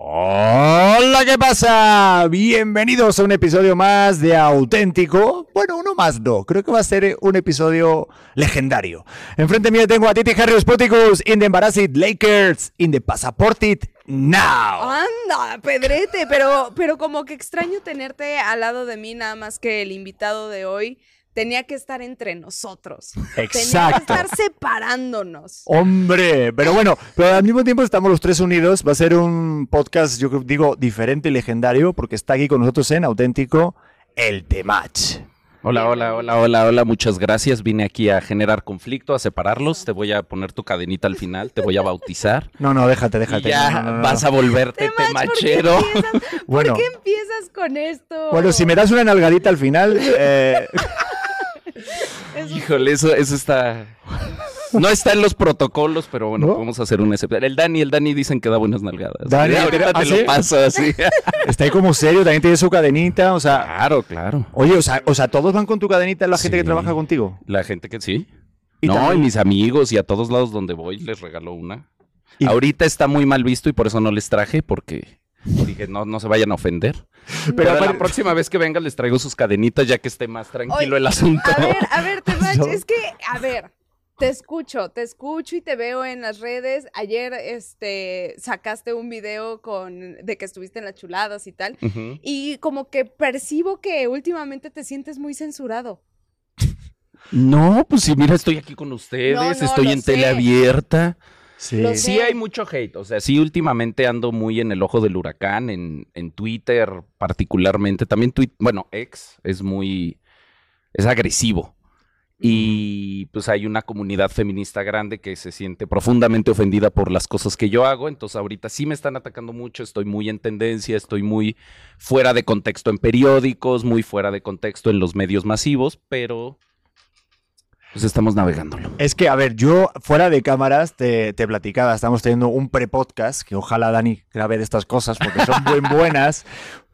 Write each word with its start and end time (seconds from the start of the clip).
Hola, 0.00 1.24
¿qué 1.24 1.36
pasa? 1.36 2.24
Bienvenidos 2.30 3.18
a 3.18 3.24
un 3.24 3.32
episodio 3.32 3.74
más 3.74 4.20
de 4.20 4.36
Auténtico. 4.36 5.48
Bueno, 5.52 5.76
uno 5.76 5.96
más 5.96 6.20
no, 6.20 6.44
creo 6.44 6.62
que 6.62 6.70
va 6.70 6.78
a 6.78 6.84
ser 6.84 7.16
un 7.20 7.34
episodio 7.34 8.06
legendario. 8.36 9.04
Enfrente 9.36 9.72
mío 9.72 9.88
tengo 9.88 10.08
a 10.08 10.14
Titi 10.14 10.40
Harry 10.40 10.60
Spoticus 10.60 11.20
in 11.26 11.40
the 11.40 11.46
Embarrassed 11.46 11.96
Lakers 11.96 12.72
in 12.78 12.92
the 12.92 13.00
Passaported 13.00 13.88
Now. 14.06 14.88
Anda, 14.88 15.58
Pedrete, 15.60 16.28
pero, 16.28 16.70
pero 16.76 16.96
como 16.96 17.24
que 17.24 17.34
extraño 17.34 17.80
tenerte 17.82 18.38
al 18.38 18.60
lado 18.60 18.86
de 18.86 18.96
mí, 18.96 19.16
nada 19.16 19.34
más 19.34 19.58
que 19.58 19.82
el 19.82 19.90
invitado 19.90 20.48
de 20.48 20.64
hoy 20.64 20.98
tenía 21.38 21.62
que 21.62 21.76
estar 21.76 22.02
entre 22.02 22.34
nosotros. 22.34 23.12
Tenía 23.36 23.48
que 23.48 23.58
Exacto. 23.60 24.12
estar 24.12 24.26
separándonos. 24.36 25.62
Hombre, 25.66 26.52
pero 26.52 26.72
bueno, 26.72 26.98
pero 27.14 27.34
al 27.36 27.44
mismo 27.44 27.62
tiempo 27.62 27.82
estamos 27.84 28.10
los 28.10 28.20
tres 28.20 28.40
unidos. 28.40 28.82
Va 28.86 28.90
a 28.92 28.94
ser 28.96 29.14
un 29.14 29.68
podcast, 29.70 30.20
yo 30.20 30.30
creo- 30.30 30.42
digo, 30.44 30.74
diferente 30.76 31.28
y 31.28 31.32
legendario, 31.32 31.92
porque 31.92 32.16
está 32.16 32.34
aquí 32.34 32.48
con 32.48 32.60
nosotros 32.60 32.90
en 32.90 33.04
Auténtico 33.04 33.76
el 34.16 34.44
Temach. 34.46 35.20
Hola, 35.62 35.88
hola, 35.88 36.14
hola, 36.14 36.36
hola, 36.38 36.64
hola, 36.66 36.84
muchas 36.84 37.18
gracias. 37.18 37.62
Vine 37.64 37.84
aquí 37.84 38.10
a 38.10 38.20
generar 38.20 38.62
conflicto, 38.64 39.12
a 39.14 39.18
separarlos. 39.18 39.84
Te 39.84 39.90
voy 39.92 40.12
a 40.12 40.22
poner 40.22 40.52
tu 40.52 40.62
cadenita 40.64 41.08
al 41.08 41.16
final, 41.16 41.52
te 41.52 41.62
voy 41.62 41.76
a 41.76 41.82
bautizar. 41.82 42.50
No, 42.58 42.74
no, 42.74 42.86
déjate, 42.88 43.18
Y 43.18 43.20
déjate. 43.20 43.48
ya 43.48 43.70
No, 43.70 43.82
no, 43.82 43.96
no, 43.98 44.02
vas 44.02 44.24
a 44.24 44.30
volverte 44.30 44.88
Temach, 44.96 45.26
¿por 45.26 45.34
qué 45.38 45.56
temachero. 45.58 45.78
empiezas- 45.78 46.42
Bueno. 46.46 46.74
¿Por 46.74 46.82
qué 46.82 46.86
empiezas 46.94 47.50
con 47.54 47.76
esto? 47.76 48.30
Bueno, 48.32 48.52
si 48.52 48.66
me 48.66 48.74
das 48.74 48.90
una 48.90 49.04
nalgadita 49.04 49.50
al 49.50 49.56
final, 49.56 49.98
eh, 50.00 50.66
Eso- 52.34 52.56
Híjole, 52.56 52.92
eso, 52.92 53.14
eso 53.14 53.34
está. 53.34 53.86
No 54.72 54.88
está 54.88 55.12
en 55.12 55.22
los 55.22 55.32
protocolos, 55.34 56.08
pero 56.12 56.28
bueno, 56.28 56.46
¿No? 56.46 56.54
podemos 56.54 56.78
hacer 56.78 57.00
una 57.00 57.14
excepción. 57.14 57.42
El 57.42 57.56
Dani, 57.56 57.80
el 57.80 57.90
Dani 57.90 58.12
dicen 58.12 58.40
que 58.40 58.50
da 58.50 58.58
buenas 58.58 58.82
nalgadas. 58.82 59.16
Dani, 59.28 59.56
ahorita 59.56 59.92
¿ah, 59.94 60.00
te 60.00 60.04
sí? 60.06 60.18
lo 60.20 60.26
paso 60.26 60.58
así. 60.58 60.92
está 61.46 61.64
ahí 61.64 61.70
como 61.70 61.94
serio, 61.94 62.20
también 62.22 62.42
tiene 62.42 62.56
su 62.58 62.68
cadenita, 62.68 63.32
o 63.34 63.40
sea, 63.40 63.62
Claro, 63.64 64.02
claro. 64.02 64.46
oye, 64.52 64.76
o 64.76 64.82
sea, 64.82 65.02
o 65.06 65.14
sea, 65.14 65.28
todos 65.28 65.54
van 65.54 65.64
con 65.64 65.78
tu 65.78 65.88
cadenita 65.88 66.26
la 66.26 66.36
gente 66.36 66.58
que 66.58 66.64
trabaja 66.64 66.92
contigo. 66.92 67.38
La 67.46 67.64
gente 67.64 67.88
que 67.88 68.00
sí. 68.00 68.26
Y 68.82 68.88
no, 68.88 68.94
también- 68.94 69.20
y 69.20 69.24
mis 69.24 69.36
amigos 69.36 69.90
y 69.92 69.96
a 69.98 70.02
todos 70.02 70.30
lados 70.30 70.52
donde 70.52 70.74
voy 70.74 70.98
les 70.98 71.20
regalo 71.20 71.52
una. 71.54 71.88
Y- 72.38 72.44
Ahorita 72.46 72.84
está 72.84 73.08
muy 73.08 73.24
mal 73.24 73.42
visto 73.44 73.68
y 73.70 73.72
por 73.72 73.86
eso 73.86 74.00
no 74.00 74.10
les 74.12 74.28
traje, 74.28 74.62
porque 74.62 75.18
dije, 75.66 75.86
no, 75.88 76.04
no 76.04 76.20
se 76.20 76.28
vayan 76.28 76.50
a 76.52 76.54
ofender. 76.54 77.06
Pero 77.56 77.78
la 77.78 77.98
próxima 77.98 78.34
vez 78.34 78.48
que 78.50 78.58
venga 78.58 78.80
les 78.80 78.96
traigo 78.96 79.18
sus 79.18 79.34
cadenitas 79.36 79.86
ya 79.86 79.98
que 79.98 80.08
esté 80.08 80.28
más 80.28 80.48
tranquilo 80.48 80.76
Oye, 80.76 80.96
el 80.96 81.06
asunto. 81.06 81.42
A 81.56 81.60
ver, 81.60 81.76
a 81.90 82.02
ver, 82.02 82.22
Temach, 82.22 82.58
es 82.68 82.84
que, 82.84 82.94
a 83.28 83.38
ver, 83.38 83.72
te 84.18 84.28
escucho, 84.28 84.90
te 84.90 85.02
escucho 85.02 85.56
y 85.56 85.60
te 85.60 85.76
veo 85.76 86.04
en 86.04 86.20
las 86.20 86.40
redes. 86.40 86.88
Ayer, 86.94 87.32
este, 87.34 88.34
sacaste 88.38 88.92
un 88.92 89.08
video 89.08 89.60
con, 89.60 90.16
de 90.22 90.36
que 90.36 90.44
estuviste 90.44 90.78
en 90.78 90.86
las 90.86 90.94
chuladas 90.94 91.46
y 91.46 91.52
tal. 91.52 91.78
Y 92.22 92.58
como 92.58 92.88
que 92.90 93.04
percibo 93.04 93.80
que 93.80 94.08
últimamente 94.08 94.70
te 94.70 94.84
sientes 94.84 95.18
muy 95.18 95.34
censurado. 95.34 96.02
No, 97.30 97.86
pues 97.88 98.02
sí, 98.02 98.14
mira, 98.16 98.34
estoy 98.34 98.56
aquí 98.56 98.74
con 98.74 98.90
ustedes, 98.92 99.36
No, 99.36 99.44
no, 99.44 99.50
estoy 99.50 99.92
en 99.92 100.00
sé. 100.02 100.12
tele 100.12 100.26
abierta. 100.26 101.18
Sí. 101.58 102.20
Hay 102.20 102.34
mucho 102.34 102.64
hate, 102.70 102.94
o 102.94 103.04
sea, 103.04 103.20
sí 103.20 103.40
últimamente 103.40 104.06
ando 104.06 104.30
muy 104.30 104.60
en 104.60 104.70
el 104.70 104.80
ojo 104.80 105.00
del 105.00 105.16
huracán, 105.16 105.70
en, 105.70 106.06
en 106.14 106.30
Twitter 106.30 107.02
particularmente, 107.18 108.06
también 108.06 108.30
Twitter, 108.30 108.54
bueno, 108.60 108.86
ex 108.92 109.40
es 109.42 109.60
muy, 109.60 110.20
es 110.94 111.04
agresivo. 111.04 111.74
Y 112.40 113.26
pues 113.32 113.48
hay 113.48 113.66
una 113.66 113.82
comunidad 113.82 114.30
feminista 114.30 114.84
grande 114.84 115.20
que 115.20 115.34
se 115.34 115.50
siente 115.50 115.88
profundamente 115.88 116.52
ofendida 116.52 116.90
por 116.90 117.10
las 117.10 117.26
cosas 117.26 117.56
que 117.56 117.68
yo 117.68 117.84
hago, 117.84 118.06
entonces 118.06 118.36
ahorita 118.36 118.68
sí 118.68 118.86
me 118.86 118.94
están 118.94 119.16
atacando 119.16 119.52
mucho, 119.52 119.82
estoy 119.82 120.04
muy 120.04 120.28
en 120.28 120.38
tendencia, 120.38 120.96
estoy 120.96 121.24
muy 121.24 121.56
fuera 121.98 122.34
de 122.34 122.44
contexto 122.44 122.90
en 122.90 122.98
periódicos, 122.98 123.82
muy 123.82 124.04
fuera 124.04 124.30
de 124.30 124.42
contexto 124.42 124.90
en 124.90 125.00
los 125.00 125.16
medios 125.16 125.44
masivos, 125.44 125.98
pero 126.08 126.60
pues 127.92 128.04
estamos 128.04 128.34
navegándolo. 128.34 128.90
Es 128.98 129.14
que, 129.14 129.28
a 129.28 129.34
ver, 129.34 129.54
yo 129.54 129.90
fuera 130.02 130.30
de 130.30 130.42
cámaras 130.42 130.94
te, 130.94 131.32
te 131.32 131.46
platicaba, 131.46 131.94
estamos 131.94 132.22
teniendo 132.22 132.48
un 132.48 132.68
pre-podcast, 132.68 133.42
que 133.42 133.54
ojalá 133.56 133.90
Dani 133.90 134.22
grabe 134.32 134.58
de 134.58 134.64
estas 134.64 134.84
cosas 134.86 135.18
porque 135.18 135.44
son 135.44 135.62
muy 135.64 135.80
buenas, 135.96 136.44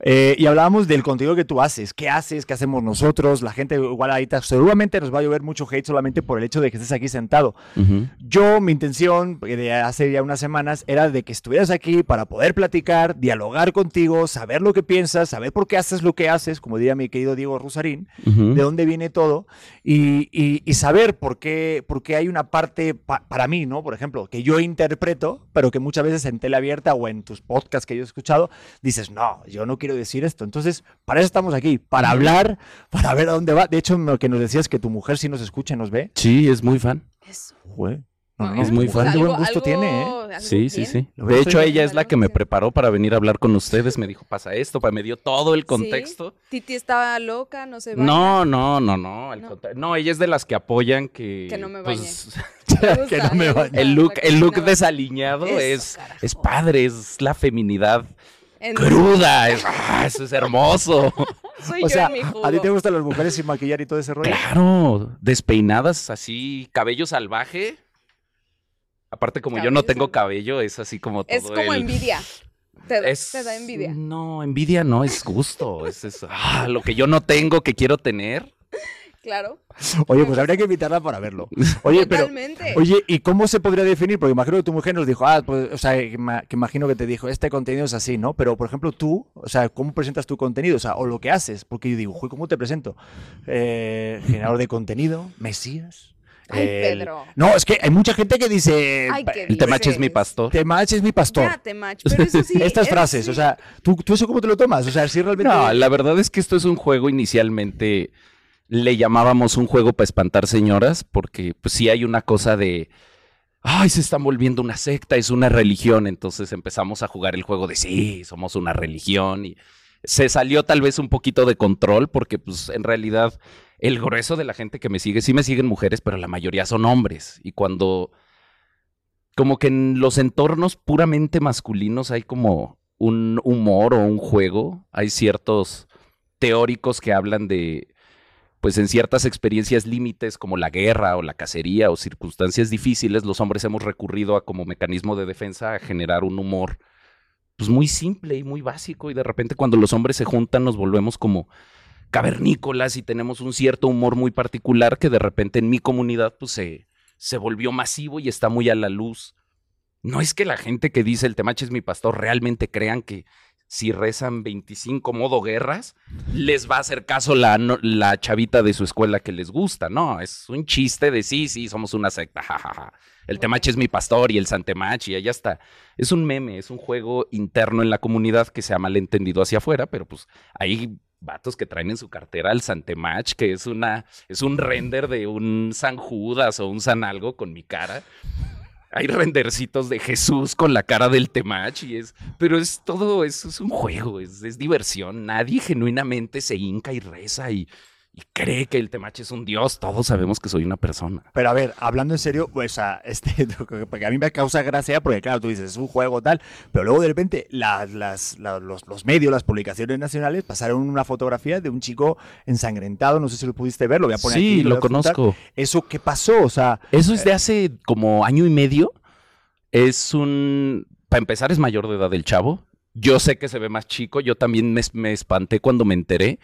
eh, 0.07 0.35
y 0.39 0.45
hablábamos 0.45 0.87
del 0.87 1.03
contenido 1.03 1.35
que 1.35 1.47
tú 1.47 1.63
haces, 1.63 1.95
qué 1.95 2.11
haces, 2.11 2.45
qué 2.45 2.53
hacemos 2.53 2.83
nosotros, 2.83 3.41
la 3.41 3.53
gente 3.53 3.77
igual 3.77 4.11
ahorita 4.11 4.43
seguramente 4.43 5.01
nos 5.01 5.13
va 5.13 5.21
a 5.21 5.23
llover 5.23 5.41
mucho 5.43 5.67
hate 5.71 5.87
solamente 5.87 6.21
por 6.23 6.37
el 6.37 6.45
hecho 6.45 6.61
de 6.61 6.71
que 6.71 6.77
estés 6.77 6.93
aquí 6.93 7.09
sentado. 7.09 7.55
Ujú. 7.75 8.07
Yo, 8.19 8.61
mi 8.61 8.73
intención 8.73 9.41
de 9.41 9.73
hace 9.73 10.13
ya 10.13 10.23
unas 10.23 10.41
semanas 10.41 10.85
era 10.87 11.11
de 11.11 11.23
que 11.23 11.33
estuvieras 11.33 11.71
aquí 11.71 12.03
para 12.03 12.27
poder 12.27 12.55
platicar, 12.55 13.19
dialogar 13.19 13.73
contigo, 13.73 14.27
saber 14.27 14.61
lo 14.61 14.75
que 14.75 14.83
piensas, 14.83 15.31
saber 15.31 15.53
por 15.53 15.67
qué 15.67 15.79
haces 15.79 16.03
lo 16.03 16.13
que 16.13 16.29
haces, 16.29 16.61
como 16.61 16.77
diría 16.77 16.95
mi 16.95 17.09
querido 17.09 17.35
Diego 17.35 17.59
Rusarín, 17.59 18.07
Ujú. 18.27 18.53
de 18.55 18.63
dónde 18.63 18.85
viene 18.85 19.09
todo 19.09 19.47
y, 19.83 20.29
y- 20.33 20.63
y 20.67 20.75
saber 20.75 21.19
por 21.19 21.39
qué, 21.39 21.83
por 21.87 22.03
qué 22.03 22.17
hay 22.17 22.29
una 22.29 22.51
parte 22.51 22.95
pa- 22.95 23.25
para 23.27 23.49
mí, 23.49 23.65
¿no? 23.65 23.83
Por 23.83 23.95
ejemplo, 23.95 24.27
que 24.27 24.43
yo 24.43 24.61
interpreto, 24.61 25.47
pero 25.55 25.71
que 25.71 25.79
muchas 25.79 26.05
veces 26.05 26.25
en 26.27 26.39
tele 26.39 26.57
abierta 26.57 26.93
o 26.95 27.09
en 27.09 27.23
tus 27.23 27.41
podcasts 27.41 27.87
que 27.87 27.97
yo 27.97 28.03
he 28.03 28.05
escuchado, 28.05 28.51
dices, 28.83 29.11
no, 29.11 29.43
yo 29.47 29.65
no 29.65 29.79
quiero 29.79 29.94
decir 29.95 30.25
esto. 30.25 30.45
Entonces, 30.45 30.85
para 31.05 31.21
eso 31.21 31.27
estamos 31.27 31.55
aquí, 31.55 31.79
para 31.79 32.11
hablar, 32.11 32.59
para 32.91 33.15
ver 33.15 33.29
a 33.29 33.33
dónde 33.33 33.53
va. 33.55 33.67
De 33.67 33.79
hecho, 33.79 33.97
lo 33.99 34.19
que 34.19 34.29
nos 34.29 34.41
decías 34.41 34.69
que 34.69 34.79
tu 34.79 34.91
mujer 34.91 35.19
sí 35.19 35.29
nos 35.29 35.41
escucha 35.41 35.75
y 35.75 35.77
nos 35.77 35.91
ve. 35.91 36.11
Sí, 36.15 36.49
es 36.49 36.63
muy 36.63 36.79
fan. 36.79 37.03
Eso. 37.29 37.55
Joder. 37.77 38.01
No, 38.37 38.47
No, 38.49 38.55
no, 38.57 38.63
es 38.63 38.73
muy 38.73 38.89
fan. 38.89 39.13
qué 39.13 39.19
buen 39.19 39.31
Algo- 39.31 39.39
gusto 39.39 39.61
algo- 39.61 39.63
tiene, 39.63 39.87
¿eh? 40.01 40.05
algo 40.05 40.25
Sí, 40.41 40.69
sí, 40.69 40.85
sí. 40.87 41.09
De 41.15 41.39
hecho, 41.39 41.61
ella 41.61 41.85
es 41.85 41.95
la 41.95 42.05
que 42.05 42.17
me 42.17 42.29
preparó 42.29 42.73
para 42.73 42.91
venir 42.91 43.15
a 43.15 43.17
hablar 43.17 43.39
con 43.39 43.55
ustedes. 43.55 43.97
Me 43.97 44.09
dijo, 44.09 44.25
pasa 44.29 44.53
esto, 44.55 44.81
me 44.91 45.05
dio 45.05 45.17
todo 45.17 45.55
el 45.55 45.65
contexto. 45.67 46.35
Sí, 46.51 46.59
Titi 46.61 46.75
estaba 46.75 47.17
loca, 47.21 47.65
no 47.67 47.81
se 47.81 47.95
baña. 47.95 48.05
No, 48.05 48.45
no, 48.45 48.81
no, 48.81 48.97
no, 48.97 49.31
al 49.31 49.41
No. 49.41 49.57
No, 49.77 49.95
ella 49.95 50.11
es 50.11 50.19
de 50.19 50.27
las 50.27 50.45
que 50.45 50.57
apoyan 50.57 51.07
que... 51.09 51.47
Que 51.49 51.57
no 51.59 51.69
me 51.69 51.85
pues, 51.85 52.27
gusta, 52.69 53.07
que 53.07 53.19
no 53.19 53.31
me 53.35 53.53
bañe. 53.53 53.81
el 53.81 53.95
look, 53.95 54.15
el 54.21 54.41
look 54.41 54.57
desaliñado 54.65 55.47
Eso, 55.47 55.59
es, 55.61 55.97
carajo. 55.97 56.19
es 56.21 56.35
padre, 56.35 56.85
es 56.87 57.21
la 57.23 57.35
feminidad 57.35 58.05
En- 58.65 58.75
cruda. 58.75 59.51
es- 59.51 59.65
ah, 59.67 60.05
eso 60.07 60.25
es 60.25 60.33
hermoso. 60.33 61.13
Soy 61.63 61.85
O 61.85 61.89
yo 61.89 61.89
sea, 61.89 62.07
en 62.07 62.13
mi 62.15 62.23
jugo. 62.23 62.45
¿a 62.45 62.51
ti 62.51 62.59
te 62.61 62.69
gustan 62.71 62.95
las 62.95 63.03
mujeres 63.03 63.35
sin 63.35 63.47
maquillar 63.47 63.81
y 63.81 63.87
todo 63.87 63.99
ese 63.99 64.13
rollo? 64.15 64.31
Claro, 64.31 65.13
despeinadas 65.21 66.11
así, 66.11 66.69
cabello 66.73 67.07
salvaje. 67.07 67.77
Aparte, 69.11 69.41
como 69.41 69.59
yo 69.63 69.71
no 69.71 69.83
tengo 69.85 70.11
cabello, 70.11 70.61
es 70.61 70.79
así 70.79 70.99
como 70.99 71.25
todo 71.25 71.37
Es 71.37 71.45
como 71.45 71.73
el- 71.75 71.83
envidia. 71.83 72.21
Te, 72.89 73.01
da- 73.01 73.09
Es- 73.09 73.31
te 73.33 73.43
da 73.45 73.57
envidia. 73.57 73.93
No, 73.95 74.43
envidia 74.43 74.83
no, 74.85 75.05
es 75.05 75.23
gusto. 75.25 75.87
Es 75.87 76.05
eso. 76.05 76.27
Ah, 76.31 76.67
lo 76.69 76.83
que 76.83 76.95
yo 76.95 77.07
no 77.07 77.21
tengo, 77.21 77.61
que 77.63 77.75
quiero 77.75 77.97
tener. 77.99 78.54
Claro. 79.25 79.59
Oye, 80.07 80.25
pues 80.27 80.39
habría 80.39 80.57
que 80.57 80.65
invitarla 80.65 81.01
para 81.01 81.19
verlo. 81.19 81.49
Oye, 81.83 82.07
pero... 82.07 82.25
Totalmente. 82.25 82.75
Oye, 82.77 83.03
¿y 83.09 83.21
cómo 83.21 83.49
se 83.49 83.59
podría 83.59 83.83
definir? 83.83 84.19
Porque 84.19 84.33
imagino 84.33 84.59
que 84.59 84.63
tu 84.63 84.73
mujer 84.73 84.95
nos 84.95 85.07
dijo, 85.07 85.27
ah, 85.27 85.43
pues, 85.45 85.73
o 85.73 85.79
sea, 85.79 85.97
que 85.97 86.19
ma- 86.19 86.43
que 86.43 86.57
imagino 86.57 86.87
que 86.87 86.95
te 86.95 87.07
dijo, 87.07 87.29
este 87.31 87.49
contenido 87.49 87.87
es 87.87 87.95
así, 87.95 88.19
¿no? 88.19 88.35
Pero, 88.35 88.57
por 88.59 88.67
ejemplo, 88.69 88.93
tú, 88.93 89.27
o 89.33 89.49
sea, 89.49 89.71
¿cómo 89.71 89.95
presentas 89.95 90.27
tu 90.27 90.37
contenido? 90.37 90.77
O 90.77 90.79
sea, 90.79 90.95
o 90.97 91.07
lo 91.07 91.19
que 91.21 91.31
haces. 91.31 91.65
Porque 91.65 91.91
yo 91.91 91.97
digo, 91.97 92.13
"Joder, 92.13 92.29
¿cómo 92.31 92.47
te 92.49 92.59
presento? 92.59 92.97
Eh, 93.47 94.21
generador 94.27 94.59
de 94.59 94.69
contenido, 94.69 95.31
mesías, 95.39 96.11
Ay, 96.51 96.61
El- 96.61 96.99
Pedro. 96.99 97.25
No, 97.37 97.57
es 97.57 97.65
que 97.65 97.79
hay 97.81 97.89
mucha 97.89 98.13
gente 98.13 98.39
que 98.39 98.51
dice. 98.51 99.09
Ay, 99.11 99.25
¿qué 99.25 99.45
El 99.45 99.57
Temach 99.57 99.87
es 99.87 99.99
mi 99.99 100.11
pastor. 100.11 100.51
Temach 100.53 100.93
es 100.93 101.03
mi 101.03 101.11
pastor. 101.11 101.45
Ya, 101.51 101.57
Temach, 101.57 102.01
pero 102.05 102.23
eso 102.23 102.43
sí. 102.43 102.53
Estas 102.63 102.87
eso 102.87 102.95
frases, 102.95 103.25
sí. 103.25 103.31
o 103.31 103.35
sea, 103.35 103.57
¿tú, 103.83 103.97
¿tú 103.97 104.13
eso 104.13 104.27
cómo 104.27 104.43
te 104.43 104.47
lo 104.47 104.55
tomas? 104.55 104.87
O 104.87 104.91
sea, 104.91 105.09
si 105.09 105.23
realmente. 105.23 105.51
No, 105.51 105.73
la 105.73 105.89
verdad 105.89 106.19
es 106.19 106.29
que 106.29 106.41
esto 106.41 106.57
es 106.57 106.67
un 106.67 106.77
juego 106.77 107.09
inicialmente 107.09 108.11
le 108.69 108.97
llamábamos 108.97 109.57
un 109.57 109.67
juego 109.67 109.93
para 109.93 110.05
espantar 110.05 110.47
señoras, 110.47 111.05
porque 111.05 111.55
pues 111.55 111.73
sí 111.73 111.89
hay 111.89 112.05
una 112.05 112.23
cosa 112.23 112.57
de, 112.57 112.91
ay, 113.63 113.89
se 113.89 114.01
están 114.01 114.25
volviendo 114.25 114.63
una 114.63 114.77
secta, 114.77 115.17
es 115.17 115.31
una 115.31 115.49
religión, 115.49 116.07
entonces 116.07 116.53
empezamos 116.53 117.03
a 117.03 117.09
jugar 117.09 117.35
el 117.35 117.43
juego 117.43 117.67
de, 117.67 117.77
sí, 117.77 118.25
somos 118.25 118.57
una 118.57 118.73
religión 118.73 119.47
y 119.47 119.57
se 120.03 120.29
salió 120.29 120.65
tal 120.65 120.81
vez 120.81 120.99
un 120.99 121.09
poquito 121.09 121.47
de 121.47 121.57
control, 121.57 122.09
porque 122.09 122.39
pues 122.39 122.69
en 122.69 122.85
realidad 122.85 123.39
el 123.79 124.01
grueso 124.01 124.37
de 124.37 124.45
la 124.45 124.55
gente 124.55 124.81
que 124.81 124.89
me 124.89 124.99
sigue, 124.99 125.23
sí 125.23 125.35
me 125.35 125.43
siguen 125.43 125.67
mujeres, 125.67 126.01
pero 126.01 126.17
la 126.17 126.29
mayoría 126.29 126.67
son 126.67 126.85
hombres, 126.85 127.41
y 127.43 127.53
cuando... 127.53 128.11
Como 129.37 129.59
que 129.59 129.67
en 129.67 129.99
los 129.99 130.19
entornos 130.19 130.77
puramente 130.77 131.41
masculinos 131.41 132.13
hay 132.13 132.23
como 132.23 132.79
un 132.99 133.41
humor 133.43 133.95
o 133.95 133.99
un 133.99 134.19
juego. 134.19 134.87
Hay 134.93 135.11
ciertos 135.11 135.89
teóricos 136.39 137.01
que 137.01 137.13
hablan 137.13 137.49
de, 137.49 137.94
pues 138.65 138.79
en 138.79 138.89
ciertas 138.89 139.27
experiencias 139.27 139.87
límites 139.87 140.39
como 140.39 140.57
la 140.57 140.71
guerra 140.71 141.19
o 141.19 141.23
la 141.23 141.35
cacería 141.35 141.91
o 141.91 141.97
circunstancias 141.97 142.71
difíciles, 142.71 143.23
los 143.23 143.39
hombres 143.43 143.63
hemos 143.65 143.83
recurrido 143.83 144.37
a 144.37 144.47
como 144.47 144.65
mecanismo 144.65 145.17
de 145.17 145.27
defensa 145.27 145.75
a 145.75 145.79
generar 145.79 146.25
un 146.25 146.39
humor 146.39 146.79
pues 147.57 147.69
muy 147.69 147.89
simple 147.89 148.37
y 148.37 148.43
muy 148.43 148.63
básico 148.63 149.11
y 149.11 149.15
de 149.15 149.23
repente 149.23 149.55
cuando 149.55 149.77
los 149.77 149.93
hombres 149.93 150.17
se 150.17 150.25
juntan 150.25 150.65
nos 150.65 150.79
volvemos 150.79 151.19
como 151.19 151.47
cavernícolas 152.11 152.97
y 152.97 153.03
tenemos 153.03 153.43
un 153.43 153.53
cierto 153.53 153.87
humor 153.87 154.17
muy 154.17 154.31
particular 154.31 154.97
que 154.97 155.11
de 155.11 155.19
repente 155.19 155.59
en 155.59 155.69
mi 155.69 155.79
comunidad 155.79 156.39
pues 156.41 156.53
se, 156.53 156.89
se 157.19 157.37
volvió 157.37 157.71
masivo 157.71 158.19
y 158.19 158.31
está 158.31 158.49
muy 158.49 158.71
a 158.71 158.75
la 158.75 158.89
luz. 158.89 159.35
No 160.03 160.23
es 160.23 160.33
que 160.33 160.47
la 160.47 160.57
gente 160.57 160.91
que 160.91 161.05
dice 161.05 161.27
el 161.27 161.37
temache 161.37 161.67
es 161.67 161.71
mi 161.71 161.83
pastor 161.83 162.19
realmente 162.19 162.71
crean 162.71 163.03
que 163.03 163.27
si 163.67 163.93
rezan 163.93 164.43
25 164.43 165.13
modo 165.13 165.41
guerras, 165.41 165.97
les 166.33 166.71
va 166.71 166.77
a 166.77 166.81
hacer 166.81 167.07
caso 167.07 167.35
la, 167.35 167.59
la 167.59 168.21
chavita 168.21 168.63
de 168.63 168.73
su 168.73 168.85
escuela 168.85 169.21
que 169.21 169.33
les 169.33 169.51
gusta. 169.51 169.89
No, 169.89 170.21
es 170.21 170.49
un 170.49 170.67
chiste 170.67 171.11
de 171.11 171.23
sí, 171.23 171.49
sí, 171.49 171.69
somos 171.69 171.95
una 171.95 172.11
secta. 172.11 172.43
jajaja. 172.43 172.93
El 173.27 173.39
temache 173.39 173.71
es 173.71 173.77
mi 173.77 173.89
pastor 173.89 174.31
y 174.31 174.39
el 174.39 174.47
santemach 174.47 175.09
y 175.09 175.15
allá 175.15 175.31
está. 175.31 175.59
Es 175.97 176.13
un 176.13 176.25
meme, 176.25 176.59
es 176.59 176.71
un 176.71 176.79
juego 176.79 177.27
interno 177.31 177.83
en 177.83 177.91
la 177.91 177.99
comunidad 177.99 178.49
que 178.49 178.63
se 178.63 178.75
ha 178.75 178.79
malentendido 178.79 179.43
hacia 179.43 179.59
afuera, 179.59 179.87
pero 179.87 180.07
pues 180.07 180.29
hay 180.55 180.99
vatos 181.21 181.57
que 181.57 181.67
traen 181.67 181.91
en 181.91 181.97
su 181.97 182.09
cartera 182.09 182.53
el 182.53 182.61
santemach, 182.61 183.33
que 183.33 183.53
es 183.53 183.67
una, 183.67 184.05
es 184.29 184.43
un 184.43 184.59
render 184.59 185.09
de 185.09 185.27
un 185.27 185.71
San 185.73 185.97
Judas 185.97 186.61
o 186.61 186.69
un 186.69 186.81
San 186.81 187.03
algo 187.03 187.37
con 187.37 187.53
mi 187.53 187.63
cara. 187.63 188.03
Hay 188.97 189.09
rendercitos 189.09 189.89
de 189.89 189.99
Jesús 189.99 190.55
con 190.55 190.73
la 190.73 190.85
cara 190.85 191.09
del 191.09 191.29
temach 191.29 191.83
y 191.83 191.97
es, 191.97 192.15
pero 192.39 192.59
es 192.59 192.81
todo, 192.85 193.25
es, 193.25 193.45
es 193.45 193.61
un 193.61 193.69
juego, 193.69 194.21
es, 194.21 194.45
es 194.45 194.57
diversión. 194.57 195.27
Nadie 195.27 195.61
genuinamente 195.61 196.41
se 196.41 196.55
hinca 196.55 196.93
y 196.93 197.01
reza 197.01 197.51
y, 197.51 197.67
y 198.17 198.23
cree 198.33 198.67
que 198.67 198.79
el 198.79 198.91
temach 198.91 199.19
es 199.19 199.33
un 199.33 199.45
dios. 199.45 199.81
Todos 199.81 200.07
sabemos 200.07 200.39
que 200.39 200.49
soy 200.49 200.65
una 200.65 200.77
persona. 200.77 201.23
Pero 201.33 201.51
a 201.51 201.53
ver, 201.53 201.75
hablando 201.79 202.15
en 202.15 202.19
serio, 202.19 202.49
pues 202.53 202.79
a 202.79 202.99
este, 203.05 203.47
porque 203.91 204.07
a 204.07 204.11
mí 204.11 204.19
me 204.19 204.31
causa 204.31 204.63
gracia, 204.63 205.01
porque 205.01 205.21
claro, 205.21 205.41
tú 205.41 205.49
dices, 205.49 205.71
es 205.73 205.77
un 205.77 205.89
juego 205.89 206.23
tal, 206.23 206.41
pero 206.71 206.85
luego 206.85 207.01
de 207.03 207.09
repente 207.09 207.47
las, 207.51 207.91
las, 207.93 208.39
la- 208.39 208.61
los, 208.61 208.87
los 208.87 209.05
medios, 209.05 209.33
las 209.33 209.43
publicaciones 209.43 209.99
nacionales 209.99 210.45
pasaron 210.45 210.89
una 210.89 211.05
fotografía 211.05 211.61
de 211.61 211.71
un 211.71 211.81
chico 211.81 212.17
ensangrentado, 212.47 213.19
no 213.19 213.29
sé 213.29 213.37
si 213.37 213.47
lo 213.47 213.53
pudiste 213.53 213.87
ver, 213.89 214.01
lo 214.01 214.07
voy 214.07 214.15
a 214.15 214.19
poner 214.19 214.39
aquí. 214.39 214.57
Sí, 214.59 214.63
lo 214.63 214.81
juntar. 214.81 215.13
conozco. 215.15 215.37
¿Eso 215.57 215.83
qué 215.83 215.99
pasó? 215.99 216.43
O 216.45 216.49
sea, 216.51 216.79
Eso 216.93 217.15
es 217.15 217.25
de 217.25 217.33
hace 217.33 217.73
como 217.85 218.25
año 218.25 218.47
y 218.47 218.51
medio. 218.51 218.93
Es 219.73 220.15
un. 220.15 220.87
Para 221.09 221.19
empezar, 221.19 221.51
es 221.53 221.59
mayor 221.59 221.89
de 221.89 221.97
edad 221.97 222.13
el 222.15 222.25
chavo. 222.25 222.63
Yo 222.95 223.19
sé 223.19 223.39
que 223.39 223.49
se 223.49 223.59
ve 223.59 223.69
más 223.69 223.87
chico. 223.89 224.21
Yo 224.21 224.37
también 224.37 224.73
me, 224.73 224.81
me 224.93 225.13
espanté 225.13 225.59
cuando 225.61 225.85
me 225.85 225.95
enteré. 225.95 226.39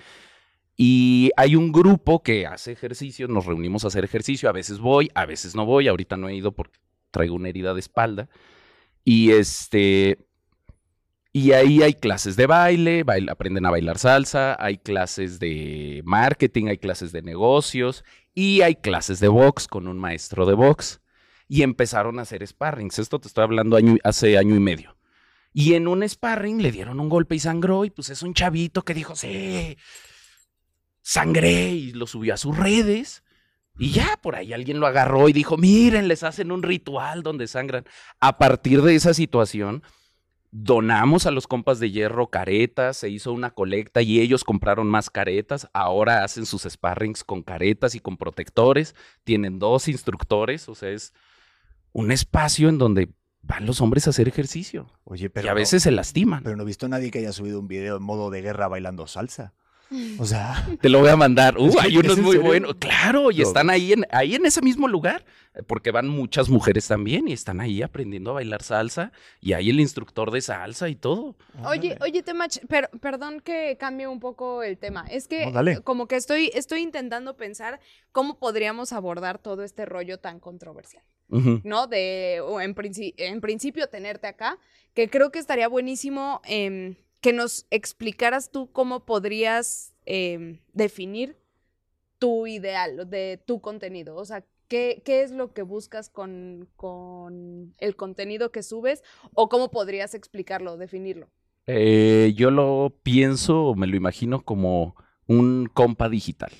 Y 0.82 1.30
hay 1.36 1.56
un 1.56 1.72
grupo 1.72 2.22
que 2.22 2.46
hace 2.46 2.72
ejercicio. 2.72 3.28
Nos 3.28 3.44
reunimos 3.44 3.84
a 3.84 3.88
hacer 3.88 4.02
ejercicio. 4.02 4.48
A 4.48 4.52
veces 4.52 4.78
voy, 4.78 5.10
a 5.14 5.26
veces 5.26 5.54
no 5.54 5.66
voy. 5.66 5.88
Ahorita 5.88 6.16
no 6.16 6.26
he 6.30 6.34
ido 6.34 6.52
porque 6.52 6.78
traigo 7.10 7.34
una 7.34 7.50
herida 7.50 7.74
de 7.74 7.80
espalda. 7.80 8.30
Y 9.04 9.32
este. 9.32 10.16
Y 11.34 11.52
ahí 11.52 11.82
hay 11.82 11.92
clases 11.92 12.34
de 12.36 12.46
baile, 12.46 13.04
bail- 13.04 13.28
aprenden 13.28 13.66
a 13.66 13.70
bailar 13.70 13.98
salsa, 13.98 14.56
hay 14.58 14.78
clases 14.78 15.38
de 15.38 16.00
marketing, 16.06 16.68
hay 16.68 16.78
clases 16.78 17.12
de 17.12 17.20
negocios 17.20 18.02
y 18.34 18.62
hay 18.62 18.74
clases 18.76 19.20
de 19.20 19.28
box 19.28 19.68
con 19.68 19.86
un 19.86 19.98
maestro 19.98 20.46
de 20.46 20.54
box. 20.54 21.02
Y 21.46 21.60
empezaron 21.60 22.18
a 22.18 22.22
hacer 22.22 22.46
sparrings. 22.46 22.98
Esto 22.98 23.18
te 23.18 23.28
estoy 23.28 23.44
hablando 23.44 23.76
hace 24.02 24.38
año 24.38 24.56
y 24.56 24.60
medio. 24.60 24.96
Y 25.52 25.74
en 25.74 25.88
un 25.88 26.08
sparring 26.08 26.62
le 26.62 26.72
dieron 26.72 27.00
un 27.00 27.10
golpe 27.10 27.34
y 27.34 27.38
sangró. 27.38 27.84
Y 27.84 27.90
pues 27.90 28.08
es 28.08 28.22
un 28.22 28.32
chavito 28.32 28.82
que 28.82 28.94
dijo, 28.94 29.14
sí, 29.14 29.76
sangré. 31.12 31.70
Y 31.70 31.92
lo 31.92 32.06
subió 32.06 32.34
a 32.34 32.36
sus 32.36 32.56
redes. 32.56 33.22
Y 33.78 33.90
ya 33.92 34.18
por 34.22 34.36
ahí 34.36 34.52
alguien 34.52 34.78
lo 34.80 34.86
agarró 34.86 35.28
y 35.28 35.32
dijo, 35.32 35.56
miren, 35.56 36.06
les 36.08 36.22
hacen 36.22 36.52
un 36.52 36.62
ritual 36.62 37.22
donde 37.22 37.46
sangran. 37.46 37.84
A 38.20 38.36
partir 38.36 38.82
de 38.82 38.94
esa 38.94 39.14
situación, 39.14 39.82
donamos 40.50 41.26
a 41.26 41.30
los 41.30 41.46
compas 41.46 41.78
de 41.78 41.90
hierro 41.90 42.28
caretas, 42.28 42.96
se 42.98 43.08
hizo 43.08 43.32
una 43.32 43.50
colecta 43.52 44.02
y 44.02 44.20
ellos 44.20 44.44
compraron 44.44 44.88
más 44.88 45.08
caretas. 45.08 45.68
Ahora 45.72 46.24
hacen 46.24 46.44
sus 46.44 46.62
sparrings 46.62 47.24
con 47.24 47.42
caretas 47.42 47.94
y 47.94 48.00
con 48.00 48.16
protectores. 48.16 48.94
Tienen 49.24 49.58
dos 49.58 49.88
instructores, 49.88 50.68
o 50.68 50.74
sea, 50.74 50.90
es 50.90 51.14
un 51.92 52.10
espacio 52.12 52.68
en 52.68 52.78
donde 52.78 53.08
van 53.42 53.64
los 53.64 53.80
hombres 53.80 54.06
a 54.06 54.10
hacer 54.10 54.28
ejercicio. 54.28 54.92
oye, 55.04 55.30
pero 55.30 55.46
y 55.46 55.48
a 55.48 55.52
no- 55.52 55.56
veces 55.56 55.82
se 55.84 55.90
lastiman. 55.90 56.42
pero 56.42 56.56
no 56.56 56.64
he 56.64 56.66
visto 56.66 56.86
a 56.86 56.88
nadie 56.90 57.10
que 57.10 57.20
haya 57.20 57.32
subido 57.32 57.58
un 57.60 57.68
video 57.68 57.96
en 57.96 58.02
modo 58.02 58.28
de 58.30 58.42
guerra 58.42 58.68
bailando 58.68 59.06
salsa. 59.06 59.54
O 60.18 60.24
sea, 60.24 60.66
Te 60.80 60.88
lo 60.88 61.00
voy 61.00 61.08
a 61.08 61.16
mandar. 61.16 61.58
Uh, 61.58 61.66
¿Es 61.68 61.74
que- 61.76 61.80
hay 61.82 61.96
es 61.96 62.04
unos 62.04 62.18
muy 62.18 62.32
serio? 62.36 62.46
buenos. 62.48 62.74
Claro, 62.78 63.30
y 63.30 63.38
No. 63.38 63.42
están 63.42 63.70
ahí 63.70 63.92
en, 63.92 64.06
ahí 64.10 64.34
en 64.36 64.46
ese 64.46 64.62
mismo 64.62 64.86
lugar, 64.88 65.24
porque 65.66 65.90
van 65.90 66.08
muchas 66.08 66.48
mujeres 66.48 66.86
también 66.86 67.26
y 67.26 67.32
están 67.32 67.60
ahí 67.60 67.82
aprendiendo 67.82 68.30
a 68.30 68.34
bailar 68.34 68.62
salsa. 68.62 69.10
Y 69.40 69.52
hay 69.54 69.70
el 69.70 69.80
instructor 69.80 70.30
de 70.30 70.40
salsa 70.40 70.88
y 70.88 70.94
todo. 70.94 71.36
Oye, 71.64 71.96
oye, 72.00 72.22
Temach, 72.22 72.58
per- 72.68 72.90
perdón 73.00 73.40
que 73.40 73.76
cambie 73.78 74.06
un 74.06 74.20
poco 74.20 74.62
el 74.62 74.78
tema. 74.78 75.04
Es 75.10 75.26
que 75.26 75.46
No, 75.46 75.52
dale. 75.52 75.80
como 75.82 76.06
que 76.06 76.16
estoy, 76.16 76.50
estoy 76.54 76.80
intentando 76.82 77.36
pensar 77.36 77.80
cómo 78.12 78.38
podríamos 78.38 78.92
abordar 78.92 79.38
todo 79.38 79.64
este 79.64 79.86
rollo 79.86 80.18
tan 80.18 80.38
controversial. 80.40 81.02
¿no? 81.62 81.86
De, 81.86 82.40
o 82.44 82.60
en, 82.60 82.74
princi- 82.74 83.14
en 83.16 83.40
principio, 83.40 83.86
tenerte 83.88 84.26
acá, 84.26 84.58
que 84.94 85.08
creo 85.08 85.30
que 85.30 85.38
estaría 85.38 85.68
buenísimo 85.68 86.40
em, 86.44 86.96
que 87.20 87.32
nos 87.32 87.66
explicaras 87.70 88.50
tú 88.50 88.70
cómo 88.72 89.04
podrías 89.04 89.94
em, 90.06 90.60
definir 90.72 91.36
tu 92.18 92.46
ideal 92.46 93.08
de 93.08 93.42
tu 93.46 93.60
contenido. 93.60 94.16
O 94.16 94.24
sea, 94.24 94.44
¿qué, 94.68 95.02
qué 95.04 95.22
es 95.22 95.30
lo 95.30 95.52
que 95.52 95.62
buscas 95.62 96.08
con, 96.10 96.68
con 96.76 97.74
el 97.78 97.96
contenido 97.96 98.52
que 98.52 98.62
subes? 98.62 99.02
¿O 99.34 99.48
cómo 99.48 99.70
podrías 99.70 100.14
explicarlo, 100.14 100.76
definirlo? 100.76 101.28
Eh, 101.66 102.32
yo 102.36 102.50
lo 102.50 102.92
pienso, 103.02 103.64
o 103.66 103.74
me 103.74 103.86
lo 103.86 103.96
imagino 103.96 104.42
como 104.42 104.96
un 105.26 105.70
compa 105.72 106.08
digital, 106.08 106.50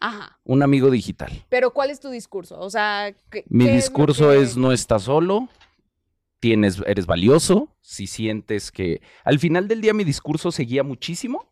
Ajá. 0.00 0.38
un 0.44 0.62
amigo 0.62 0.90
digital. 0.90 1.30
Pero 1.48 1.72
¿cuál 1.72 1.90
es 1.90 2.00
tu 2.00 2.08
discurso? 2.10 2.58
O 2.60 2.70
sea, 2.70 3.14
¿qué- 3.30 3.44
Mi 3.48 3.66
qué 3.66 3.72
discurso 3.72 4.30
que- 4.30 4.40
es 4.42 4.56
no 4.56 4.72
estás 4.72 5.02
solo, 5.02 5.48
tienes, 6.46 6.80
eres 6.86 7.06
valioso, 7.06 7.74
si 7.80 8.06
sientes 8.06 8.70
que... 8.70 9.02
Al 9.24 9.40
final 9.40 9.66
del 9.66 9.80
día 9.80 9.92
mi 9.92 10.04
discurso 10.04 10.52
seguía 10.52 10.84
muchísimo. 10.84 11.50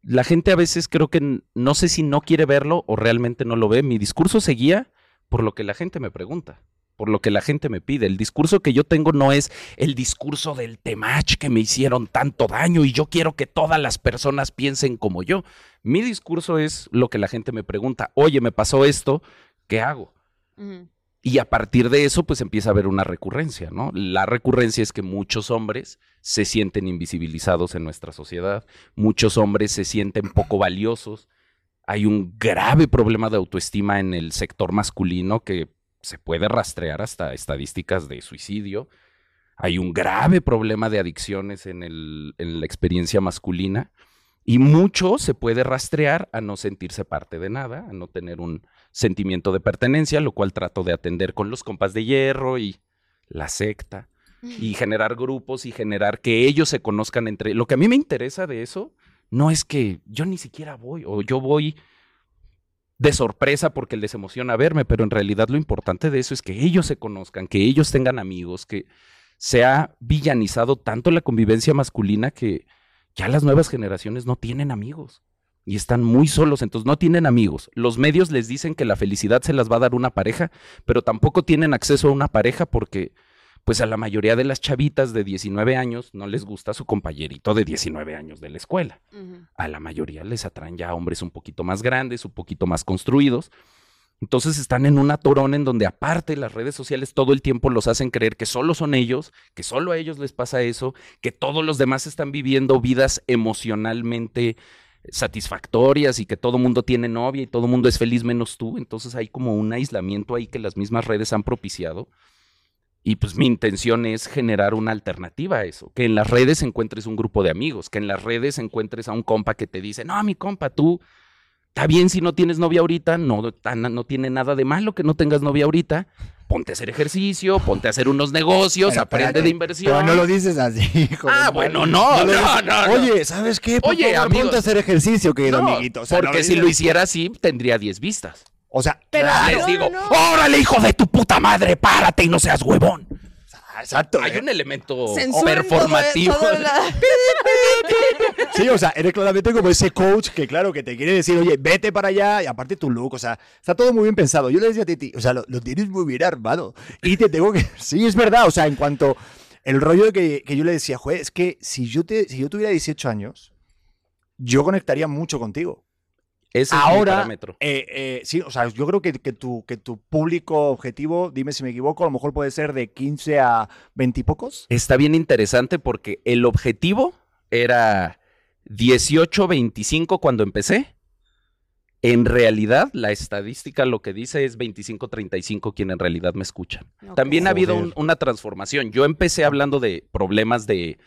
La 0.00 0.24
gente 0.24 0.52
a 0.52 0.56
veces 0.56 0.88
creo 0.88 1.08
que 1.08 1.42
no 1.54 1.74
sé 1.74 1.90
si 1.90 2.02
no 2.02 2.22
quiere 2.22 2.46
verlo 2.46 2.82
o 2.86 2.96
realmente 2.96 3.44
no 3.44 3.56
lo 3.56 3.68
ve. 3.68 3.82
Mi 3.82 3.98
discurso 3.98 4.40
seguía 4.40 4.90
por 5.28 5.42
lo 5.42 5.54
que 5.54 5.64
la 5.64 5.74
gente 5.74 6.00
me 6.00 6.10
pregunta, 6.10 6.62
por 6.96 7.10
lo 7.10 7.20
que 7.20 7.30
la 7.30 7.42
gente 7.42 7.68
me 7.68 7.82
pide. 7.82 8.06
El 8.06 8.16
discurso 8.16 8.60
que 8.60 8.72
yo 8.72 8.84
tengo 8.84 9.12
no 9.12 9.32
es 9.32 9.52
el 9.76 9.94
discurso 9.94 10.54
del 10.54 10.78
temach 10.78 11.34
que 11.34 11.50
me 11.50 11.60
hicieron 11.60 12.06
tanto 12.06 12.46
daño 12.46 12.86
y 12.86 12.92
yo 12.92 13.04
quiero 13.10 13.36
que 13.36 13.46
todas 13.46 13.78
las 13.78 13.98
personas 13.98 14.50
piensen 14.50 14.96
como 14.96 15.22
yo. 15.22 15.44
Mi 15.82 16.00
discurso 16.00 16.56
es 16.56 16.88
lo 16.90 17.10
que 17.10 17.18
la 17.18 17.28
gente 17.28 17.52
me 17.52 17.64
pregunta. 17.64 18.12
Oye, 18.14 18.40
me 18.40 18.50
pasó 18.50 18.86
esto, 18.86 19.22
¿qué 19.66 19.82
hago? 19.82 20.14
Ujú. 20.56 20.88
Y 21.24 21.38
a 21.38 21.48
partir 21.48 21.88
de 21.88 22.04
eso, 22.04 22.24
pues 22.24 22.40
empieza 22.40 22.70
a 22.70 22.72
haber 22.72 22.88
una 22.88 23.04
recurrencia, 23.04 23.70
¿no? 23.70 23.92
La 23.94 24.26
recurrencia 24.26 24.82
es 24.82 24.92
que 24.92 25.02
muchos 25.02 25.52
hombres 25.52 26.00
se 26.20 26.44
sienten 26.44 26.88
invisibilizados 26.88 27.76
en 27.76 27.84
nuestra 27.84 28.10
sociedad, 28.12 28.66
muchos 28.96 29.36
hombres 29.36 29.70
se 29.70 29.84
sienten 29.84 30.30
poco 30.30 30.58
valiosos, 30.58 31.28
hay 31.86 32.06
un 32.06 32.34
grave 32.38 32.88
problema 32.88 33.30
de 33.30 33.36
autoestima 33.36 34.00
en 34.00 34.14
el 34.14 34.32
sector 34.32 34.72
masculino 34.72 35.44
que 35.44 35.68
se 36.00 36.18
puede 36.18 36.48
rastrear 36.48 37.02
hasta 37.02 37.32
estadísticas 37.34 38.08
de 38.08 38.20
suicidio, 38.20 38.88
hay 39.56 39.78
un 39.78 39.92
grave 39.92 40.40
problema 40.40 40.90
de 40.90 40.98
adicciones 40.98 41.66
en, 41.66 41.84
el- 41.84 42.34
en 42.38 42.58
la 42.58 42.66
experiencia 42.66 43.20
masculina 43.20 43.92
y 44.44 44.58
mucho 44.58 45.18
se 45.18 45.34
puede 45.34 45.62
rastrear 45.62 46.28
a 46.32 46.40
no 46.40 46.56
sentirse 46.56 47.04
parte 47.04 47.38
de 47.38 47.48
nada, 47.50 47.86
a 47.88 47.92
no 47.92 48.08
tener 48.08 48.40
un 48.40 48.66
sentimiento 48.92 49.52
de 49.52 49.60
pertenencia, 49.60 50.20
lo 50.20 50.32
cual 50.32 50.52
trato 50.52 50.84
de 50.84 50.92
atender 50.92 51.34
con 51.34 51.50
los 51.50 51.64
compas 51.64 51.94
de 51.94 52.04
hierro 52.04 52.58
y 52.58 52.76
la 53.28 53.48
secta 53.48 54.08
y 54.42 54.74
generar 54.74 55.14
grupos 55.14 55.66
y 55.66 55.72
generar 55.72 56.20
que 56.20 56.46
ellos 56.46 56.68
se 56.68 56.80
conozcan 56.80 57.28
entre... 57.28 57.54
Lo 57.54 57.66
que 57.66 57.74
a 57.74 57.76
mí 57.76 57.88
me 57.88 57.94
interesa 57.94 58.46
de 58.46 58.62
eso 58.62 58.92
no 59.30 59.50
es 59.50 59.64
que 59.64 60.00
yo 60.04 60.26
ni 60.26 60.36
siquiera 60.36 60.76
voy 60.76 61.04
o 61.06 61.22
yo 61.22 61.40
voy 61.40 61.76
de 62.98 63.12
sorpresa 63.12 63.72
porque 63.72 63.96
les 63.96 64.14
emociona 64.14 64.56
verme, 64.56 64.84
pero 64.84 65.04
en 65.04 65.10
realidad 65.10 65.48
lo 65.48 65.56
importante 65.56 66.10
de 66.10 66.18
eso 66.18 66.34
es 66.34 66.42
que 66.42 66.60
ellos 66.60 66.86
se 66.86 66.96
conozcan, 66.96 67.46
que 67.46 67.58
ellos 67.58 67.90
tengan 67.90 68.18
amigos, 68.18 68.66
que 68.66 68.86
se 69.38 69.64
ha 69.64 69.94
villanizado 70.00 70.76
tanto 70.76 71.10
la 71.10 71.20
convivencia 71.20 71.72
masculina 71.72 72.30
que 72.30 72.66
ya 73.14 73.28
las 73.28 73.44
nuevas 73.44 73.68
generaciones 73.68 74.26
no 74.26 74.36
tienen 74.36 74.70
amigos 74.70 75.22
y 75.64 75.76
están 75.76 76.02
muy 76.02 76.26
solos, 76.26 76.62
entonces 76.62 76.86
no 76.86 76.96
tienen 76.96 77.26
amigos. 77.26 77.70
Los 77.74 77.98
medios 77.98 78.30
les 78.30 78.48
dicen 78.48 78.74
que 78.74 78.84
la 78.84 78.96
felicidad 78.96 79.42
se 79.42 79.52
las 79.52 79.70
va 79.70 79.76
a 79.76 79.80
dar 79.80 79.94
una 79.94 80.10
pareja, 80.10 80.50
pero 80.84 81.02
tampoco 81.02 81.44
tienen 81.44 81.74
acceso 81.74 82.08
a 82.08 82.12
una 82.12 82.28
pareja 82.28 82.66
porque 82.66 83.12
pues 83.64 83.80
a 83.80 83.86
la 83.86 83.96
mayoría 83.96 84.34
de 84.34 84.44
las 84.44 84.60
chavitas 84.60 85.12
de 85.12 85.22
19 85.22 85.76
años 85.76 86.10
no 86.14 86.26
les 86.26 86.44
gusta 86.44 86.74
su 86.74 86.84
compañerito 86.84 87.54
de 87.54 87.64
19 87.64 88.16
años 88.16 88.40
de 88.40 88.50
la 88.50 88.56
escuela. 88.56 89.00
A 89.56 89.68
la 89.68 89.78
mayoría 89.78 90.24
les 90.24 90.44
atraen 90.44 90.76
ya 90.76 90.94
hombres 90.94 91.22
un 91.22 91.30
poquito 91.30 91.62
más 91.62 91.80
grandes, 91.82 92.24
un 92.24 92.32
poquito 92.32 92.66
más 92.66 92.82
construidos. 92.82 93.52
Entonces 94.20 94.58
están 94.58 94.86
en 94.86 94.98
una 94.98 95.16
torona 95.16 95.56
en 95.56 95.64
donde 95.64 95.86
aparte 95.86 96.36
las 96.36 96.54
redes 96.54 96.74
sociales 96.74 97.14
todo 97.14 97.32
el 97.32 97.42
tiempo 97.42 97.70
los 97.70 97.86
hacen 97.86 98.10
creer 98.10 98.36
que 98.36 98.46
solo 98.46 98.74
son 98.74 98.94
ellos, 98.94 99.32
que 99.54 99.62
solo 99.62 99.92
a 99.92 99.96
ellos 99.96 100.18
les 100.18 100.32
pasa 100.32 100.62
eso, 100.62 100.94
que 101.20 101.32
todos 101.32 101.64
los 101.64 101.78
demás 101.78 102.06
están 102.06 102.32
viviendo 102.32 102.80
vidas 102.80 103.22
emocionalmente 103.26 104.56
satisfactorias 105.10 106.18
y 106.18 106.26
que 106.26 106.36
todo 106.36 106.58
mundo 106.58 106.82
tiene 106.82 107.08
novia 107.08 107.42
y 107.42 107.46
todo 107.46 107.66
mundo 107.66 107.88
es 107.88 107.98
feliz 107.98 108.24
menos 108.24 108.56
tú. 108.56 108.78
Entonces 108.78 109.14
hay 109.14 109.28
como 109.28 109.56
un 109.56 109.72
aislamiento 109.72 110.34
ahí 110.34 110.46
que 110.46 110.58
las 110.58 110.76
mismas 110.76 111.06
redes 111.06 111.32
han 111.32 111.42
propiciado. 111.42 112.08
Y 113.04 113.16
pues 113.16 113.36
mi 113.36 113.46
intención 113.46 114.06
es 114.06 114.28
generar 114.28 114.74
una 114.74 114.92
alternativa 114.92 115.58
a 115.58 115.64
eso, 115.64 115.90
que 115.92 116.04
en 116.04 116.14
las 116.14 116.30
redes 116.30 116.62
encuentres 116.62 117.06
un 117.06 117.16
grupo 117.16 117.42
de 117.42 117.50
amigos, 117.50 117.90
que 117.90 117.98
en 117.98 118.06
las 118.06 118.22
redes 118.22 118.58
encuentres 118.58 119.08
a 119.08 119.12
un 119.12 119.24
compa 119.24 119.54
que 119.54 119.66
te 119.66 119.80
dice, 119.80 120.04
no, 120.04 120.22
mi 120.22 120.36
compa, 120.36 120.70
tú, 120.70 121.00
está 121.74 121.86
bien 121.86 122.10
si 122.10 122.20
no 122.20 122.34
tienes 122.34 122.58
novia 122.58 122.80
ahorita, 122.80 123.16
no, 123.16 123.42
no 123.64 124.04
tiene 124.04 124.28
nada 124.28 124.54
de 124.54 124.64
malo 124.64 124.94
que 124.94 125.02
no 125.02 125.14
tengas 125.14 125.40
novia 125.40 125.64
ahorita, 125.64 126.06
ponte 126.46 126.72
a 126.72 126.74
hacer 126.74 126.90
ejercicio, 126.90 127.58
ponte 127.60 127.86
a 127.86 127.90
hacer 127.90 128.08
unos 128.08 128.30
negocios, 128.30 128.98
aprende 128.98 129.40
de 129.40 129.48
inversión. 129.48 129.94
Pero 129.94 130.06
no 130.06 130.14
lo 130.14 130.26
dices 130.26 130.58
así, 130.58 130.82
hijo. 131.10 131.28
Ah, 131.30 131.50
bueno, 131.50 131.86
no, 131.86 132.26
no, 132.26 132.60
no, 132.60 132.92
Oye, 132.92 133.24
¿sabes 133.24 133.58
qué? 133.58 133.80
Oye, 133.84 134.14
ponte 134.30 134.56
a 134.56 134.58
hacer 134.58 134.76
ejercicio, 134.76 135.32
querido 135.32 135.58
amiguito. 135.66 136.02
porque 136.10 136.44
si 136.44 136.56
lo 136.56 136.68
hiciera 136.68 137.02
así, 137.02 137.32
tendría 137.40 137.78
10 137.78 138.00
vistas. 138.00 138.44
O 138.68 138.82
sea, 138.82 139.00
Pero 139.08 139.28
les 139.48 139.64
digo, 139.64 139.88
órale, 140.10 140.58
hijo 140.58 140.78
de 140.80 140.92
tu 140.92 141.06
puta 141.06 141.40
madre, 141.40 141.76
párate 141.76 142.24
y 142.24 142.28
no 142.28 142.38
seas 142.38 142.60
huevón. 142.60 143.06
Exacto. 143.80 144.20
Hay 144.20 144.32
¿eh? 144.32 144.38
un 144.40 144.48
elemento 144.48 145.14
Censuren 145.14 145.54
performativo. 145.56 146.34
todo- 146.34 146.50
todo 146.50 146.58
la- 146.58 146.82
Sí, 148.54 148.68
o 148.68 148.76
sea, 148.76 148.92
eres 148.94 149.12
claramente 149.12 149.52
como 149.52 149.68
ese 149.68 149.90
coach 149.90 150.28
que, 150.30 150.46
claro, 150.46 150.72
que 150.72 150.82
te 150.82 150.96
quiere 150.96 151.12
decir, 151.12 151.38
oye, 151.38 151.56
vete 151.58 151.90
para 151.92 152.08
allá 152.08 152.42
y 152.42 152.46
aparte 152.46 152.76
tu 152.76 152.90
look, 152.90 153.14
o 153.14 153.18
sea, 153.18 153.38
está 153.56 153.74
todo 153.74 153.92
muy 153.92 154.04
bien 154.04 154.14
pensado. 154.14 154.50
Yo 154.50 154.60
le 154.60 154.68
decía 154.68 154.82
a 154.82 154.86
Titi, 154.86 155.12
o 155.16 155.20
sea, 155.20 155.32
lo, 155.32 155.44
lo 155.48 155.60
tienes 155.60 155.88
muy 155.88 156.04
bien 156.04 156.22
armado. 156.22 156.74
Y 157.02 157.16
te 157.16 157.28
tengo 157.28 157.52
que. 157.52 157.64
Sí, 157.78 158.04
es 158.06 158.14
verdad, 158.14 158.46
o 158.46 158.50
sea, 158.50 158.66
en 158.66 158.76
cuanto. 158.76 159.16
El 159.64 159.80
rollo 159.80 160.06
de 160.06 160.12
que, 160.12 160.42
que 160.44 160.56
yo 160.56 160.64
le 160.64 160.72
decía, 160.72 160.98
juez, 160.98 161.20
es 161.20 161.30
que 161.30 161.56
si 161.60 161.86
yo, 161.86 162.04
te, 162.04 162.28
si 162.28 162.38
yo 162.38 162.48
tuviera 162.50 162.70
18 162.72 163.08
años, 163.08 163.52
yo 164.36 164.64
conectaría 164.64 165.06
mucho 165.06 165.38
contigo. 165.38 165.84
Ese 166.54 166.74
es 166.76 166.82
mi 166.82 166.90
Ahora, 166.96 167.12
parámetro. 167.16 167.56
eh, 167.60 167.86
eh, 167.88 168.20
sí, 168.24 168.40
o 168.42 168.50
sea, 168.50 168.68
yo 168.68 168.86
creo 168.86 169.00
que, 169.00 169.12
que, 169.14 169.32
tu, 169.32 169.64
que 169.66 169.76
tu 169.78 169.98
público 169.98 170.68
objetivo, 170.70 171.30
dime 171.30 171.52
si 171.52 171.62
me 171.62 171.70
equivoco, 171.70 172.04
a 172.04 172.06
lo 172.06 172.10
mejor 172.10 172.32
puede 172.34 172.50
ser 172.50 172.72
de 172.74 172.90
15 172.92 173.40
a 173.40 173.68
20 173.94 174.20
y 174.20 174.22
pocos. 174.22 174.66
Está 174.68 174.96
bien 174.98 175.14
interesante 175.14 175.78
porque 175.78 176.20
el 176.26 176.44
objetivo 176.44 177.14
era 177.50 178.18
18-25 178.66 180.20
cuando 180.20 180.42
empecé. 180.42 180.94
En 182.04 182.24
realidad, 182.24 182.88
la 182.92 183.12
estadística 183.12 183.84
lo 183.86 184.02
que 184.02 184.12
dice 184.12 184.44
es 184.44 184.58
25-35 184.58 185.72
quien 185.72 185.92
en 185.92 185.98
realidad 186.00 186.34
me 186.34 186.42
escuchan. 186.42 186.90
Ok. 187.08 187.14
También 187.14 187.46
ha 187.46 187.50
habido 187.50 187.76
un- 187.76 187.92
una 187.94 188.16
transformación. 188.16 188.90
Yo 188.90 189.04
empecé 189.04 189.44
hablando 189.44 189.78
de 189.78 190.04
problemas 190.10 190.66
de 190.66 190.98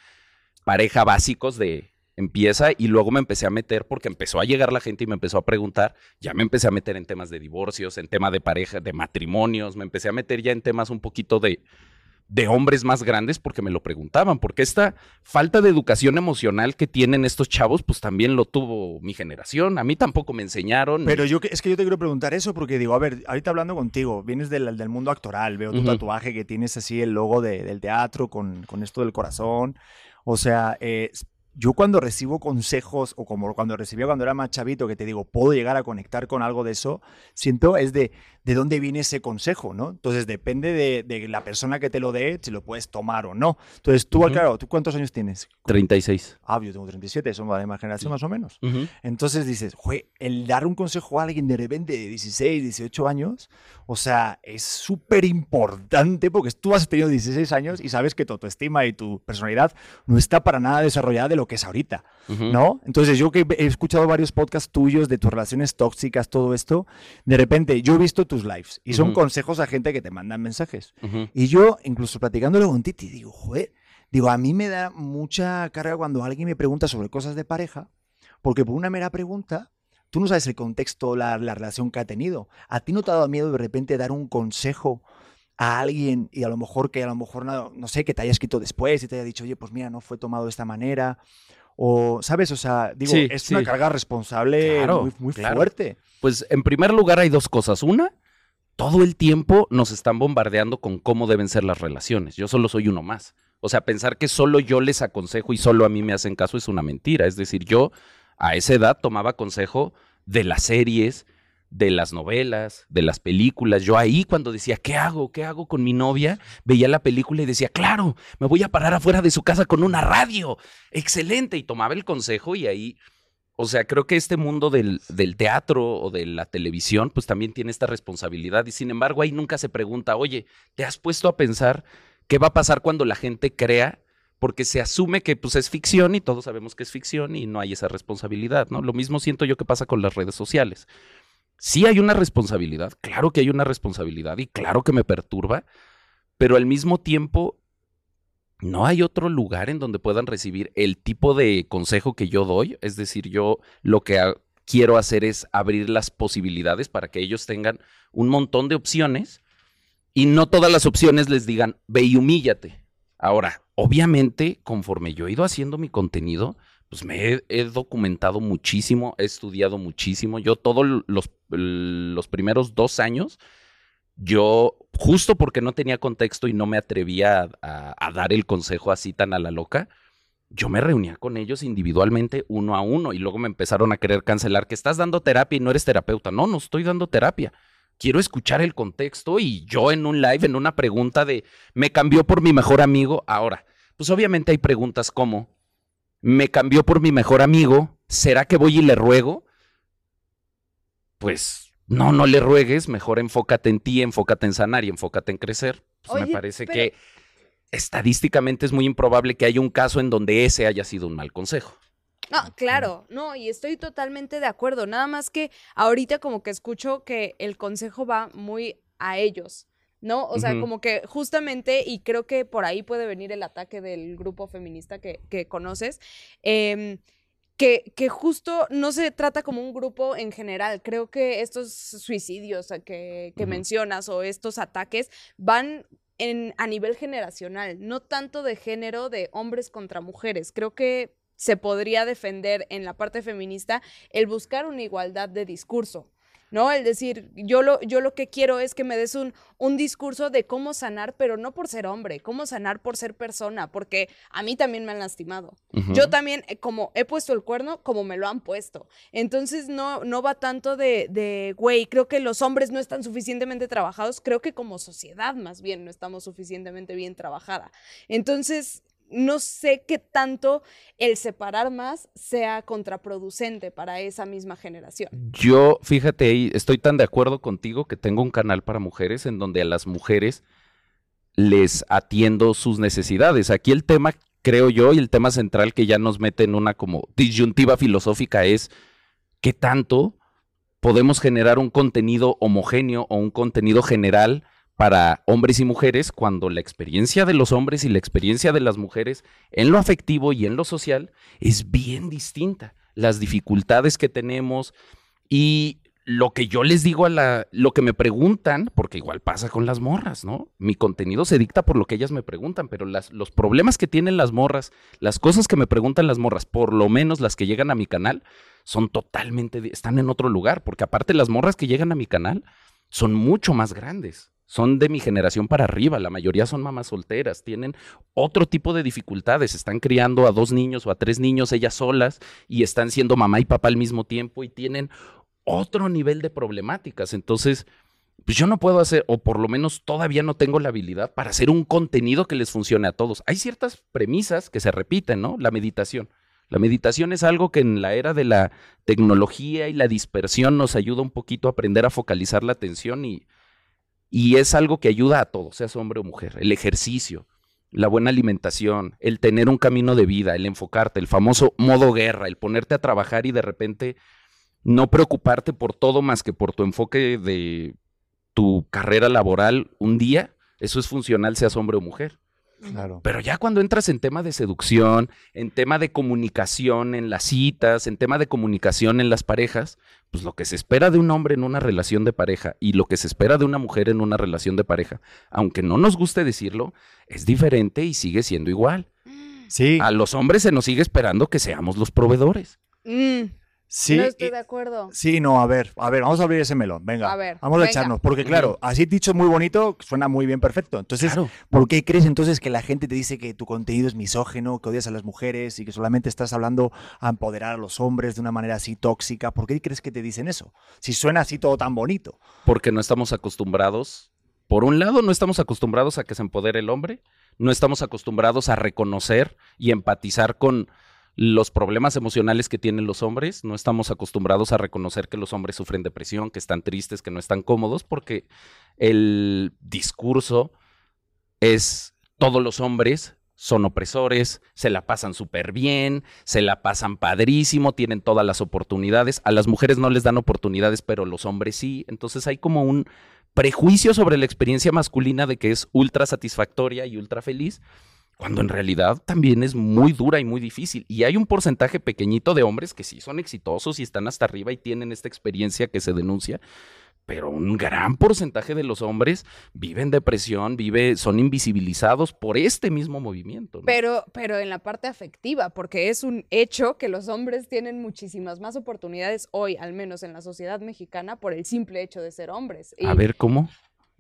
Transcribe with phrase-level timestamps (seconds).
[0.64, 4.80] pareja básicos de empieza y luego me empecé a meter porque empezó a llegar la
[4.80, 7.98] gente y me empezó a preguntar, ya me empecé a meter en temas de divorcios,
[7.98, 11.40] en tema de pareja, de matrimonios, me empecé a meter ya en temas un poquito
[11.40, 11.60] de
[12.28, 16.88] de hombres más grandes porque me lo preguntaban, porque esta falta de educación emocional que
[16.88, 21.06] tienen estos chavos, pues también lo tuvo mi generación, a mí tampoco me enseñaron.
[21.06, 23.76] Pero yo es que yo te quiero preguntar eso porque digo, a ver, ahorita hablando
[23.76, 25.86] contigo, vienes del, del mundo actoral, veo tu Ujú.
[25.86, 29.78] tatuaje que tienes así el logo de- del teatro con, con esto del corazón.
[30.24, 31.12] O sea, eh,
[31.56, 35.24] yo cuando recibo consejos o como cuando recibía cuando era más chavito que te digo,
[35.24, 37.02] puedo llegar a conectar con algo de eso,
[37.34, 38.12] siento es de
[38.46, 39.90] de dónde viene ese consejo, ¿no?
[39.90, 43.34] Entonces depende de, de la persona que te lo dé, si lo puedes tomar o
[43.34, 43.58] no.
[43.78, 44.32] Entonces tú, Ujú.
[44.32, 45.50] claro, ¿tú cuántos años tienes?
[45.66, 46.38] 36.
[46.46, 48.14] Ah, yo tengo 37, somos de la misma generación Sí.
[48.14, 48.60] más o menos.
[48.62, 48.88] Ujú.
[49.04, 53.50] Entonces dices, "Jue, el dar un consejo a alguien de repente de 16, 18 años,
[53.88, 58.34] o sea, es súper importante porque tú has tenido 16 años y sabes que tu
[58.34, 59.74] autoestima y tu personalidad
[60.06, 62.04] no está para nada desarrollada de lo que es ahorita.
[62.28, 62.82] ¿no?
[62.86, 66.88] Entonces yo que he escuchado varios podcasts tuyos de tus relaciones tóxicas, todo esto,
[67.24, 70.42] de repente yo he visto tus lives y son consejos a gente que te mandan
[70.42, 70.94] mensajes.
[71.34, 73.74] Y yo, incluso platicándolo con Titi, digo, joder,
[74.12, 77.90] digo, a mí me da mucha carga cuando alguien me pregunta sobre cosas de pareja,
[78.42, 79.72] porque por una mera pregunta,
[80.10, 82.48] tú no sabes el contexto, la, la relación que ha tenido.
[82.70, 85.02] ¿A ti no te ha dado miedo de repente dar un consejo
[85.58, 88.22] a alguien y a lo mejor que a lo mejor, no, no sé, que te
[88.22, 90.66] haya escrito después y te haya dicho, oye, pues mira, no fue tomado de esta
[90.66, 91.18] manera?
[91.78, 92.52] O, ¿sabes?
[92.52, 93.54] O sea, digo, Sí, es sí.
[93.54, 95.56] una carga responsable Claro, muy, muy claro.
[95.58, 95.98] fuerte.
[96.22, 97.84] Pues en primer lugar hay dos cosas.
[97.84, 98.14] Una,
[98.76, 102.36] todo el tiempo nos están bombardeando con cómo deben ser las relaciones.
[102.36, 103.36] Yo solo soy uno más.
[103.60, 106.58] O sea, pensar que solo yo les aconsejo y solo a mí me hacen caso
[106.58, 107.26] es una mentira.
[107.26, 107.92] Es decir, yo
[108.38, 109.94] a esa edad tomaba consejo
[110.26, 111.26] de las series,
[111.70, 113.84] de las novelas, de las películas.
[113.84, 115.32] Yo ahí cuando decía, ¿qué hago?
[115.32, 116.40] ¿Qué hago con mi novia?
[116.64, 119.84] Veía la película y decía, claro, me voy a parar afuera de su casa con
[119.84, 120.58] una radio.
[120.92, 121.58] Excelente.
[121.58, 122.98] Y tomaba el consejo y ahí
[123.58, 127.54] o sea, creo que este mundo del, del teatro o de la televisión, pues también
[127.54, 128.66] tiene esta responsabilidad.
[128.66, 130.46] Y sin embargo, ahí nunca se pregunta, oye,
[130.76, 131.86] ¿te has puesto a pensar
[132.28, 134.00] qué va a pasar cuando la gente crea?
[134.40, 137.62] Porque se asume que pues es ficción y todos sabemos que es ficción y no
[137.62, 138.82] hay esa responsabilidad, ¿no?
[138.82, 140.88] Lo mismo siento yo que pasa con las redes sociales.
[141.58, 145.64] Sí hay una responsabilidad, claro que hay una responsabilidad y claro que me perturba,
[146.38, 147.58] pero al mismo tiempo
[148.60, 152.78] no hay otro lugar en donde puedan recibir el tipo de consejo que yo doy.
[152.82, 154.34] Es decir, yo lo que
[154.66, 157.80] quiero hacer es abrir las posibilidades para que ellos tengan
[158.12, 159.42] un montón de opciones
[160.14, 162.82] y no todas las opciones les digan, ve y humíllate.
[163.18, 166.58] Ahora, obviamente, conforme yo he ido haciendo mi contenido,
[166.90, 170.40] pues me he, he documentado muchísimo, he estudiado muchísimo.
[170.40, 173.40] Yo todos los, los primeros dos años,
[174.16, 179.14] yo, justo porque no tenía contexto y no me atrevía a, dar el consejo así
[179.14, 179.90] tan a la loca,
[180.50, 184.24] yo me reunía con ellos individualmente uno a uno y luego me empezaron a querer
[184.24, 186.32] cancelar que estás dando terapia y no eres terapeuta.
[186.32, 187.52] No, no estoy dando terapia.
[187.98, 192.26] Quiero escuchar el contexto y yo en un live, en una pregunta de, me cambió
[192.26, 193.24] por mi mejor amigo.
[193.28, 193.66] Ahora,
[193.98, 195.50] pues obviamente hay preguntas como,
[196.22, 199.46] me cambió por mi mejor amigo, ¿será que voy y le ruego?
[201.18, 205.38] Pues no, no le ruegues, mejor enfócate en ti, enfócate en sanar y enfócate en
[205.38, 205.84] crecer.
[206.06, 206.94] Pues me parece pero- que
[207.72, 211.32] estadísticamente es muy improbable que haya un caso en donde ese haya sido un mal
[211.32, 211.78] consejo.
[212.32, 214.88] No, claro, no, y estoy totalmente de acuerdo.
[214.88, 219.68] Nada más que ahorita como que escucho que el consejo va muy a ellos,
[220.02, 220.28] ¿no?
[220.28, 224.18] O sea, como que justamente, y creo que por ahí puede venir el ataque del
[224.18, 226.00] grupo feminista que, que conoces,
[226.42, 226.98] em,
[227.58, 230.82] que, que justo no se trata como un grupo en general.
[230.82, 235.86] Creo que estos suicidios a que, mencionas o estos ataques van
[236.18, 240.52] en, a nivel generacional, no tanto de género de hombres contra mujeres.
[240.52, 246.10] Creo que se podría defender en la parte feminista el buscar una igualdad de discurso.
[246.56, 246.72] ¿No?
[246.72, 250.30] El decir, yo lo, yo lo que quiero es que me des un, un discurso
[250.30, 254.42] de cómo sanar, pero no por ser hombre, cómo sanar por ser persona, porque a
[254.42, 255.58] mí también me han lastimado.
[255.92, 258.88] Yo también, eh, como he puesto el cuerno, como me lo han puesto.
[259.12, 263.68] Entonces, no, no va tanto de, de, güey, creo que los hombres no están suficientemente
[263.68, 267.70] trabajados, creo que como sociedad más bien no estamos suficientemente bien trabajada.
[268.08, 270.64] Entonces, no sé qué tanto
[270.98, 275.10] el separar más sea contraproducente para esa misma generación.
[275.32, 279.62] Yo, fíjate, estoy tan de acuerdo contigo que tengo un canal para mujeres en donde
[279.62, 280.44] a las mujeres
[281.36, 283.50] les atiendo sus necesidades.
[283.50, 286.74] Aquí el tema, creo yo, y el tema central que ya nos mete en una
[286.74, 288.72] como disyuntiva filosófica es
[289.42, 290.18] qué tanto
[290.80, 294.44] podemos generar un contenido homogéneo o un contenido general
[294.76, 298.78] para hombres y mujeres cuando la experiencia de los hombres y la experiencia de las
[298.78, 302.76] mujeres en lo afectivo y en lo social es bien distinta.
[302.94, 304.74] Las dificultades que tenemos
[305.30, 309.50] y lo que yo les digo a la, lo que me preguntan, porque igual pasa
[309.50, 310.50] con las morras, ¿no?
[310.60, 314.16] Mi contenido se dicta por lo que ellas me preguntan, pero los problemas que tienen
[314.16, 317.72] las morras, las cosas que me preguntan las morras, por lo menos las que llegan
[317.72, 318.24] a mi canal,
[318.64, 322.44] son totalmente, están en otro lugar, porque aparte las morras que llegan a mi canal
[322.90, 324.32] son mucho más grandes.
[324.48, 327.76] Son de mi generación para arriba, la mayoría son mamás solteras, tienen
[328.14, 332.20] otro tipo de dificultades, están criando a dos niños o a tres niños ellas solas
[332.48, 334.92] y están siendo mamá y papá al mismo tiempo y tienen
[335.46, 337.16] otro nivel de problemáticas.
[337.16, 337.66] Entonces,
[338.24, 341.32] pues yo no puedo hacer, o por lo menos todavía no tengo la habilidad para
[341.32, 343.24] hacer un contenido que les funcione a todos.
[343.26, 345.38] Hay ciertas premisas que se repiten, ¿no?
[345.40, 346.10] La meditación.
[346.50, 348.52] La meditación es algo que en la era de la
[348.84, 353.26] tecnología y la dispersión nos ayuda un poquito a aprender a focalizar la atención y,
[354.10, 356.38] y es algo que ayuda a todos, seas hombre o mujer.
[356.40, 357.28] El ejercicio,
[357.72, 362.28] la buena alimentación, el tener un camino de vida, el enfocarte, el famoso modo guerra,
[362.28, 363.96] el ponerte a trabajar y de repente
[364.64, 367.76] no preocuparte por todo más que por tu enfoque de
[368.34, 372.20] tu carrera laboral un día, eso es funcional, seas hombre o mujer.
[372.62, 373.02] Claro.
[373.04, 377.88] Pero ya cuando entras en tema de seducción, en tema de comunicación en las citas,
[377.88, 379.78] en tema de comunicación en las parejas,
[380.12, 382.86] pues lo que se espera de un hombre en una relación de pareja y lo
[382.86, 386.24] que se espera de una mujer en una relación de pareja, aunque no nos guste
[386.24, 386.74] decirlo,
[387.08, 388.88] es diferente y sigue siendo igual.
[389.48, 392.60] Sí, A los hombres se nos sigue esperando que seamos los proveedores.
[392.84, 393.26] Mm,
[393.78, 393.98] sí.
[393.98, 394.90] no estoy y- de acuerdo.
[394.94, 397.12] Sí, no, a ver, a ver, vamos a abrir ese melón, venga.
[397.12, 400.80] A ver, vamos a echarnos, porque claro, así dicho muy bonito, suena muy bien, perfecto.
[400.80, 401.30] Entonces, Claro.
[401.50, 404.70] ¿por qué crees entonces que la gente te dice que tu contenido es misógeno, que
[404.70, 408.22] odias a las mujeres y que solamente estás hablando a empoderar a los hombres de
[408.22, 409.32] una manera así tóxica?
[409.32, 410.54] ¿Por qué crees que te dicen eso?
[410.80, 412.18] Si suena así todo tan bonito.
[412.46, 414.12] porque no estamos acostumbrados,
[414.48, 417.02] por un lado, no estamos acostumbrados a que se empodere el hombre,
[417.38, 420.70] no estamos acostumbrados a reconocer y empatizar con
[421.16, 425.56] los problemas emocionales que tienen los hombres, no estamos acostumbrados a reconocer que los hombres
[425.56, 428.28] sufren depresión, que están tristes, que no están cómodos, porque
[428.78, 430.52] el discurso
[431.40, 437.74] es todos los hombres son opresores, se la pasan súper bien, se la pasan padrísimo,
[437.74, 439.22] tienen todas las oportunidades.
[439.26, 441.86] A las mujeres no les dan oportunidades, pero los hombres sí.
[441.90, 442.86] Entonces hay como un
[443.34, 447.62] prejuicio sobre la experiencia masculina de que es ultra satisfactoria y ultra feliz,
[448.18, 450.86] cuando en realidad también es muy dura y muy difícil.
[450.88, 454.52] Y hay un porcentaje pequeñito de hombres que sí son exitosos y están hasta arriba
[454.52, 456.40] y tienen esta experiencia que se denuncia,
[457.06, 463.00] pero un gran porcentaje de los hombres viven depresión, vive, son invisibilizados por este mismo
[463.00, 463.60] movimiento.
[463.60, 463.66] ¿no?
[463.66, 468.40] Pero, pero en la parte afectiva, porque es un hecho que los hombres tienen muchísimas
[468.40, 472.32] más oportunidades hoy, al menos en la sociedad mexicana, por el simple hecho de ser
[472.32, 472.74] hombres.
[472.84, 473.50] A Y ver, ¿cómo?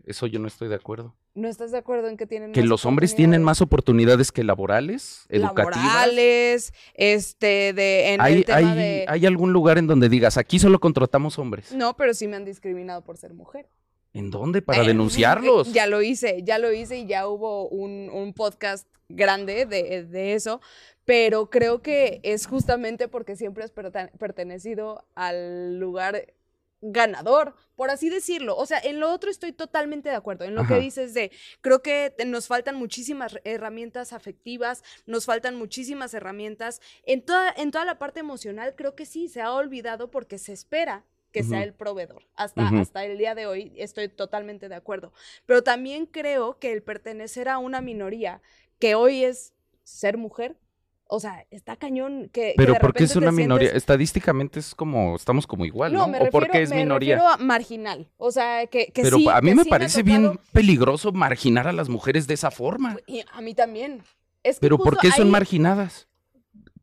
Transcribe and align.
Eso 0.06 0.28
yo 0.28 0.39
no 0.39 0.48
estoy 0.48 0.68
de 0.68 0.76
acuerdo. 0.76 1.15
¿No 1.34 1.48
estás 1.48 1.72
de 1.72 1.80
acuerdo 1.80 2.08
en 2.08 2.15
que 2.18 2.28
tienen 2.28 2.52
Que 2.52 2.62
más 2.62 2.70
los 2.70 2.86
hombres 2.86 3.15
tienen 3.15 3.44
más 3.44 3.60
oportunidades 3.62 4.32
que 4.32 4.44
laborales, 4.44 5.26
educativas. 5.30 5.76
laborales, 5.84 6.74
este, 6.94 7.74
de, 7.74 8.13
en 8.13 8.22
¿Hay, 8.22 8.34
el 8.36 8.46
tema 8.46 8.72
hay- 8.72 8.78
de... 8.78 9.06
hay 9.08 9.26
algún 9.26 9.52
lugar 9.52 9.78
en 9.80 9.88
donde 9.88 10.08
digas, 10.08 10.38
aquí 10.38 10.60
solo 10.60 10.80
contratamos 10.80 11.39
hombres? 11.39 11.72
No, 11.74 11.96
pero 11.98 12.13
sí 12.13 12.28
me 12.28 12.36
han 12.36 12.46
discriminado 12.46 13.04
por 13.04 13.18
ser 13.18 13.34
mujer. 13.34 13.68
¿En 14.13 14.32
dónde? 14.32 14.62
Para 14.62 14.84
Eh, 14.84 14.88
denunciarlos. 14.88 15.68
Ya 15.74 15.88
lo 15.88 16.02
hice, 16.02 16.41
ya 16.44 16.58
lo 16.60 16.72
hice 16.72 17.00
y 17.00 17.06
ya 17.08 17.28
hubo 17.28 17.68
un, 17.68 18.10
un 18.13 18.34
podcast 18.34 18.88
grande 19.10 19.65
de, 19.65 20.04
de 20.06 20.34
eso, 20.34 20.62
pero 21.04 21.50
creo 21.50 21.82
que 21.82 22.20
es 22.24 22.48
justamente 22.48 23.08
porque 23.08 23.36
siempre 23.36 23.63
has 23.63 23.72
pertenecido 23.72 25.06
al 25.15 25.80
lugar 25.80 26.34
ganador, 26.91 27.56
por 27.76 27.89
así 27.89 28.10
decirlo. 28.10 28.56
O 28.58 28.65
sea, 28.65 28.80
en 28.80 29.00
lo 29.00 29.12
otro 29.12 29.30
estoy 29.32 29.52
totalmente 29.52 30.10
de 30.10 30.15
acuerdo, 30.15 30.45
en 30.45 30.56
lo 30.56 30.62
Ajá. 30.62 30.76
que 30.76 30.82
dices 30.82 31.13
de, 31.13 31.32
creo 31.62 31.82
que 31.82 32.13
te- 32.15 32.26
nos 32.26 32.48
faltan 32.48 32.76
muchísimas 32.76 33.39
herramientas 33.43 34.13
afectivas, 34.13 34.84
nos 35.06 35.26
faltan 35.26 35.56
muchísimas 35.56 36.13
herramientas. 36.13 36.82
En 37.06 37.21
toda, 37.24 37.54
en 37.58 37.71
toda 37.71 37.86
la 37.86 37.98
parte 37.98 38.19
emocional 38.19 38.76
creo 38.76 38.95
que 38.95 39.06
sí, 39.06 39.28
se 39.28 39.41
ha 39.41 39.52
olvidado 39.54 40.12
porque 40.12 40.38
se 40.38 40.54
espera 40.54 41.04
que 41.32 41.43
sea 41.43 41.63
el 41.63 41.74
proveedor. 41.74 42.24
Hasta, 42.36 42.69
hasta 42.80 43.04
el 43.04 43.17
día 43.17 43.36
de 43.36 43.45
hoy 43.45 43.74
estoy 43.76 44.08
totalmente 44.08 44.69
de 44.69 44.76
acuerdo. 44.76 45.12
Pero 45.45 45.63
también 45.63 46.06
creo 46.06 46.60
que 46.60 46.71
el 46.71 46.82
pertenecer 46.82 47.50
a 47.50 47.58
una 47.58 47.82
minoría 47.82 48.41
que 48.80 48.95
hoy 48.95 49.26
es 49.26 49.54
ser 49.84 50.17
mujer, 50.17 50.56
o 51.08 51.20
sea, 51.20 51.46
está 51.52 51.76
cañón 51.76 52.30
que... 52.34 52.41
que 52.50 52.54
Pero 52.58 52.74
de 52.74 52.80
¿por 52.80 52.94
qué 52.94 53.04
es 53.04 53.15
una 53.15 53.32
minoría? 53.32 53.70
sientes- 53.70 53.78
Estadísticamente 53.84 54.60
es 54.60 54.74
como, 54.76 55.15
estamos 55.15 55.46
como 55.48 55.65
igual, 55.65 55.94
¿no? 55.94 56.00
No, 56.00 56.08
me 56.08 56.18
¿O 56.20 56.26
refiero, 56.26 56.48
qué 56.52 56.62
es 56.63 56.70
me 56.72 56.78
minoría? 56.78 57.15
refiero 57.15 57.34
a 57.34 57.38
marginal. 57.38 58.08
O 58.18 58.32
sea, 58.32 58.65
que, 58.68 58.88
que 58.91 59.02
Pero 59.04 59.18
sí, 59.18 59.28
a 59.30 59.39
mí 59.41 59.50
que 59.52 59.56
me 59.56 59.63
sí 59.63 59.70
parece 59.70 60.04
bien 60.04 60.39
peligroso 60.52 61.12
marginar 61.12 61.68
a 61.68 61.74
las 61.74 61.89
mujeres 61.89 62.28
de 62.28 62.34
esa 62.34 62.52
forma. 62.52 62.98
Y 63.08 63.24
a 63.32 63.41
mí 63.41 63.54
también. 63.54 64.02
Es 64.44 64.56
que 64.58 64.62
Pero 64.62 64.78
¿por 64.78 64.98
qué 64.98 65.12
son 65.12 65.26
ahí- 65.28 65.32
marginadas? 65.32 66.08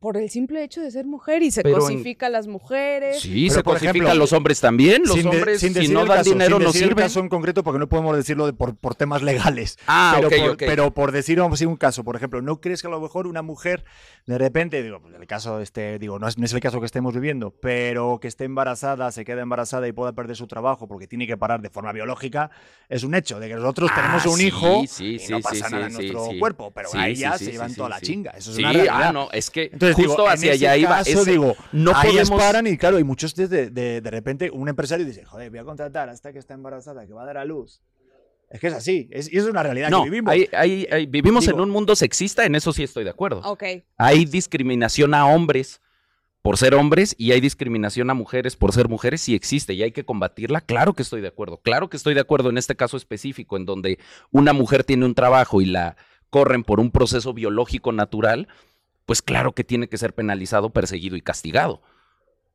Por 0.03 0.17
el 0.17 0.29
simple 0.29 0.61
hecho 0.65 0.81
de 0.81 0.91
ser 0.91 1.05
mujer 1.05 1.43
y 1.43 1.49
se 1.49 1.63
Pero 1.63 1.75
en- 1.77 1.81
cosifica 1.81 2.25
a 2.25 2.29
las 2.29 2.45
mujeres. 2.45 3.21
Sí, 3.21 3.43
Pero, 3.47 3.53
se 3.53 3.63
por 3.63 3.73
cosifican 3.75 3.95
ejemplo, 3.95 4.15
los 4.19 4.33
hombres 4.33 4.59
también. 4.59 5.01
Los 5.05 5.13
Sin 5.13 5.29
de- 5.29 5.37
hombres, 5.37 5.61
sin 5.61 5.73
si 5.73 5.87
no 5.87 5.99
dan 6.05 6.17
caso, 6.17 6.31
dinero, 6.31 6.57
sin 6.57 6.63
no 6.65 6.71
decir 6.73 6.87
sirven. 6.89 7.03
caso 7.05 7.19
en 7.21 7.29
concreto 7.29 7.63
porque 7.63 7.79
no 7.79 7.87
podemos 7.87 8.17
decirlo 8.17 8.45
de- 8.45 8.51
por, 8.51 8.75
por 8.75 8.95
temas 8.95 9.21
legales. 9.23 9.77
Ah, 9.87 10.15
pero, 10.17 10.27
ok, 10.27 10.33
por, 10.41 10.49
ok. 10.49 10.57
pero 10.65 10.93
por 10.93 11.11
decir 11.13 11.39
vamos 11.39 11.51
a 11.51 11.55
decir 11.55 11.67
un 11.69 11.77
caso, 11.77 12.03
por 12.03 12.17
ejemplo, 12.17 12.41
¿no 12.41 12.59
crees 12.59 12.81
que 12.81 12.87
a 12.89 12.91
lo 12.91 12.99
mejor 12.99 13.27
una 13.27 13.41
mujer 13.41 13.85
de 14.25 14.37
repente, 14.37 14.83
digo, 14.83 14.99
pues, 15.01 15.15
el 15.17 15.25
caso 15.25 15.61
este, 15.61 15.97
digo, 15.99 16.19
no 16.19 16.27
es, 16.27 16.37
no 16.37 16.43
es 16.43 16.51
el 16.51 16.59
caso 16.59 16.81
que 16.81 16.85
estemos 16.85 17.13
viviendo, 17.13 17.51
pero 17.61 18.19
que 18.21 18.27
esté 18.27 18.43
embarazada, 18.43 19.09
se 19.13 19.23
quede 19.23 19.39
embarazada 19.39 19.87
y 19.87 19.93
pueda 19.93 20.11
perder 20.11 20.35
su 20.35 20.47
trabajo 20.47 20.85
porque 20.85 21.07
tiene 21.07 21.27
que 21.27 21.37
parar 21.37 21.61
de 21.61 21.69
forma 21.69 21.93
biológica, 21.93 22.51
es 22.89 23.03
un 23.05 23.15
hecho 23.15 23.39
de 23.39 23.47
que 23.47 23.55
nosotros 23.55 23.89
Ah, 23.93 24.01
tenemos 24.01 24.25
un 24.25 24.37
sí, 24.37 24.47
hijo 24.47 24.83
sí, 24.85 25.05
y 25.15 25.19
sí, 25.19 25.31
no 25.31 25.39
pasa 25.39 25.67
sí, 25.67 25.73
nada 25.73 25.87
en 25.87 25.93
nuestro 25.93 26.25
sí. 26.25 26.39
cuerpo, 26.39 26.71
pero 26.71 26.89
Sí, 26.89 26.97
a 26.97 27.07
ellas 27.07 27.37
sí, 27.37 27.45
se 27.45 27.45
sí, 27.45 27.51
llevan 27.53 27.69
sí, 27.69 27.75
toda 27.77 27.87
sí, 27.87 27.93
la 27.93 27.99
sí. 27.99 28.05
chinga. 28.05 28.31
Eso 28.31 28.49
es 28.51 28.57
Sí, 28.57 28.63
una 28.63 28.73
realidad. 28.73 29.01
ah, 29.03 29.11
no, 29.13 29.29
es 29.31 29.49
que 29.49 29.63
Entonces, 29.71 29.92
justo 29.93 30.11
digo, 30.11 30.27
en 30.27 30.33
hacia 30.33 30.53
ese 30.53 30.67
allá 30.67 30.77
iba. 30.77 31.03
digo, 31.25 31.55
no 31.71 31.91
ahí 31.95 32.09
podemos... 32.11 32.39
paran 32.39 32.67
y 32.67 32.77
claro, 32.77 32.99
y 32.99 33.03
muchos 33.03 33.35
de, 33.35 33.47
de, 33.47 33.69
de, 34.01 34.11
repente 34.11 34.49
un 34.51 34.69
empresario 34.69 35.05
dice, 35.05 35.23
joder, 35.25 35.49
voy 35.49 35.59
a 35.59 35.63
contratar 35.63 36.09
hasta 36.09 36.31
que 36.33 36.39
está 36.39 36.53
embarazada, 36.53 37.05
que 37.07 37.13
va 37.13 37.23
a 37.23 37.25
dar 37.25 37.37
a 37.37 37.45
luz. 37.45 37.81
Es 38.49 38.59
que 38.59 38.67
es 38.67 38.73
así, 38.73 39.07
es, 39.11 39.29
es 39.33 39.45
una 39.45 39.63
realidad 39.63 39.89
No, 39.89 40.03
que 40.03 40.09
vivimos. 40.11 40.31
hay- 40.31 40.47
hay- 40.53 40.87
hay- 40.91 41.05
vivimos 41.07 41.45
en 41.47 41.53
Digo- 41.53 41.63
un 41.63 41.71
mundo 41.71 41.95
sexista, 41.95 42.45
en 42.45 42.53
eso 42.53 42.71
sí 42.71 42.83
estoy 42.83 43.03
de 43.03 43.09
acuerdo. 43.09 43.41
Ok. 43.45 43.63
Hay 43.97 44.25
discriminación 44.25 45.15
a 45.15 45.25
hombres 45.25 45.81
por 46.43 46.57
ser 46.57 46.75
hombres 46.75 47.15
y 47.17 47.31
hay 47.31 47.39
discriminación 47.41 48.09
a 48.11 48.13
mujeres 48.13 48.55
por 48.55 48.71
ser 48.73 48.89
mujeres, 48.89 49.21
sí 49.21 49.33
existe 49.33 49.73
y 49.73 49.81
hay 49.81 49.91
que 49.91 50.03
combatirla. 50.05 50.61
Claro 50.61 50.93
que 50.93 51.01
estoy 51.01 51.21
de 51.21 51.29
acuerdo. 51.29 51.61
Claro 51.63 51.89
que 51.89 51.97
estoy 51.97 52.13
de 52.13 52.19
acuerdo 52.19 52.49
en 52.49 52.57
este 52.59 52.75
caso 52.75 52.95
específico, 52.97 53.57
en 53.57 53.65
donde 53.65 53.97
una 54.29 54.53
mujer 54.53 54.83
tiene 54.83 55.05
un 55.05 55.15
trabajo 55.15 55.61
y 55.61 55.65
la 55.65 55.95
corren 56.29 56.63
por 56.63 56.79
un 56.79 56.91
proceso 56.91 57.33
biológico 57.33 57.91
natural, 57.91 58.47
pues 59.05 59.21
claro 59.21 59.53
que 59.53 59.63
tiene 59.63 59.87
que 59.89 59.97
ser 59.97 60.13
penalizado, 60.13 60.71
perseguido 60.71 61.15
y 61.15 61.21
castigado. 61.21 61.81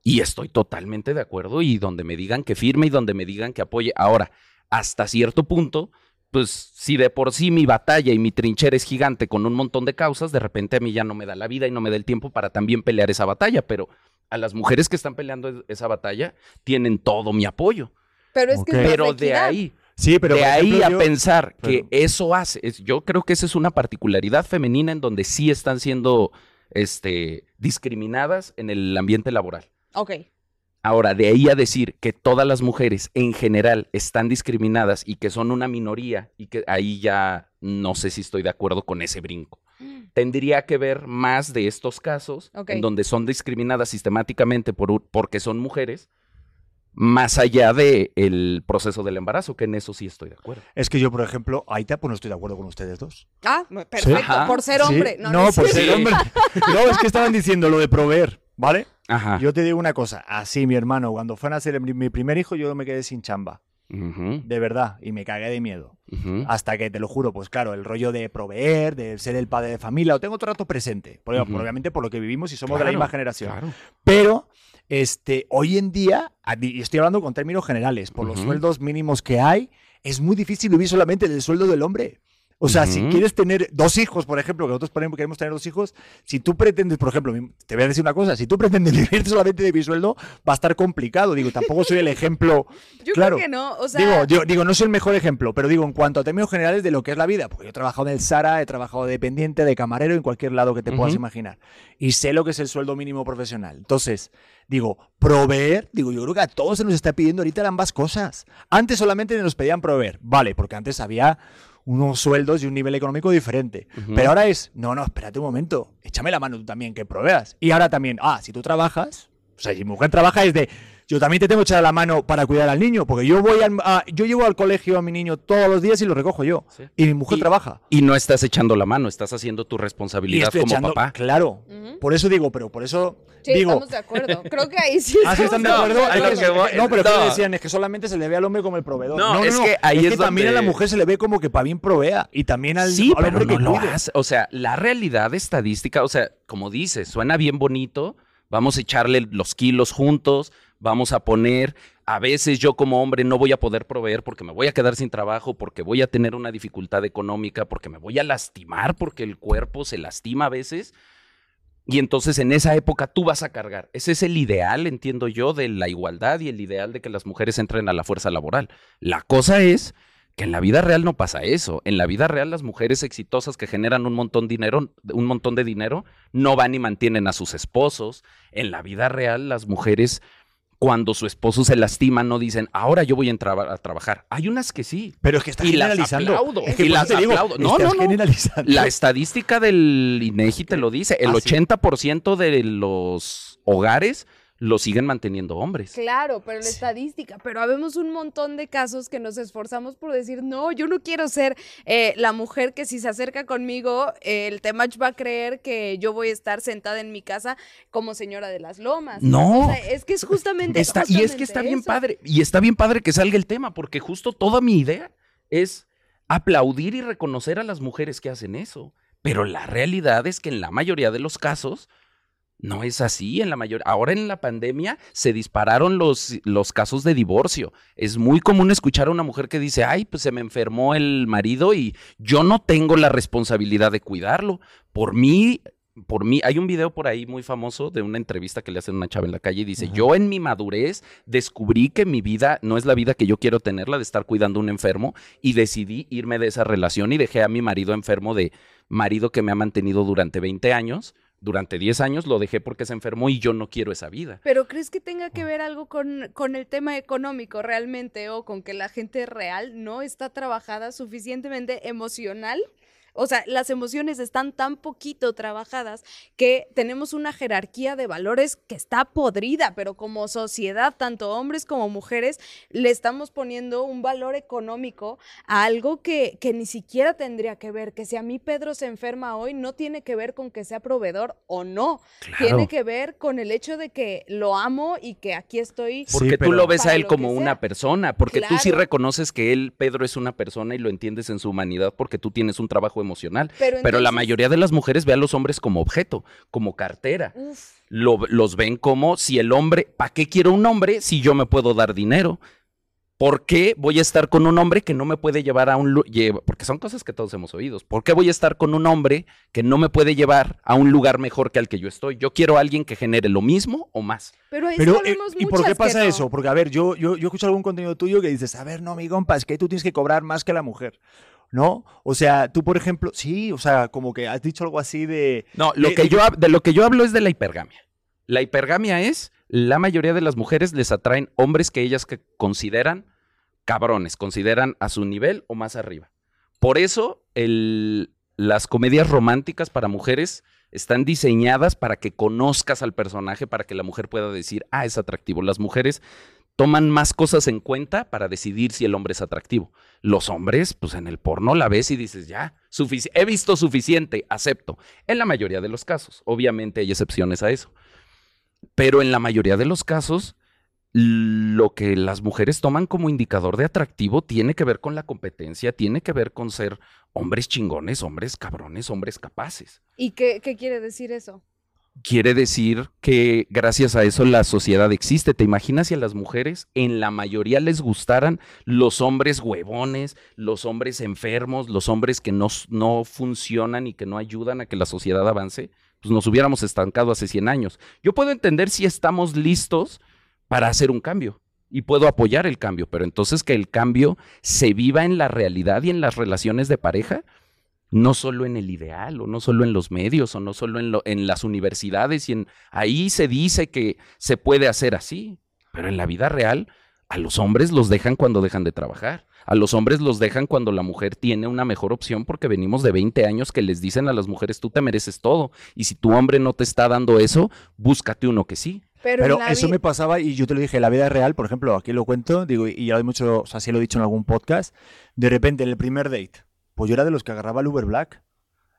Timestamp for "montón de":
9.55-9.95, 175.27-175.65, 198.13-198.67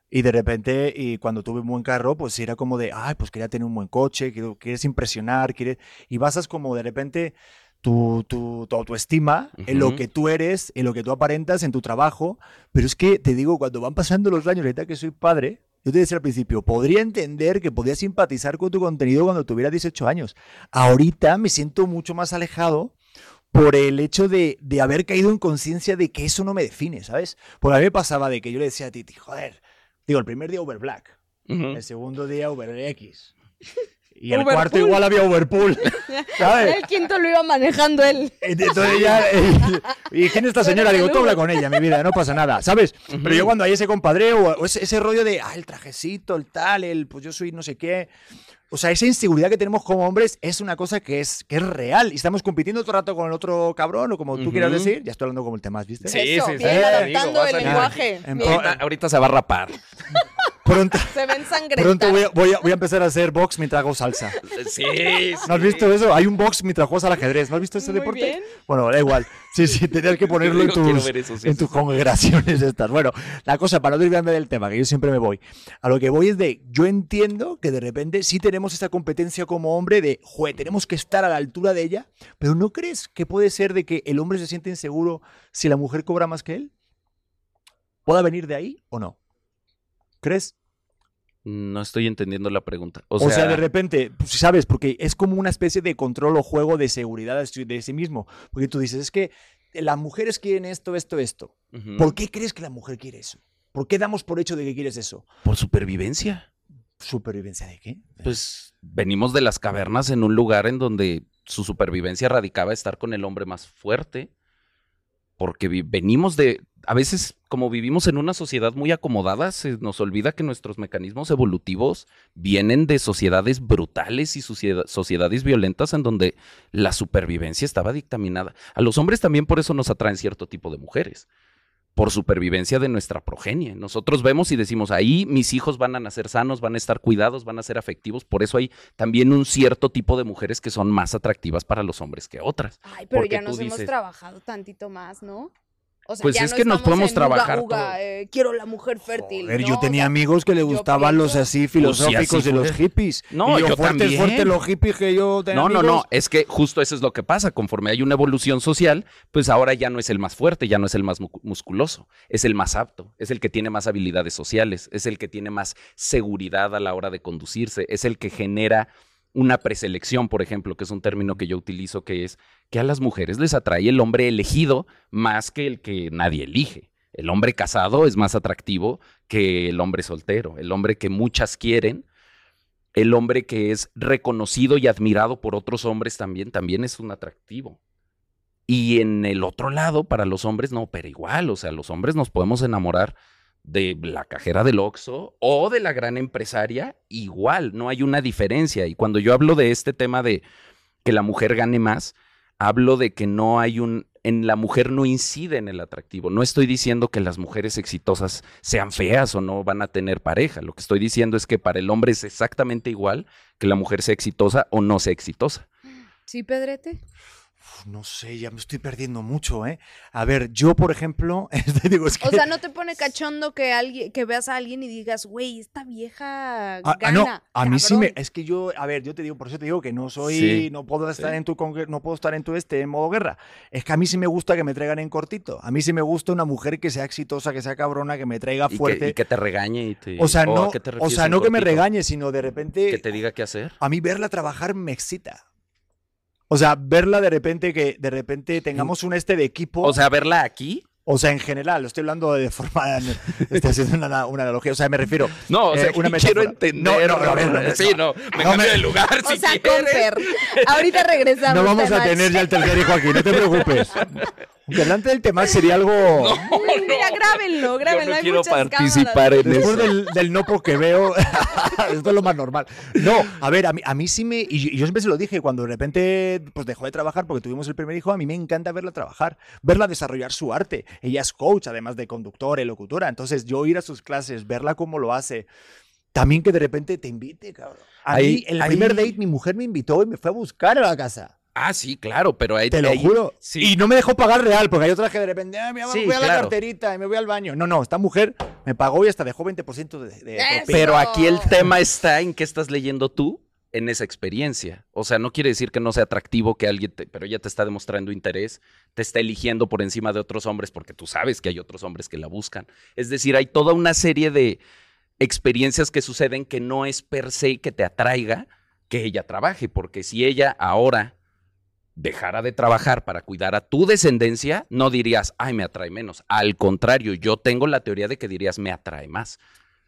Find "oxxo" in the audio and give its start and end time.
194.78-195.36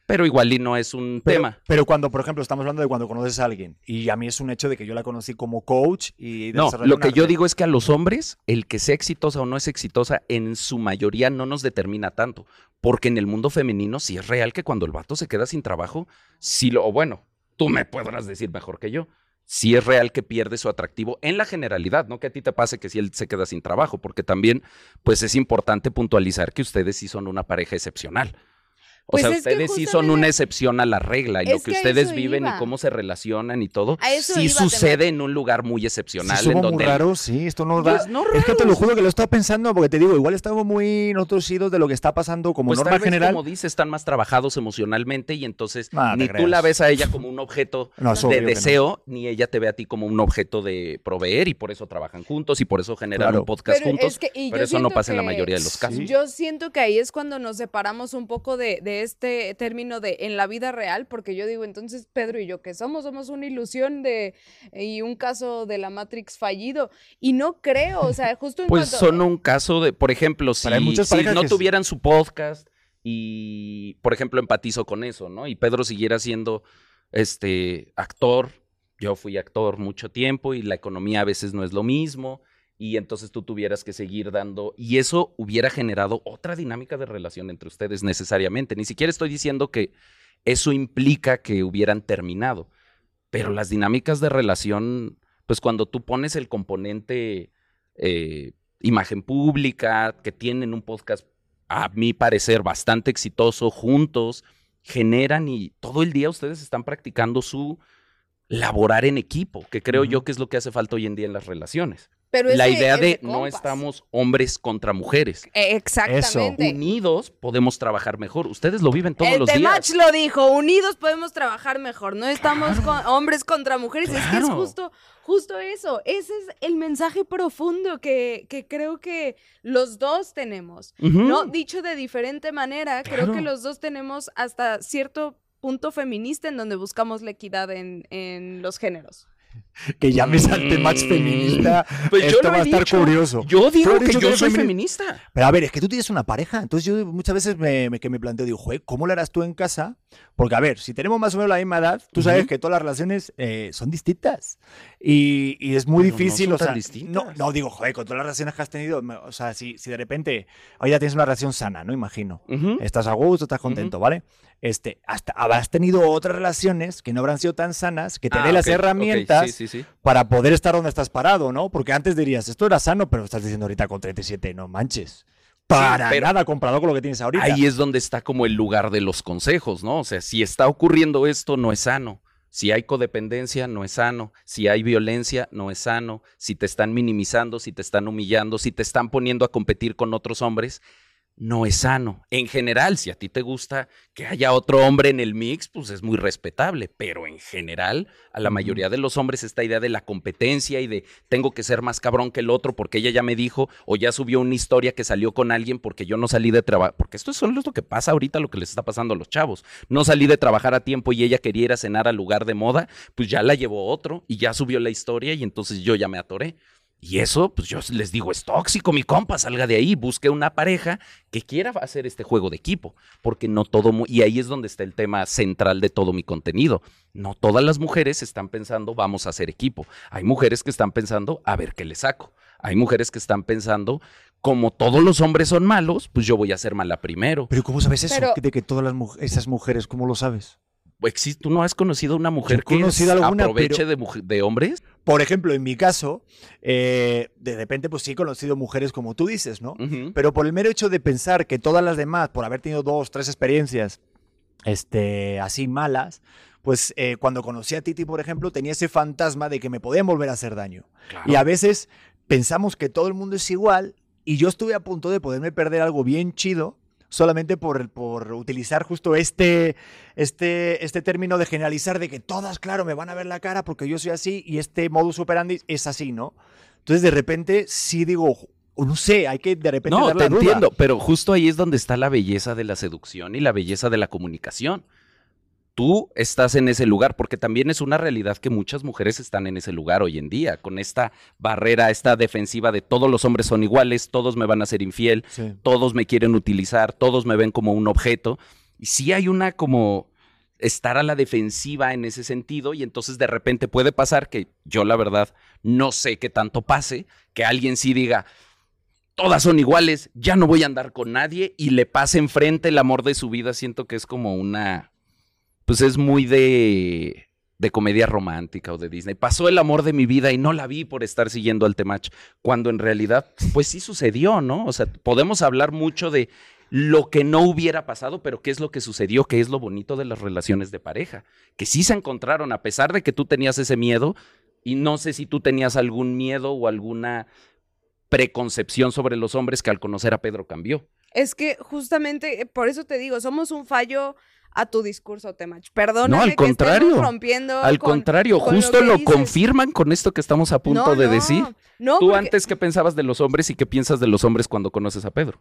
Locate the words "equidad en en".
137.33-138.63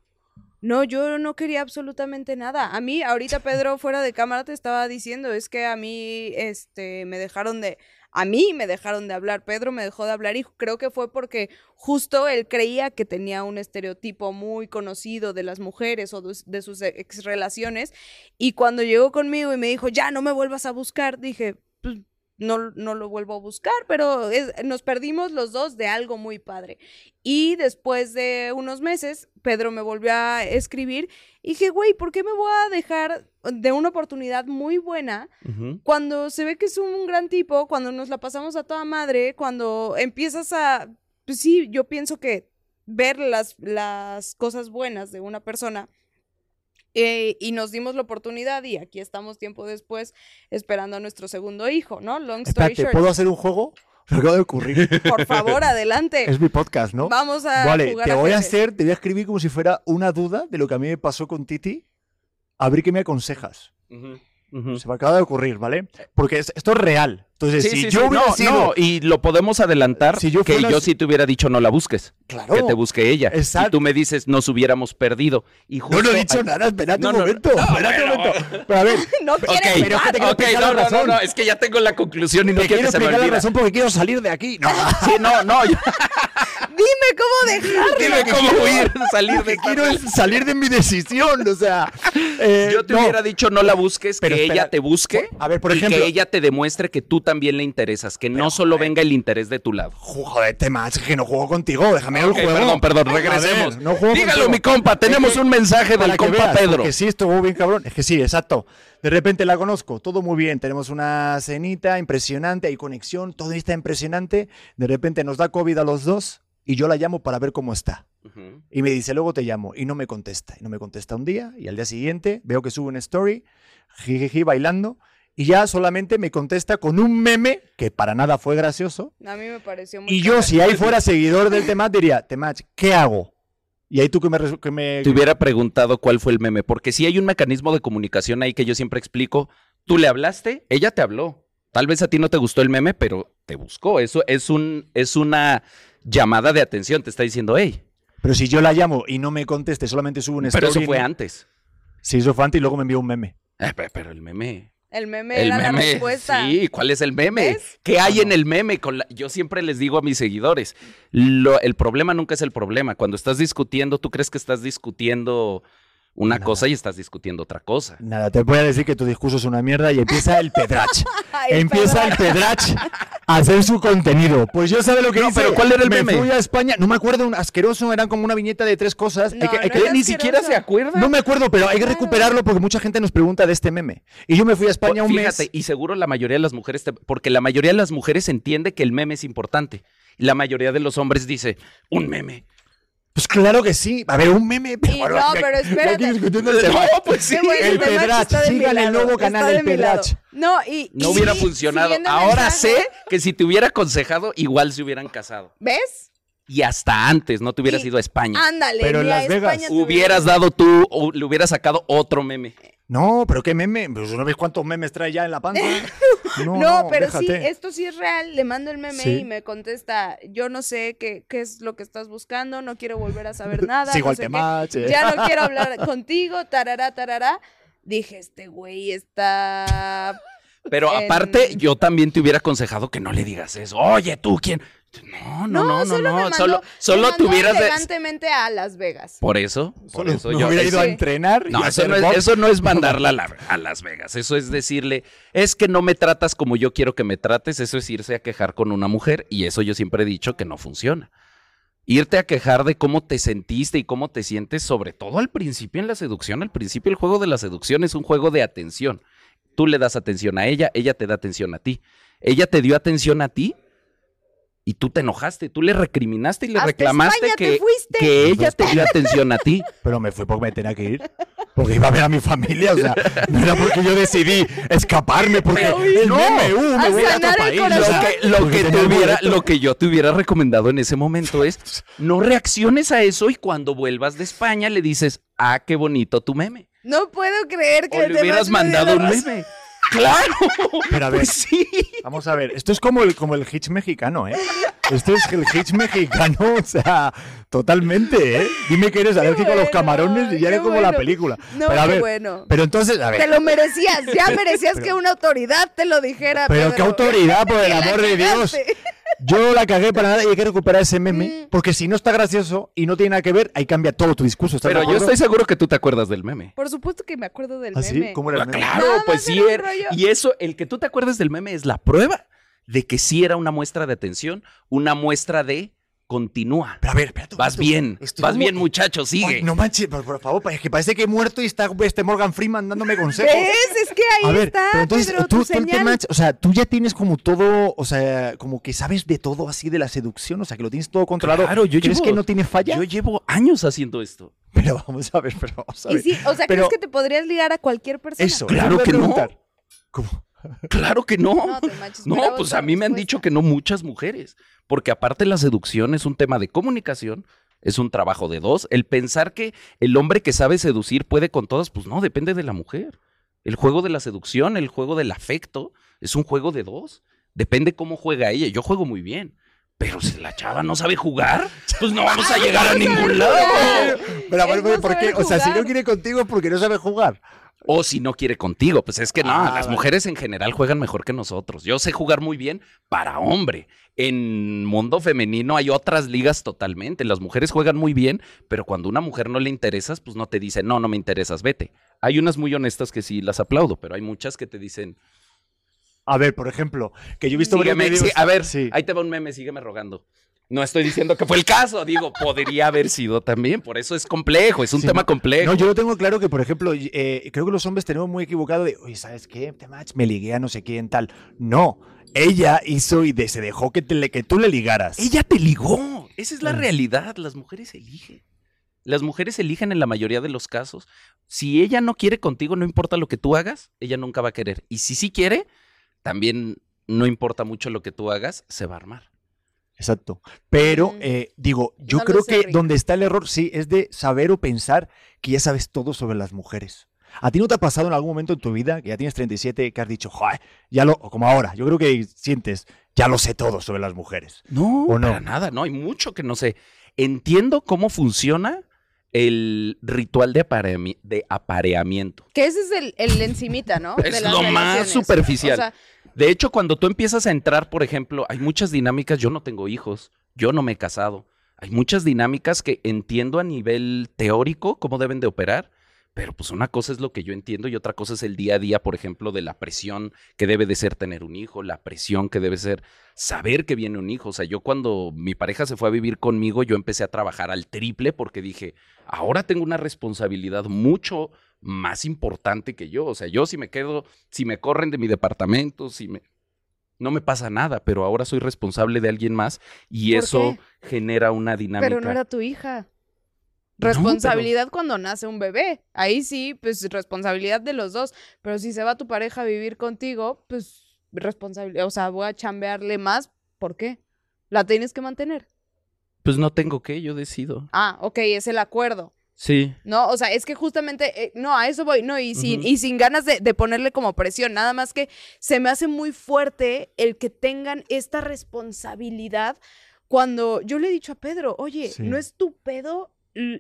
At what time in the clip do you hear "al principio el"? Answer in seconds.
256.44-256.96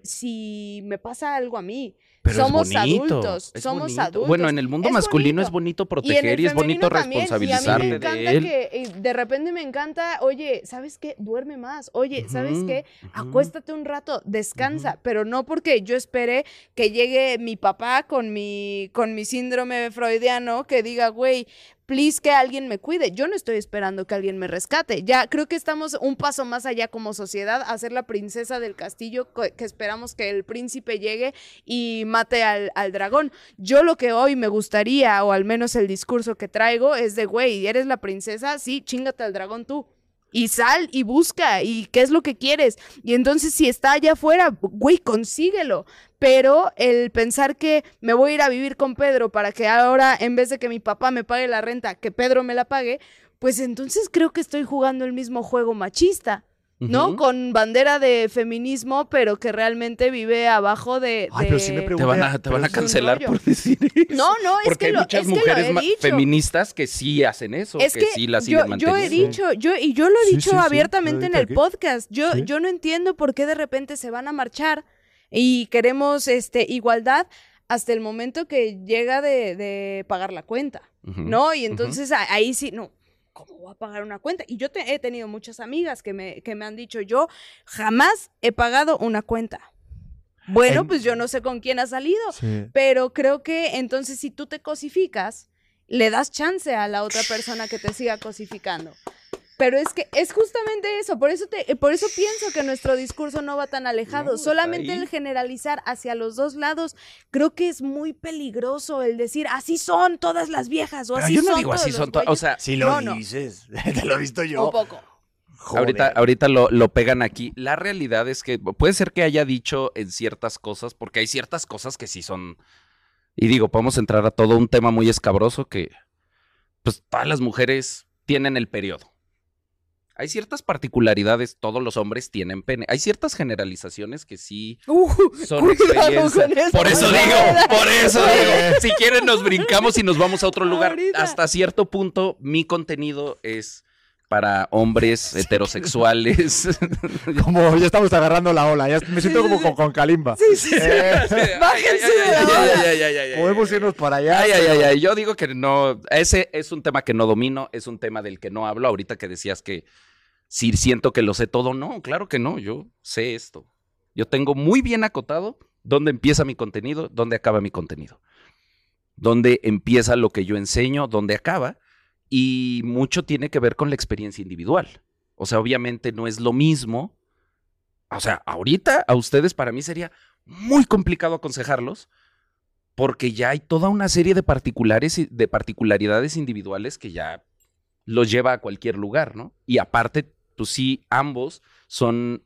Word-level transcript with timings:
si 0.03 0.81
me 0.83 0.97
pasa 0.97 1.35
algo 1.35 1.57
a 1.57 1.61
mí. 1.61 1.95
Pero 2.23 2.35
somos 2.35 2.69
es 2.69 2.75
bonito, 2.75 3.03
adultos, 3.03 3.51
es 3.55 3.63
somos 3.63 3.81
bonito. 3.81 4.01
adultos. 4.01 4.27
Bueno, 4.27 4.47
en 4.47 4.59
el 4.59 4.67
mundo 4.67 4.89
Es 4.89 4.93
masculino 4.93 5.41
es 5.41 5.49
bonito. 5.49 5.83
Y 5.83 5.85
proteger 5.87 6.39
y, 6.39 6.45
es 6.45 6.53
bonito 6.53 6.87
femenino 6.87 7.25
también, 7.27 7.27
y 7.27 7.33
a 7.33 7.39
mí 7.39 7.47
me 7.47 7.53
responsabilizarte 7.57 7.95
encanta 7.95 8.13
de 8.13 8.37
él. 8.37 8.43
que 8.43 8.69
eh, 8.73 8.91
de 8.95 9.13
repente 9.13 9.51
me 9.51 9.63
encanta, 9.63 10.19
oye, 10.21 10.61
¿sabes 10.63 10.99
qué? 10.99 11.15
Duerme 11.17 11.57
más. 11.57 11.89
Oye, 11.93 12.27
¿sabes 12.29 12.63
qué? 12.67 12.85
Acuéstate 13.13 13.73
un 13.73 13.85
rato, 13.85 14.21
descansa, 14.23 14.99
pero 15.01 15.25
no 15.25 15.45
porque 15.47 15.81
yo 15.81 15.95
espere 15.95 16.45
que 16.75 16.91
llegue 16.91 17.39
mi 17.39 17.55
papá 17.55 18.03
con 18.03 18.31
mi, 18.33 18.91
con 18.93 19.15
mi 19.15 19.25
síndrome 19.25 19.89
freudiano 19.89 20.65
que 20.67 20.83
diga, 20.83 21.07
güey, 21.07 21.47
please 21.91 22.21
que 22.21 22.31
alguien 22.31 22.69
me 22.69 22.79
cuide. 22.79 23.11
Yo 23.11 23.27
no 23.27 23.35
estoy 23.35 23.57
esperando 23.57 24.07
que 24.07 24.15
alguien 24.15 24.37
me 24.37 24.47
rescate. 24.47 25.03
Ya 25.03 25.27
creo 25.27 25.47
que 25.47 25.57
estamos 25.57 25.97
un 25.99 26.15
paso 26.15 26.45
más 26.45 26.65
allá 26.65 26.87
como 26.87 27.13
sociedad 27.13 27.61
a 27.67 27.77
ser 27.77 27.91
la 27.91 28.03
princesa 28.03 28.61
del 28.61 28.77
castillo 28.77 29.27
que 29.33 29.65
esperamos 29.65 30.15
que 30.15 30.29
el 30.29 30.45
príncipe 30.45 30.99
llegue 30.99 31.33
y 31.65 32.03
mate 32.05 32.43
al, 32.43 32.71
al 32.75 32.93
dragón. 32.93 33.33
Yo 33.57 33.83
lo 33.83 33.97
que 33.97 34.13
hoy 34.13 34.37
me 34.37 34.47
gustaría, 34.47 35.21
o 35.25 35.33
al 35.33 35.43
menos 35.43 35.75
el 35.75 35.87
discurso 35.87 36.35
que 36.35 36.47
traigo, 36.47 36.95
es 36.95 37.17
de, 37.17 37.25
güey, 37.25 37.67
eres 37.67 37.85
la 37.85 37.97
princesa, 37.97 38.57
sí, 38.57 38.79
chingate 38.79 39.25
al 39.25 39.33
dragón 39.33 39.65
tú. 39.65 39.85
Y 40.31 40.47
sal 40.47 40.87
y 40.93 41.03
busca, 41.03 41.61
y 41.61 41.87
qué 41.87 41.99
es 42.03 42.09
lo 42.09 42.21
que 42.21 42.37
quieres. 42.37 42.77
Y 43.03 43.15
entonces 43.15 43.53
si 43.53 43.67
está 43.67 43.91
allá 43.91 44.13
afuera, 44.13 44.57
güey, 44.61 44.97
consíguelo. 44.97 45.85
Pero 46.21 46.71
el 46.75 47.09
pensar 47.09 47.55
que 47.55 47.83
me 47.99 48.13
voy 48.13 48.31
a 48.31 48.35
ir 48.35 48.41
a 48.43 48.49
vivir 48.49 48.77
con 48.77 48.93
Pedro 48.93 49.29
para 49.31 49.51
que 49.51 49.67
ahora, 49.67 50.15
en 50.19 50.35
vez 50.35 50.49
de 50.49 50.59
que 50.59 50.69
mi 50.69 50.79
papá 50.79 51.09
me 51.09 51.23
pague 51.23 51.47
la 51.47 51.61
renta, 51.61 51.95
que 51.95 52.11
Pedro 52.11 52.43
me 52.43 52.53
la 52.53 52.65
pague, 52.65 52.99
pues 53.39 53.59
entonces 53.59 54.07
creo 54.11 54.31
que 54.31 54.39
estoy 54.39 54.63
jugando 54.63 55.03
el 55.03 55.13
mismo 55.13 55.41
juego 55.41 55.73
machista. 55.73 56.43
¿no? 56.79 57.15
Con 57.15 57.53
bandera 57.53 57.99
de 57.99 58.27
feminismo, 58.27 59.07
pero 59.07 59.37
que 59.37 59.51
realmente 59.51 60.09
vive 60.09 60.47
abajo 60.47 60.99
de... 60.99 61.29
Ay, 61.31 61.45
pero 61.45 61.59
sí 61.59 61.73
me 61.73 61.81
Te 61.81 61.85
pregunto- 61.85 62.07
van 62.07 62.23
a, 62.23 62.39
te 62.39 62.49
van 62.49 62.65
a 62.65 62.69
cancelar 62.69 63.23
por 63.23 63.39
decir 63.39 63.77
eso. 63.95 64.15
No, 64.15 64.29
no, 64.43 64.59
es 64.61 64.65
Porque 64.65 64.77
que 64.79 64.85
hay 64.87 64.91
lo, 64.93 64.99
muchas 65.01 65.21
es 65.21 65.27
que 65.27 65.33
lo 65.33 65.39
mujeres 65.39 65.69
he 65.69 65.73
ma- 65.73 65.81
dicho. 65.81 65.97
feministas 66.01 66.73
que 66.73 66.87
sí 66.87 67.23
hacen 67.23 67.53
eso, 67.53 67.77
Es 67.79 67.93
que, 67.93 67.99
que 67.99 68.05
sí 68.07 68.25
la 68.25 68.39
yo, 68.39 68.63
siguen 68.63 68.79
yo 68.79 68.95
he 68.97 69.09
dicho, 69.09 69.53
yo, 69.53 69.75
y 69.75 69.93
yo 69.93 70.09
lo 70.09 70.15
he 70.23 70.29
Sí, 70.29 70.35
dicho 70.37 70.49
sí, 70.51 70.55
abiertamente 70.59 71.27
en 71.27 71.35
el 71.35 71.43
aquí. 71.43 71.53
podcast. 71.53 72.07
Yo, 72.11 72.31
Sí. 72.33 72.41
yo 72.45 72.59
no 72.59 72.67
entiendo 72.67 73.15
por 73.15 73.35
qué 73.35 73.45
de 73.45 73.53
repente 73.53 73.95
se 73.95 74.09
van 74.09 74.27
a 74.27 74.31
marchar 74.31 74.83
y 75.31 75.65
queremos 75.67 76.27
este, 76.27 76.65
igualdad 76.69 77.25
hasta 77.67 77.93
el 77.93 78.01
momento 78.01 78.47
que 78.47 78.83
llega 78.85 79.21
de, 79.21 79.55
de 79.55 80.05
pagar 80.07 80.31
la 80.33 80.43
cuenta. 80.43 80.81
¿no? 81.03 81.53
Y 81.55 81.65
entonces 81.65 82.11
ahí 82.11 82.53
sí, 82.53 82.69
no, 82.71 82.91
¿cómo 83.33 83.57
voy 83.57 83.71
a 83.71 83.75
pagar 83.75 84.03
una 84.03 84.19
cuenta? 84.19 84.43
Y 84.47 84.57
yo 84.57 84.69
te- 84.69 84.93
he 84.93 84.99
tenido 84.99 85.27
muchas 85.27 85.59
amigas 85.59 86.03
que 86.03 86.13
me, 86.13 86.41
que 86.43 86.53
me 86.53 86.63
han 86.65 86.75
dicho, 86.75 87.01
yo 87.01 87.27
jamás 87.65 88.29
he 88.41 88.51
pagado 88.51 88.99
una 88.99 89.23
cuenta. 89.23 89.59
Bueno, 90.47 90.81
En- 90.81 90.87
pues 90.87 91.01
yo 91.01 91.15
no 91.15 91.27
sé 91.27 91.41
con 91.41 91.59
quién 91.59 91.79
ha 91.79 91.87
salido, 91.87 92.19
Sí. 92.33 92.65
pero 92.73 93.13
creo 93.13 93.41
que 93.41 93.77
entonces 93.77 94.19
si 94.19 94.29
tú 94.31 94.45
te 94.47 94.59
cosificas, 94.61 95.49
le 95.87 96.09
das 96.09 96.29
chance 96.29 96.75
a 96.75 96.87
la 96.87 97.03
otra 97.03 97.21
persona 97.27 97.67
que 97.67 97.79
te 97.79 97.93
siga 97.93 98.17
cosificando. 98.17 98.91
Pero 99.61 99.77
es 99.77 99.89
que 99.93 100.07
es 100.13 100.33
justamente 100.33 100.87
eso, 100.99 101.19
por 101.19 101.29
eso 101.29 101.45
te, 101.45 101.75
por 101.75 101.93
eso 101.93 102.07
pienso 102.15 102.47
que 102.51 102.63
nuestro 102.63 102.95
discurso 102.95 103.43
no 103.43 103.57
va 103.57 103.67
tan 103.67 103.85
alejado. 103.85 104.31
No, 104.31 104.37
Solamente 104.39 104.91
ahí. 104.91 104.97
el 104.97 105.07
generalizar 105.07 105.83
hacia 105.85 106.15
los 106.15 106.35
dos 106.35 106.55
lados, 106.55 106.95
creo 107.29 107.53
que 107.53 107.69
es 107.69 107.83
muy 107.83 108.11
peligroso 108.13 109.03
el 109.03 109.17
decir 109.17 109.45
así 109.51 109.77
son 109.77 110.17
todas 110.17 110.49
las 110.49 110.67
viejas 110.67 111.11
o 111.11 111.13
Pero 111.13 111.25
así 111.25 111.35
yo 111.35 111.41
no 111.43 111.49
son 111.51 111.57
digo 111.59 111.73
así 111.73 111.91
son, 111.91 112.11
to- 112.11 112.23
o 112.25 112.35
sea, 112.35 112.57
Si 112.57 112.75
lo 112.75 112.87
No, 112.87 113.01
no. 113.01 113.13
dices, 113.13 113.67
te 113.93 114.03
lo 114.03 114.15
he 114.15 114.17
visto 114.17 114.43
yo. 114.43 114.65
un 114.65 114.71
poco. 114.71 114.99
Joder. 115.57 115.79
Ahorita, 115.79 116.07
ahorita 116.15 116.47
lo, 116.47 116.67
lo 116.71 116.89
pegan 116.91 117.21
aquí. 117.21 117.53
La 117.55 117.75
realidad 117.75 118.27
es 118.27 118.41
que 118.41 118.57
puede 118.57 118.93
ser 118.93 119.11
que 119.11 119.21
haya 119.21 119.45
dicho 119.45 119.91
en 119.93 120.11
ciertas 120.11 120.57
cosas, 120.57 120.95
porque 120.95 121.19
hay 121.19 121.27
ciertas 121.27 121.67
cosas 121.67 121.99
que 121.99 122.07
sí 122.07 122.23
son. 122.23 122.57
Y 123.35 123.45
digo, 123.47 123.69
podemos 123.69 123.99
entrar 123.99 124.25
a 124.25 124.31
todo 124.31 124.57
un 124.57 124.67
tema 124.67 124.89
muy 124.89 125.07
escabroso 125.07 125.65
que, 125.65 125.91
pues, 126.81 127.03
todas 127.07 127.27
las 127.27 127.41
mujeres 127.41 128.07
tienen 128.25 128.57
el 128.57 128.67
periodo. 128.67 129.10
Hay 130.21 130.29
ciertas 130.29 130.61
particularidades, 130.61 131.57
todos 131.59 131.81
los 131.81 131.97
hombres 131.97 132.29
tienen 132.29 132.61
pene. 132.61 132.85
Hay 132.89 132.99
ciertas 132.99 133.33
generalizaciones 133.33 134.23
que 134.23 134.37
sí 134.37 134.77
Uh, 134.87 135.09
son 135.47 135.71
eso, 135.71 135.83
Por 136.71 136.87
eso 136.87 137.09
cuidado. 137.09 137.25
digo, 137.25 137.67
por 137.69 137.87
eso 137.87 138.19
digo. 138.23 138.79
Si 138.81 138.91
quieren 138.91 139.25
nos 139.25 139.43
brincamos 139.43 139.97
y 139.97 140.03
nos 140.03 140.19
vamos 140.19 140.43
a 140.43 140.47
otro 140.47 140.63
lugar. 140.63 140.91
Ahorita. 140.91 141.23
Hasta 141.23 141.47
cierto 141.47 141.89
punto 141.89 142.37
mi 142.39 142.65
contenido 142.65 143.39
es 143.41 143.83
para 144.27 144.67
hombres 144.71 145.35
heterosexuales. 145.35 146.69
Como 147.43 147.75
ya 147.77 147.87
estamos 147.87 148.13
agarrando 148.13 148.53
la 148.53 148.71
ola, 148.71 148.87
ya 148.87 148.99
me 149.09 149.19
siento 149.21 149.41
como 149.41 149.61
con, 149.61 149.73
con 149.75 149.91
Kalimba. 149.91 150.37
Eh, 150.39 151.57
Bájense 151.59 152.07
de 152.07 152.31
la 152.31 152.41
ola. 152.41 153.41
Podemos 153.41 153.71
irnos 153.71 153.93
para 153.95 154.17
allá. 154.17 154.39
Ay, 154.39 154.51
ay, 154.51 154.67
ay, 154.67 154.81
ay. 154.83 154.99
Yo 155.01 155.15
digo 155.15 155.35
que 155.35 155.47
no. 155.49 155.99
Ese 156.09 156.49
es 156.53 156.71
un 156.71 156.81
tema 156.81 157.01
que 157.01 157.13
no 157.13 157.25
domino, 157.25 157.69
es 157.73 157.87
un 157.87 157.99
tema 157.99 158.21
del 158.21 158.39
que 158.39 158.51
no 158.51 158.67
hablo. 158.67 158.87
Ahorita 158.87 159.17
que 159.17 159.27
decías 159.27 159.61
que 159.61 159.83
si 160.51 160.73
siento 160.73 161.13
que 161.13 161.21
lo 161.21 161.33
sé 161.33 161.47
todo, 161.47 161.73
no, 161.73 162.01
claro 162.01 162.27
que 162.27 162.37
no. 162.37 162.59
Yo 162.59 162.85
sé 163.01 163.35
esto. 163.35 163.65
Yo 164.13 164.27
tengo 164.27 164.53
muy 164.53 164.81
bien 164.81 165.05
acotado 165.05 165.57
dónde 165.81 166.11
empieza 166.11 166.43
mi 166.43 166.55
contenido, 166.55 167.07
dónde 167.07 167.37
acaba 167.37 167.61
mi 167.61 167.71
contenido. 167.71 168.19
Dónde 169.15 169.61
empieza 169.63 170.17
lo 170.17 170.29
que 170.29 170.43
yo 170.43 170.57
enseño, 170.57 171.07
dónde 171.07 171.35
acaba. 171.35 171.77
Y 172.29 172.81
mucho 172.83 173.23
tiene 173.23 173.49
que 173.49 173.61
ver 173.61 173.77
con 173.77 173.87
la 173.87 173.95
experiencia 173.95 174.41
individual. 174.41 175.01
O 175.35 175.45
sea, 175.45 175.57
obviamente 175.57 176.11
no 176.11 176.27
es 176.27 176.41
lo 176.41 176.51
mismo. 176.51 177.17
O 178.09 178.19
sea, 178.19 178.43
ahorita 178.45 179.05
a 179.07 179.15
ustedes 179.15 179.53
para 179.53 179.71
mí 179.71 179.81
sería 179.81 180.11
muy 180.43 180.83
complicado 180.83 181.35
aconsejarlos 181.35 182.09
porque 182.93 183.31
ya 183.31 183.51
hay 183.51 183.61
toda 183.61 183.87
una 183.87 184.09
serie 184.09 184.33
de 184.33 184.43
particulares 184.43 185.29
de 185.31 185.47
particularidades 185.47 186.35
individuales 186.35 186.97
que 186.97 187.13
ya 187.13 187.41
los 188.03 188.29
lleva 188.29 188.51
a 188.51 188.57
cualquier 188.59 188.97
lugar, 188.97 189.37
¿no? 189.37 189.53
Y 189.65 189.77
aparte, 189.77 190.33
pues 190.55 190.69
sí, 190.69 191.05
ambos 191.09 191.61
son 191.87 192.43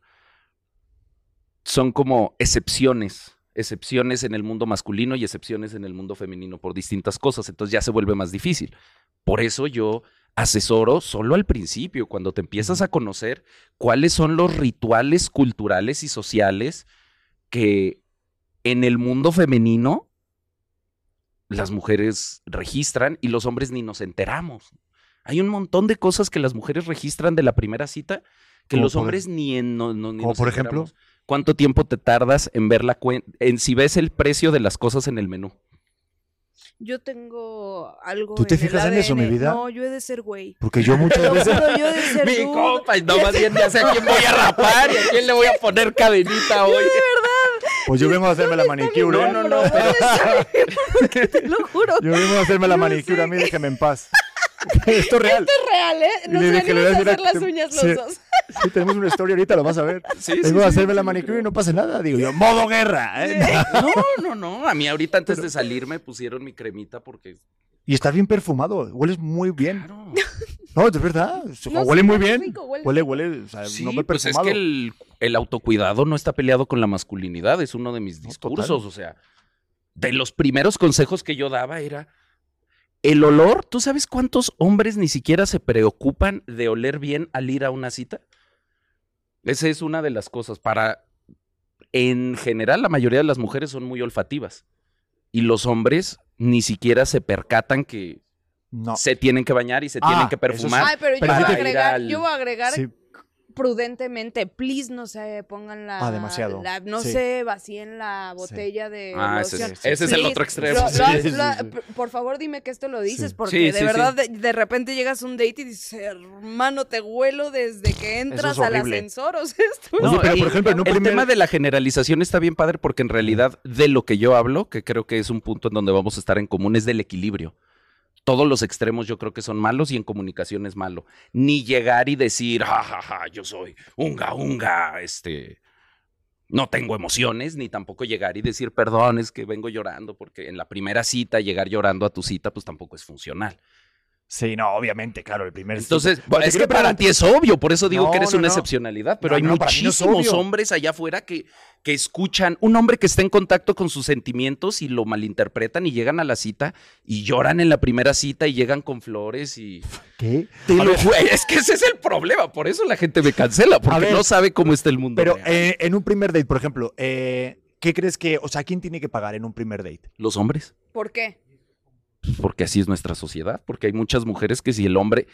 son 1.66 1.92
como 1.92 2.36
excepciones, 2.38 3.36
excepciones 3.56 4.24
en 4.24 4.36
el 4.36 4.44
mundo 4.44 4.68
masculino 4.68 5.16
y 5.16 5.24
excepciones 5.24 5.74
en 5.74 5.84
el 5.84 5.94
mundo 5.94 6.14
femenino 6.16 6.60
por 6.60 6.74
distintas 6.74 7.18
cosas, 7.18 7.50
entonces 7.50 7.72
ya 7.72 7.82
se 7.82 7.92
vuelve 7.92 8.14
más 8.14 8.32
difícil. 8.32 8.76
Por 9.24 9.42
eso 9.42 9.66
yo 9.66 10.04
asesoro 10.36 11.02
solo 11.02 11.34
al 11.34 11.46
principio, 11.46 12.08
cuando 12.08 12.34
te 12.34 12.42
empiezas 12.42 12.82
a 12.82 12.90
conocer 12.90 13.44
cuáles 13.78 14.14
son 14.14 14.36
los 14.36 14.56
rituales 14.56 15.30
culturales 15.30 16.04
y 16.04 16.08
sociales 16.08 16.86
que 17.50 18.02
en 18.64 18.84
el 18.84 18.98
mundo 18.98 19.32
femenino 19.32 20.10
las 21.48 21.72
mujeres 21.72 22.42
registran 22.46 23.18
y 23.22 23.30
los 23.30 23.46
hombres 23.46 23.72
ni 23.72 23.82
nos 23.82 24.02
enteramos. 24.02 24.74
Hay 25.26 25.42
un 25.42 25.50
montón 25.50 25.88
de 25.88 25.96
cosas 25.98 26.30
que 26.30 26.40
las 26.40 26.54
mujeres 26.54 26.86
registran 26.86 27.36
de 27.36 27.44
la 27.44 27.54
primera 27.56 27.88
cita 27.88 28.22
que 28.68 28.78
los 28.78 28.96
hombres 28.96 29.28
ni 29.28 29.58
en 29.58 29.76
no, 29.78 29.94
no- 29.94 30.14
ni 30.14 30.24
por 30.34 30.48
ejemplo? 30.48 30.86
¿Cuánto 31.26 31.56
tiempo 31.56 31.86
te 31.86 31.98
tardas 31.98 32.50
en 32.54 32.70
ver 32.70 32.84
la 32.84 33.00
cuen- 33.00 33.24
en 33.40 33.58
si 33.60 33.76
ves 33.76 33.98
el 33.98 34.12
precio 34.12 34.52
de 34.52 34.60
las 34.60 34.78
cosas 34.78 35.08
en 35.08 35.18
el 35.18 35.28
menú? 35.28 35.52
Yo 36.78 37.00
tengo 37.00 37.96
algo. 38.04 38.36
¿Tú 38.36 38.44
te 38.46 38.56
el 38.56 38.60
fijas 38.62 38.86
en 38.86 38.94
eso, 38.94 39.16
mi 39.16 39.24
ADN. 39.24 39.30
vida? 39.32 39.52
No, 39.54 39.70
yo 39.70 39.84
he 39.84 39.90
de 39.90 40.02
ser 40.02 40.22
güey. 40.22 40.56
Porque 40.60 40.84
yo 40.84 40.98
muchas 40.98 41.22
veces. 41.34 41.54
juro, 41.54 41.78
yo 41.78 41.88
he 41.88 41.94
de 41.94 42.02
ser 42.02 42.26
Mi 42.26 42.36
dude. 42.36 42.46
compa, 42.54 42.98
y 42.98 43.02
no 43.02 43.18
más 43.20 43.32
bien 43.38 43.54
ya 43.54 43.70
sé 43.70 43.80
a 43.80 43.92
quién 43.92 44.04
voy 44.06 44.24
a 44.28 44.32
rapar 44.32 44.92
y 44.92 44.98
a 44.98 45.10
quién 45.10 45.26
le 45.28 45.34
voy 45.34 45.48
a 45.48 45.54
poner 45.62 45.94
cadenita 45.96 46.66
hoy. 46.66 46.84
Pues 47.88 48.02
yo 48.02 48.10
vengo 48.10 48.26
a 48.28 48.32
hacerme 48.32 48.56
la 48.56 48.66
manicure. 48.66 49.18
No, 49.32 49.32
no, 49.32 49.44
no, 49.48 49.62
pero- 49.72 51.10
Te 51.32 51.48
lo 51.48 51.58
juro. 51.72 51.96
Yo 52.02 52.12
vengo 52.12 52.36
a 52.36 52.42
hacerme 52.42 52.68
la 52.68 52.78
sé. 52.78 53.22
a 53.24 53.28
mí 53.28 53.38
déjeme 53.38 53.68
en 53.68 53.78
paz. 53.78 54.10
Esto 54.88 55.16
es 55.18 55.22
real. 55.22 55.44
Es 55.44 55.72
real, 55.72 56.04
¿eh? 56.04 56.10
Nos 56.30 56.42
venimos 56.42 56.86
a 56.96 57.00
hacer 57.02 57.20
las 57.20 57.36
uñas 57.36 57.72
los 57.76 57.82
sí. 57.82 57.94
dos. 57.94 58.20
Sí, 58.64 58.70
tenemos 58.70 58.96
una 58.96 59.08
historia 59.08 59.34
ahorita, 59.36 59.56
lo 59.56 59.64
vas 59.64 59.78
a 59.78 59.84
ver. 59.84 60.04
Sí, 60.20 60.34
sí, 60.36 60.42
Vengo 60.44 60.60
a 60.60 60.64
sí, 60.64 60.70
hacerme 60.70 60.94
sí, 60.94 60.96
la 60.96 61.02
sí, 61.02 61.06
manicure 61.06 61.40
y 61.40 61.44
no 61.44 61.52
pasa 61.54 61.74
nada. 61.74 62.02
Digo 62.02 62.20
yo, 62.20 62.32
modo 62.34 62.68
guerra. 62.68 63.26
¿eh? 63.26 63.40
No, 63.74 64.30
no, 64.30 64.36
no. 64.36 64.68
A 64.68 64.74
mí 64.74 64.88
ahorita 64.88 65.18
antes 65.18 65.42
de 65.42 65.50
salir 65.50 65.88
me 65.88 66.00
pusieron 66.00 66.44
mi 66.44 66.54
cremita 66.54 67.00
porque 67.00 67.38
Y 67.86 67.94
estás 67.94 68.14
bien 68.14 68.28
perfumado, 68.28 68.86
hueles 68.94 69.18
muy 69.18 69.52
bien. 69.52 69.80
Claro. 69.80 70.14
No, 70.76 70.88
es 70.88 71.02
verdad. 71.02 71.44
No, 71.72 71.82
huele 71.84 72.02
sí, 72.02 72.08
muy 72.08 72.18
bien. 72.18 72.42
rico, 72.42 72.64
huele 72.66 72.84
Huele, 72.84 73.02
huele, 73.02 73.40
o 73.44 73.48
sea, 73.48 73.66
Sí, 73.66 73.84
un 73.84 73.90
hombre 73.90 74.04
pues 74.04 74.26
es 74.26 74.38
que 74.38 74.52
el, 74.52 74.94
el 75.22 75.36
autocuidado 75.38 76.04
no 76.04 76.16
está 76.18 76.34
peleado 76.34 76.66
con 76.66 76.82
la 76.82 76.88
masculinidad, 76.88 77.62
es 77.62 77.76
uno 77.76 77.94
de 77.94 78.02
mis 78.02 78.22
No, 78.22 78.28
discursos. 78.28 78.68
total. 78.68 78.88
O 78.88 78.92
sea, 78.92 79.16
de 79.94 80.12
los 80.12 80.34
primeros 80.34 80.78
consejos 80.78 81.24
que 81.24 81.38
yo 81.38 81.48
daba 81.50 81.80
era 81.80 82.10
el 83.12 83.24
olor. 83.24 83.64
¿Tú 83.66 83.80
sabes 83.80 84.08
cuántos 84.08 84.54
hombres 84.58 84.98
ni 84.98 85.08
siquiera 85.08 85.46
se 85.46 85.60
preocupan 85.60 86.44
de 86.48 86.68
oler 86.70 87.00
bien 87.00 87.30
al 87.34 87.50
ir 87.50 87.64
a 87.66 87.72
una 87.72 87.92
cita? 87.92 88.22
Esa 89.44 89.68
es 89.68 89.82
una 89.82 90.02
de 90.02 90.10
las 90.10 90.30
cosas. 90.30 90.60
Para, 90.60 91.06
en 91.92 92.36
general, 92.36 92.82
la 92.82 92.90
mayoría 92.90 93.20
de 93.20 93.24
las 93.26 93.38
mujeres 93.38 93.70
son 93.70 93.84
muy 93.84 94.02
olfativas 94.02 94.66
y 95.32 95.42
los 95.42 95.66
hombres 95.66 96.18
ni 96.38 96.62
siquiera 96.62 97.06
se 97.06 97.22
percatan 97.22 97.86
que 97.86 98.22
No. 98.72 98.96
se 98.98 99.16
tienen 99.16 99.46
que 99.46 99.54
bañar 99.54 99.84
y 99.84 99.90
se 99.90 100.00
Ah, 100.02 100.08
tienen 100.08 100.28
que 100.28 100.36
eso 100.36 100.40
sí. 100.46 100.64
perfumar. 100.64 100.84
Ay, 100.88 100.96
pero 101.00 101.16
yo 101.16 101.20
Pero 101.22 101.34
voy 101.34 101.44
a 101.44 101.46
sí 101.46 101.52
te- 101.54 101.58
agregar, 101.60 101.94
al- 101.96 102.08
yo 102.10 102.20
voy 102.20 102.28
a 102.30 102.36
agregar 102.36 102.74
Sí. 102.74 102.88
Prudentemente, 103.56 104.46
please 104.46 104.94
no 104.94 105.08
se 105.08 105.44
pongan 105.44 105.88
la, 105.88 106.06
Ah, 106.06 106.12
demasiado. 106.12 106.62
la- 106.62 106.80
no 106.82 107.02
Sí. 107.02 107.12
se 107.14 107.44
vacíen 107.44 107.98
la 107.98 108.34
botella 108.38 108.90
de 108.90 109.14
Ah, 109.18 109.42
ese, 109.42 109.56
es- 109.66 109.86
ese 109.86 110.06
es 110.06 110.12
el 110.12 110.26
otro 110.26 110.44
extremo. 110.44 110.80
lo- 110.80 110.90
sí. 110.90 110.98
lo- 111.00 111.06
Sí, 111.08 111.22
sí, 111.24 111.32
lo- 111.32 111.54
sí. 111.54 111.64
p- 111.64 111.82
Por 111.96 112.10
favor, 112.10 112.38
dime 112.38 112.62
que 112.62 112.70
esto 112.72 112.88
lo 112.88 113.02
dices, 113.02 113.32
Sí. 113.32 113.36
porque 113.36 113.52
Sí, 113.58 113.64
de 113.66 113.72
sí, 113.74 113.80
sí. 113.80 113.84
verdad, 113.86 114.14
de, 114.14 114.28
de 114.28 114.52
repente 114.52 114.94
llegas 114.96 115.24
a 115.24 115.26
un 115.26 115.38
date 115.38 115.56
y 115.62 115.64
dices, 115.64 115.94
hermano, 115.94 116.86
te 116.86 117.02
huelo 117.02 117.50
desde 117.52 117.94
que 117.94 118.20
entras 118.20 118.60
al 118.60 118.76
ascensor. 118.76 119.36
O 119.38 119.46
sea, 119.48 119.66
esto 119.74 119.98
pero, 120.22 120.36
y 120.36 120.40
por 120.40 120.48
ejemplo, 120.50 120.72
en 120.72 120.80
un 120.82 120.88
el 120.88 120.94
primer- 120.94 121.12
tema 121.14 121.26
de 121.26 121.36
la 121.36 121.48
generalización 121.48 122.22
está 122.22 122.40
bien 122.40 122.56
padre 122.56 122.78
porque 122.78 123.02
en 123.02 123.10
realidad 123.10 123.60
de 123.64 123.88
lo 123.88 124.04
que 124.04 124.18
yo 124.18 124.36
hablo, 124.36 124.70
que 124.70 124.84
creo 124.84 125.06
que 125.08 125.18
es 125.20 125.30
un 125.30 125.42
punto 125.42 125.70
en 125.70 125.74
donde 125.74 125.92
vamos 125.92 126.18
a 126.18 126.20
estar 126.20 126.38
en 126.38 126.48
común, 126.48 126.76
es 126.76 126.86
del 126.86 127.00
equilibrio. 127.00 127.56
Todos 128.26 128.46
los 128.48 128.62
extremos 128.62 129.08
yo 129.08 129.18
creo 129.18 129.34
que 129.34 129.42
son 129.42 129.58
malos 129.58 129.92
y 129.92 129.96
en 129.96 130.04
comunicación 130.04 130.66
es 130.66 130.76
malo. 130.76 131.06
Ni 131.32 131.64
llegar 131.64 132.10
y 132.10 132.18
decir, 132.18 132.64
ja, 132.64 132.84
ja, 132.84 133.02
ja, 133.02 133.28
yo 133.32 133.46
soy 133.46 133.76
unga, 133.96 134.34
unga, 134.34 135.00
este, 135.02 135.62
no 136.50 136.68
tengo 136.68 136.96
emociones, 136.96 137.56
ni 137.56 137.70
tampoco 137.70 138.04
llegar 138.04 138.38
y 138.38 138.42
decir, 138.42 138.72
perdón, 138.72 139.20
es 139.20 139.32
que 139.32 139.46
vengo 139.46 139.70
llorando, 139.70 140.16
porque 140.18 140.50
en 140.50 140.58
la 140.58 140.68
primera 140.68 141.04
cita, 141.04 141.40
llegar 141.40 141.70
llorando 141.70 142.06
a 142.06 142.10
tu 142.10 142.22
cita, 142.22 142.52
pues 142.52 142.66
tampoco 142.66 142.96
es 142.96 143.04
funcional. 143.04 143.60
Sí, 144.28 144.56
no, 144.56 144.74
obviamente, 144.74 145.24
claro, 145.24 145.46
el 145.46 145.54
primer. 145.54 145.78
Entonces, 145.78 146.20
es 146.44 146.58
que 146.58 146.68
para 146.68 146.96
ti 146.96 147.06
es 147.06 147.22
obvio, 147.22 147.60
por 147.60 147.72
eso 147.72 147.88
digo 147.90 148.06
No, 148.06 148.12
que 148.12 148.18
eres 148.18 148.32
no, 148.34 148.40
una 148.40 148.48
no. 148.48 148.54
excepcionalidad, 148.54 149.20
pero 149.20 149.34
No, 149.34 149.36
hay 149.38 149.44
muchísimos 149.44 150.28
hombres 150.30 150.72
allá 150.72 150.90
afuera 150.90 151.22
que, 151.22 151.46
que 151.84 151.94
escuchan, 151.94 152.58
un 152.60 152.76
hombre 152.76 152.98
que 152.98 153.06
está 153.06 153.22
en 153.22 153.30
contacto 153.30 153.76
con 153.76 153.88
sus 153.88 154.08
sentimientos 154.08 154.82
y 154.82 154.88
lo 154.88 155.06
malinterpretan 155.06 155.86
y 155.86 155.92
llegan 155.92 156.20
a 156.20 156.24
la 156.24 156.36
cita 156.36 156.74
y 157.06 157.24
lloran 157.24 157.60
en 157.60 157.70
la 157.70 157.80
primera 157.80 158.16
cita 158.16 158.48
y 158.48 158.54
llegan 158.54 158.82
con 158.82 159.02
flores 159.02 159.60
y... 159.60 159.82
¿Qué? 160.18 160.48
Lo 160.70 160.92
es 160.94 161.46
que 161.46 161.56
ese 161.56 161.74
es 161.74 161.84
el 161.84 162.00
problema, 162.00 162.52
por 162.52 162.68
eso 162.68 162.84
la 162.86 162.98
gente 162.98 163.22
me 163.22 163.32
cancela, 163.32 163.80
porque 163.80 164.00
ver, 164.00 164.14
no 164.14 164.24
sabe 164.24 164.54
cómo 164.54 164.74
está 164.74 164.90
el 164.90 164.98
mundo. 164.98 165.22
Pero 165.22 165.36
real. 165.36 165.48
eh, 165.48 165.78
en 165.80 165.94
un 165.94 166.04
primer 166.04 166.34
date, 166.34 166.46
por 166.46 166.58
ejemplo, 166.58 166.94
eh, 166.98 167.60
¿qué 167.80 167.94
crees 167.94 168.18
que, 168.18 168.40
o 168.42 168.48
sea, 168.48 168.64
quién 168.64 168.82
tiene 168.82 169.00
que 169.00 169.08
pagar 169.10 169.36
en 169.36 169.46
un 169.46 169.54
primer 169.54 169.84
date? 169.84 170.10
Los 170.18 170.36
hombres. 170.38 170.74
¿Por 170.94 171.12
qué? 171.12 171.38
Porque 172.42 172.66
así 172.66 172.80
es 172.80 172.88
nuestra 172.88 173.16
sociedad, 173.16 173.62
porque 173.66 173.88
hay 173.88 173.94
muchas 173.94 174.26
mujeres 174.26 174.62
que 174.62 174.74
si 174.74 174.86
el 174.86 174.98
hombre... 174.98 175.28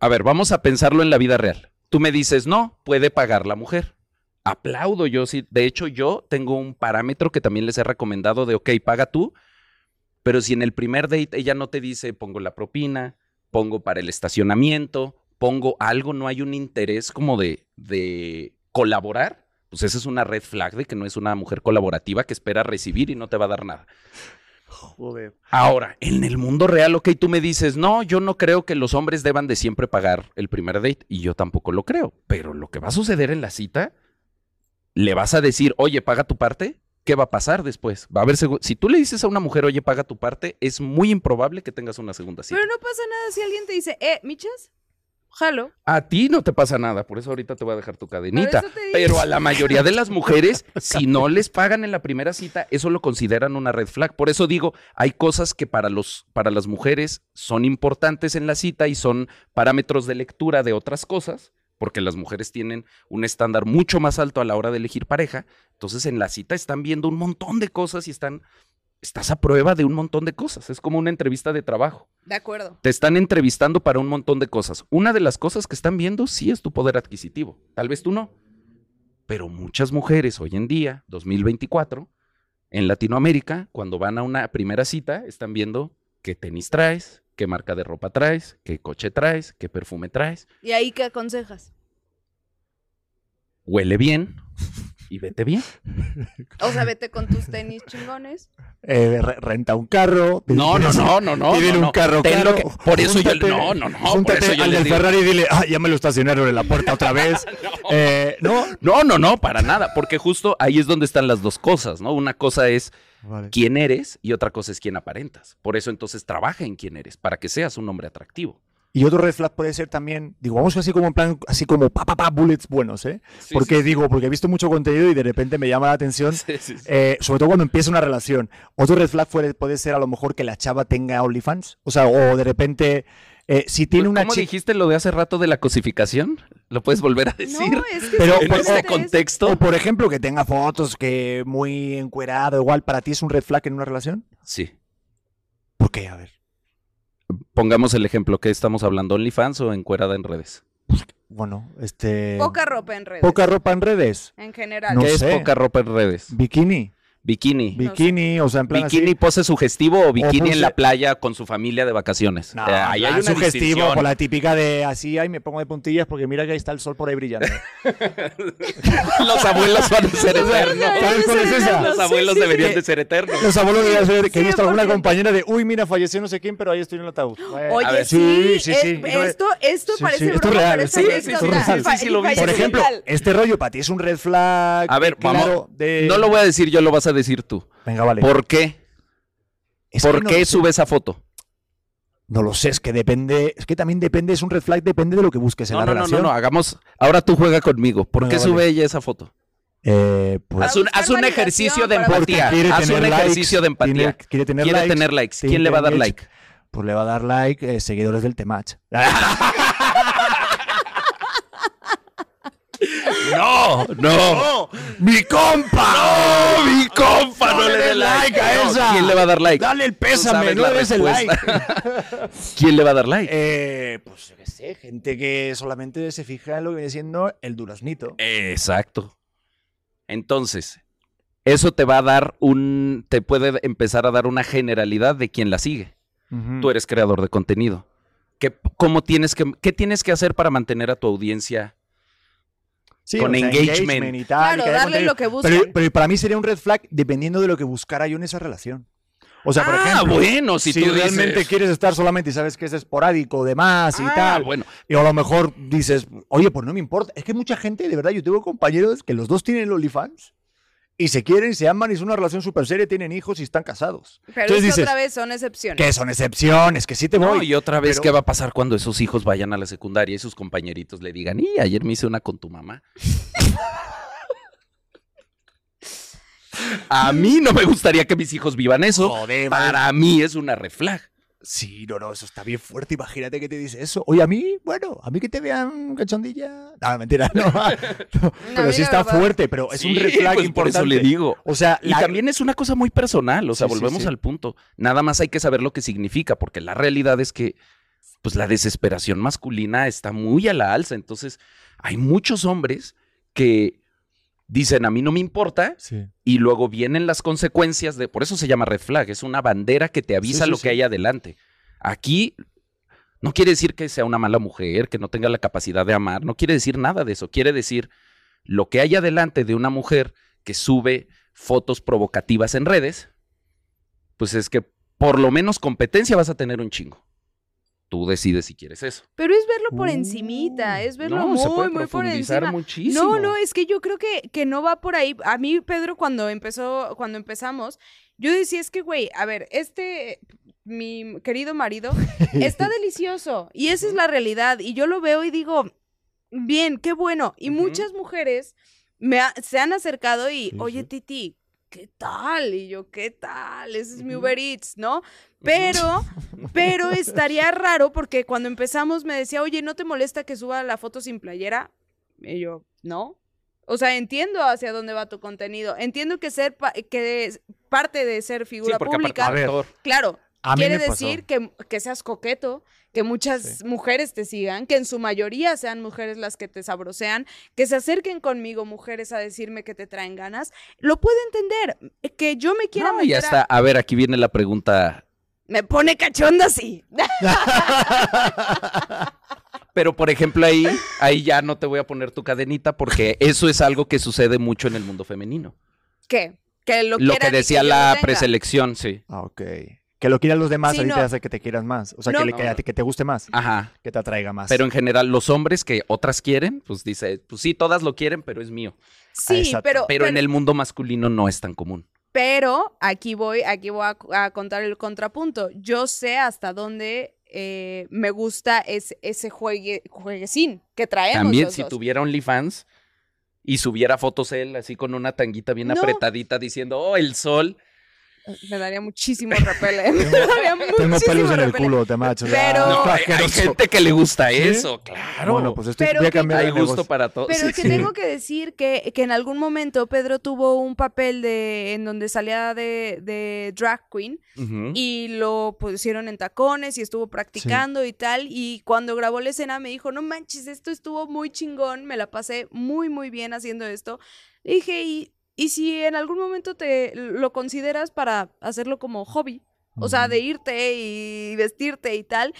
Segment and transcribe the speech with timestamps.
[0.00, 1.70] A ver, vamos a pensarlo en la vida real.
[1.88, 3.94] Tú me dices, no, puede pagar la mujer.
[4.42, 5.46] Aplaudo yo, sí.
[5.50, 9.32] De hecho, yo tengo un parámetro que también les he recomendado de, ok, paga tú,
[10.22, 13.14] pero si en el primer date ella no te dice, pongo la propina,
[13.50, 19.82] pongo para el estacionamiento, pongo algo, no hay un interés como de, de colaborar, pues
[19.82, 23.10] esa es una red flag de que no es una mujer colaborativa que espera recibir
[23.10, 23.86] y no te va a dar nada.
[24.66, 25.34] Joder.
[25.50, 28.94] Ahora, en el mundo real, ok, tú me dices, no, yo no creo que los
[28.94, 32.68] hombres deban de siempre pagar el primer date, y yo tampoco lo creo, pero lo
[32.68, 33.92] que va a suceder en la cita,
[34.94, 38.08] le vas a decir, oye, paga tu parte, ¿qué va a pasar después?
[38.14, 40.80] Va a haber, si tú le dices a una mujer, oye, paga tu parte, es
[40.80, 42.56] muy improbable que tengas una segunda cita.
[42.56, 44.70] Pero no pasa nada si alguien te dice, eh, Michas,
[45.34, 45.72] jalo.
[45.84, 48.62] A ti no te pasa nada, por eso ahorita te voy a dejar tu cadenita.
[48.92, 52.66] Pero a la mayoría de las mujeres, si no les pagan en la primera cita,
[52.70, 54.16] eso lo consideran una red flag.
[54.16, 58.54] Por eso digo, hay cosas que para, los, para las mujeres son importantes en la
[58.54, 63.66] cita y son parámetros de lectura de otras cosas, porque las mujeres tienen un estándar
[63.66, 65.46] mucho más alto a la hora de elegir pareja.
[65.72, 68.42] Entonces en la cita están viendo un montón de cosas y están,
[69.04, 70.70] estás a prueba de un montón de cosas.
[70.70, 72.08] Es como una entrevista de trabajo.
[72.24, 72.78] De acuerdo.
[72.80, 74.86] Te están entrevistando para un montón de cosas.
[74.88, 77.58] Una de las cosas que están viendo sí es tu poder adquisitivo.
[77.74, 78.32] Tal vez tú no.
[79.26, 82.08] Pero muchas mujeres hoy en día, 2024,
[82.70, 87.74] en Latinoamérica, cuando van a una primera cita, están viendo qué tenis traes, qué marca
[87.74, 90.48] de ropa traes, qué coche traes, qué perfume traes.
[90.62, 91.74] ¿Y ahí qué aconsejas?
[93.66, 94.36] Huele bien
[95.10, 95.62] y vete bien.
[96.60, 98.48] O sea, vete con tus tenis chingones.
[98.82, 100.42] Eh, re- renta un carro.
[100.46, 101.52] No, no, no, no, no.
[101.52, 101.92] Pídele no, un no.
[101.92, 102.56] carro Ten lo caro.
[102.70, 103.98] que- por eso yo Júntate- no, no, no.
[103.98, 104.86] Por Júntate eso yo al del.
[104.86, 107.44] Ferrari y dile, ah, ya me lo estacionaron en la puerta otra vez.
[107.90, 108.64] Eh, no.
[108.80, 112.12] No, no, no, para nada, porque justo ahí es donde están las dos cosas, ¿no?
[112.14, 112.92] Una cosa es
[113.22, 113.50] Vale.
[113.50, 115.58] quién eres y otra cosa es quién aparentas.
[115.60, 118.58] Por eso entonces trabaja en quién eres, para que seas un hombre atractivo.
[118.96, 121.90] Y otro red flag puede ser también, digo, vamos así como en plan, así como
[121.90, 123.20] pa, pa, pa, bullets buenos, ¿eh?
[123.52, 126.54] porque digo, porque he visto mucho contenido y de repente me llama la atención, Sí,
[126.60, 126.84] sí, sí.
[126.86, 128.48] eh, sobre todo cuando empieza una relación.
[128.76, 131.90] Otro red flag puede, puede ser a lo mejor que la chava tenga OnlyFans, o
[131.90, 133.04] sea, o de repente,
[133.48, 134.42] eh, si tiene una ¿Cómo chica...
[134.42, 136.40] dijiste lo de hace rato de la cosificación?
[136.68, 137.72] ¿Lo puedes volver a decir?
[137.72, 139.48] No, es que Pero sí, en por- este es- contexto.
[139.50, 143.42] O por ejemplo, que tenga fotos que muy encuerado, igual, ¿para ti es un red
[143.42, 144.24] flag en una relación?
[144.44, 144.70] Sí.
[145.78, 146.06] ¿Por qué?
[146.06, 146.30] A ver.
[147.54, 150.64] Pongamos el ejemplo que estamos hablando, OnlyFans o encuerada en redes.
[151.28, 152.36] Bueno, este...
[152.38, 153.22] Poca ropa en redes.
[153.22, 154.34] Poca ropa en redes.
[154.36, 154.94] En general.
[154.94, 155.32] No ¿Qué sé.
[155.32, 156.36] es poca ropa en redes?
[156.36, 156.92] Bikini.
[157.26, 157.74] Bikini.
[157.76, 159.14] Bikini, o sea, en plan Bikini así.
[159.14, 162.54] pose sugestivo o bikini pose- en la playa con su familia de vacaciones.
[162.54, 165.64] No, Eh, ahí hay una sugestivo, con la típica de así, ay, me pongo de
[165.64, 167.46] puntillas porque mira que ahí está el sol por ahí brillando.
[169.26, 170.84] Los abuelos van a ser eternos.
[171.00, 171.80] ¿Sabes cuál es esa?
[171.80, 173.42] Los abuelos deberían de ser eternos.
[173.42, 174.88] Los abuelos deberían ser que he visto alguna 100%.
[174.92, 177.38] compañera de, uy, mira, falleció no sé quién, pero ahí estoy en el ataúd.
[177.70, 179.00] Oye, A ver, sí, sí, sí, sí.
[179.04, 182.28] Esto, esto Sí, parece sí, esto real, Sí, sí, y lo vi.
[182.28, 184.86] falleció Por ejemplo, este rollo para ti es un red flag.
[184.90, 185.68] A ver, vamos.
[185.78, 187.66] No lo voy a decir yo, lo vas a decir tú.
[187.86, 188.20] Venga, vale.
[188.20, 188.84] ¿Por qué?
[189.90, 190.46] Es ¿Por no qué sé.
[190.46, 191.22] sube esa foto?
[192.26, 195.14] No lo sé, es que depende, es que también depende, es un red flag, depende
[195.16, 196.22] de lo que busques en No, la no, relación.
[196.22, 196.78] no, no, hagamos.
[196.98, 198.04] Ahora tú juega conmigo.
[198.06, 198.48] ¿Por qué vale.
[198.48, 199.32] sube ella esa foto?
[199.82, 202.48] Eh, pues, Haz un, haz un ejercicio de empatía.
[202.48, 203.94] Haz un likes, ejercicio de empatía.
[203.94, 205.36] tiene- quiere tener Quiere likes, tener likes.
[205.46, 206.26] ¿Quién le va a dar like?
[206.70, 208.72] pues le va a dar like eh, seguidores del Temach.
[213.32, 214.68] No, no.
[214.98, 216.56] ¡Mi compa!
[216.56, 218.92] No, mi compa, no, le dé like a esa.
[218.92, 219.64] ¿Quién le va a dar like?
[219.64, 221.34] Dale el pésame, no le des el like.
[222.58, 223.30] ¿Quién le va a dar like?
[223.32, 227.34] Eh, pues yo qué sé, gente que solamente se fija en lo que viene siendo
[227.42, 228.14] el duraznito.
[228.18, 229.16] Exacto.
[230.06, 230.80] Entonces,
[231.44, 233.06] eso te va a dar un.
[233.08, 235.94] Te puede empezar a dar una generalidad de quién la sigue.
[236.60, 237.86] Tú eres creador de contenido.
[238.40, 241.76] ¿Qué, cómo tienes que, ¿Qué tienes que hacer para mantener a tu audiencia?
[243.04, 244.16] Sí, con o sea, engagement.
[244.16, 245.52] y tal, y Claro, que haya darle lo que buscan.
[245.52, 248.22] Pero, pero para mí sería un red flag dependiendo de lo que buscara yo en
[248.24, 248.86] esa relación.
[249.46, 252.32] O sea, por ah, ejemplo, bueno, si, si, tú realmente dices- quieres estar solamente y
[252.32, 254.64] sabes que es esporádico, demás y Ah, tal, bueno.
[254.88, 257.12] y a lo mejor dices, oye, pues no me importa.
[257.14, 260.32] Es que mucha gente, de verdad, yo tengo compañeros que los dos tienen OnlyFans
[260.96, 263.62] y se quieren, se aman y es una relación súper seria, tienen hijos y están
[263.64, 264.20] casados.
[264.26, 265.84] Pero Entonces es que dices, otra vez son excepciones.
[265.84, 267.46] que son excepciones, que sí te No, voy.
[267.48, 270.14] y otra vez, pero- ¿qué va a pasar cuando esos hijos vayan a la secundaria
[270.14, 272.82] y sus compañeritos le digan, y ayer me hice una con tu mamá?
[276.88, 279.10] a mí no me gustaría que mis hijos vivan eso.
[279.10, 279.50] Joder.
[279.50, 281.00] Para mí es una reflag.
[281.46, 282.94] Sí, no, no, eso está bien fuerte.
[282.94, 284.02] Imagínate que te dice eso.
[284.06, 286.72] Oye, a mí, bueno, a mí que te vean cachondilla.
[286.80, 287.44] No, mentira, no.
[288.22, 290.78] no, pero sí está fuerte, pero es un Sí, red flag pues por importante.
[290.78, 291.36] eso le digo.
[291.44, 294.02] O sea, Y la- también es una cosa muy personal, o sea, Sí, sí, volvemos
[294.02, 294.08] sí.
[294.08, 294.56] al punto.
[294.78, 297.56] Nada más hay que saber lo que significa, porque la realidad es que
[298.22, 301.38] pues la desesperación masculina está muy a la alza, entonces
[301.76, 302.94] hay muchos hombres
[303.34, 303.82] que
[304.46, 306.06] dicen, a mí no me importa, Sí.
[306.22, 309.88] y luego vienen las consecuencias de, por eso se llama red flag, es una bandera
[309.88, 311.36] que te avisa sí, lo que hay adelante.
[311.80, 312.34] Aquí
[313.20, 316.24] no quiere decir que sea una mala mujer, que no tenga la capacidad de amar,
[316.24, 317.88] no quiere decir nada de eso, quiere decir
[318.44, 320.12] lo que hay adelante de una mujer
[320.44, 323.08] que sube fotos provocativas en redes,
[324.16, 324.62] pues es que
[324.98, 327.03] por lo menos competencia vas a tener un chingo.
[327.94, 329.04] Tú decides si quieres eso.
[329.14, 332.50] Pero es verlo por encimita, es verlo Uh, No, se muy, puede muy por encima.
[332.50, 333.04] muchísimo.
[333.04, 335.16] No, no, es que yo creo que, que no va por ahí.
[335.24, 337.78] A mí, Pedro, cuando empezó, cuando empezamos,
[338.18, 340.18] yo decía, es que, güey, a ver, este,
[340.64, 341.92] mi querido marido,
[342.32, 343.48] está delicioso.
[343.52, 344.58] Y esa es la realidad.
[344.58, 345.70] Y yo lo veo y digo,
[346.32, 347.34] bien, qué bueno.
[347.38, 348.56] Y muchas mujeres
[348.98, 350.86] me ha- se han acercado y, Sí, oye, sí.
[350.86, 351.36] Titi,
[351.74, 352.54] ¿qué tal?
[352.54, 353.74] Y yo, ¿qué tal?
[353.74, 354.14] Ese es mi.
[354.14, 355.02] Uber Eats, ¿no?
[355.42, 356.04] Pero,
[356.52, 360.76] pero estaría raro porque cuando empezamos me decía, oye, ¿no te molesta que suba la
[360.76, 361.72] foto sin playera?
[362.20, 363.18] Y yo, no.
[363.66, 365.74] O sea, entiendo hacia dónde va tu contenido.
[365.76, 369.66] Entiendo que ser pa- que parte de ser Sí, figura porque aparte pública, A ver,
[369.82, 371.04] claro, A mí quiere me pasó.
[371.06, 373.64] decir que, que seas coqueto, que muchas Sí.
[373.64, 377.26] mujeres te sigan, que en su mayoría sean mujeres las que te sabrosean,
[377.56, 380.52] que se acerquen conmigo mujeres a decirme que te traen ganas.
[380.78, 381.92] Lo puedo entender.
[382.16, 385.04] Que yo me quiera No, y meter a- ver, aquí viene la pregunta.
[385.48, 386.84] Me pone cachonda, sí.
[389.74, 390.64] Pero, por ejemplo, ahí,
[391.00, 394.38] ahí ya no te voy a poner tu cadenita porque eso es algo que sucede
[394.38, 395.54] mucho en el mundo femenino.
[396.06, 396.34] ¿Qué?
[396.64, 399.02] Que lo, Lo que decía la preselección, sí.
[399.08, 399.42] Ah, ok.
[400.04, 401.02] Que lo quieran los demás Sí, ahorita no.
[401.02, 401.94] hace que te quieras más.
[401.96, 402.18] O sea, No.
[402.18, 403.26] que, le- No, que, te guste más.
[403.32, 403.72] Ajá.
[403.82, 404.50] Que te atraiga más.
[404.50, 408.22] Pero en general, los hombres que otras quieren, pues dice, pues sí, todas lo quieren,
[408.22, 408.76] pero es mío.
[409.14, 411.86] Sí, pero, Pero en el mundo masculino no es tan común.
[412.12, 413.96] Pero aquí voy, aquí voy a,
[414.26, 415.48] a contar el contrapunto.
[415.54, 421.22] Yo sé hasta dónde eh, me gusta es, ese juegue, jueguecín que traemos.
[421.22, 421.70] También los si dos.
[421.70, 422.66] tuviera OnlyFans
[423.42, 425.74] y subiera fotos él así con una tanguita bien No.
[425.80, 427.56] apretadita diciendo, oh, el sol.
[428.50, 429.92] Me daría muchísimo repele.
[429.92, 431.64] me daría Tengo muchísimo pelos en el repele.
[431.64, 432.26] culo, te macho.
[432.30, 434.36] Pero- No, hay, hay gente que le gusta ¿Sí?
[434.38, 435.32] eso, claro.
[435.34, 436.84] Bueno, pues estoy Pero voy a que- cambiar hay de gusto negocio.
[436.84, 437.26] para todo.
[437.26, 437.68] Pero Sí, que sí.
[437.68, 442.08] tengo que decir que, que en algún momento Pedro tuvo un papel de en donde
[442.08, 444.18] salía de, de drag queen
[444.74, 448.26] y lo pusieron en tacones y estuvo practicando y tal.
[448.30, 452.10] Y cuando grabó la escena me dijo, no manches, esto estuvo muy chingón, me la
[452.10, 454.00] pasé muy, muy bien haciendo esto.
[454.42, 459.42] Le dije, ¿y, y si en algún momento te lo consideras para hacerlo como hobby?
[459.76, 462.32] O sea, de irte y vestirte y tal.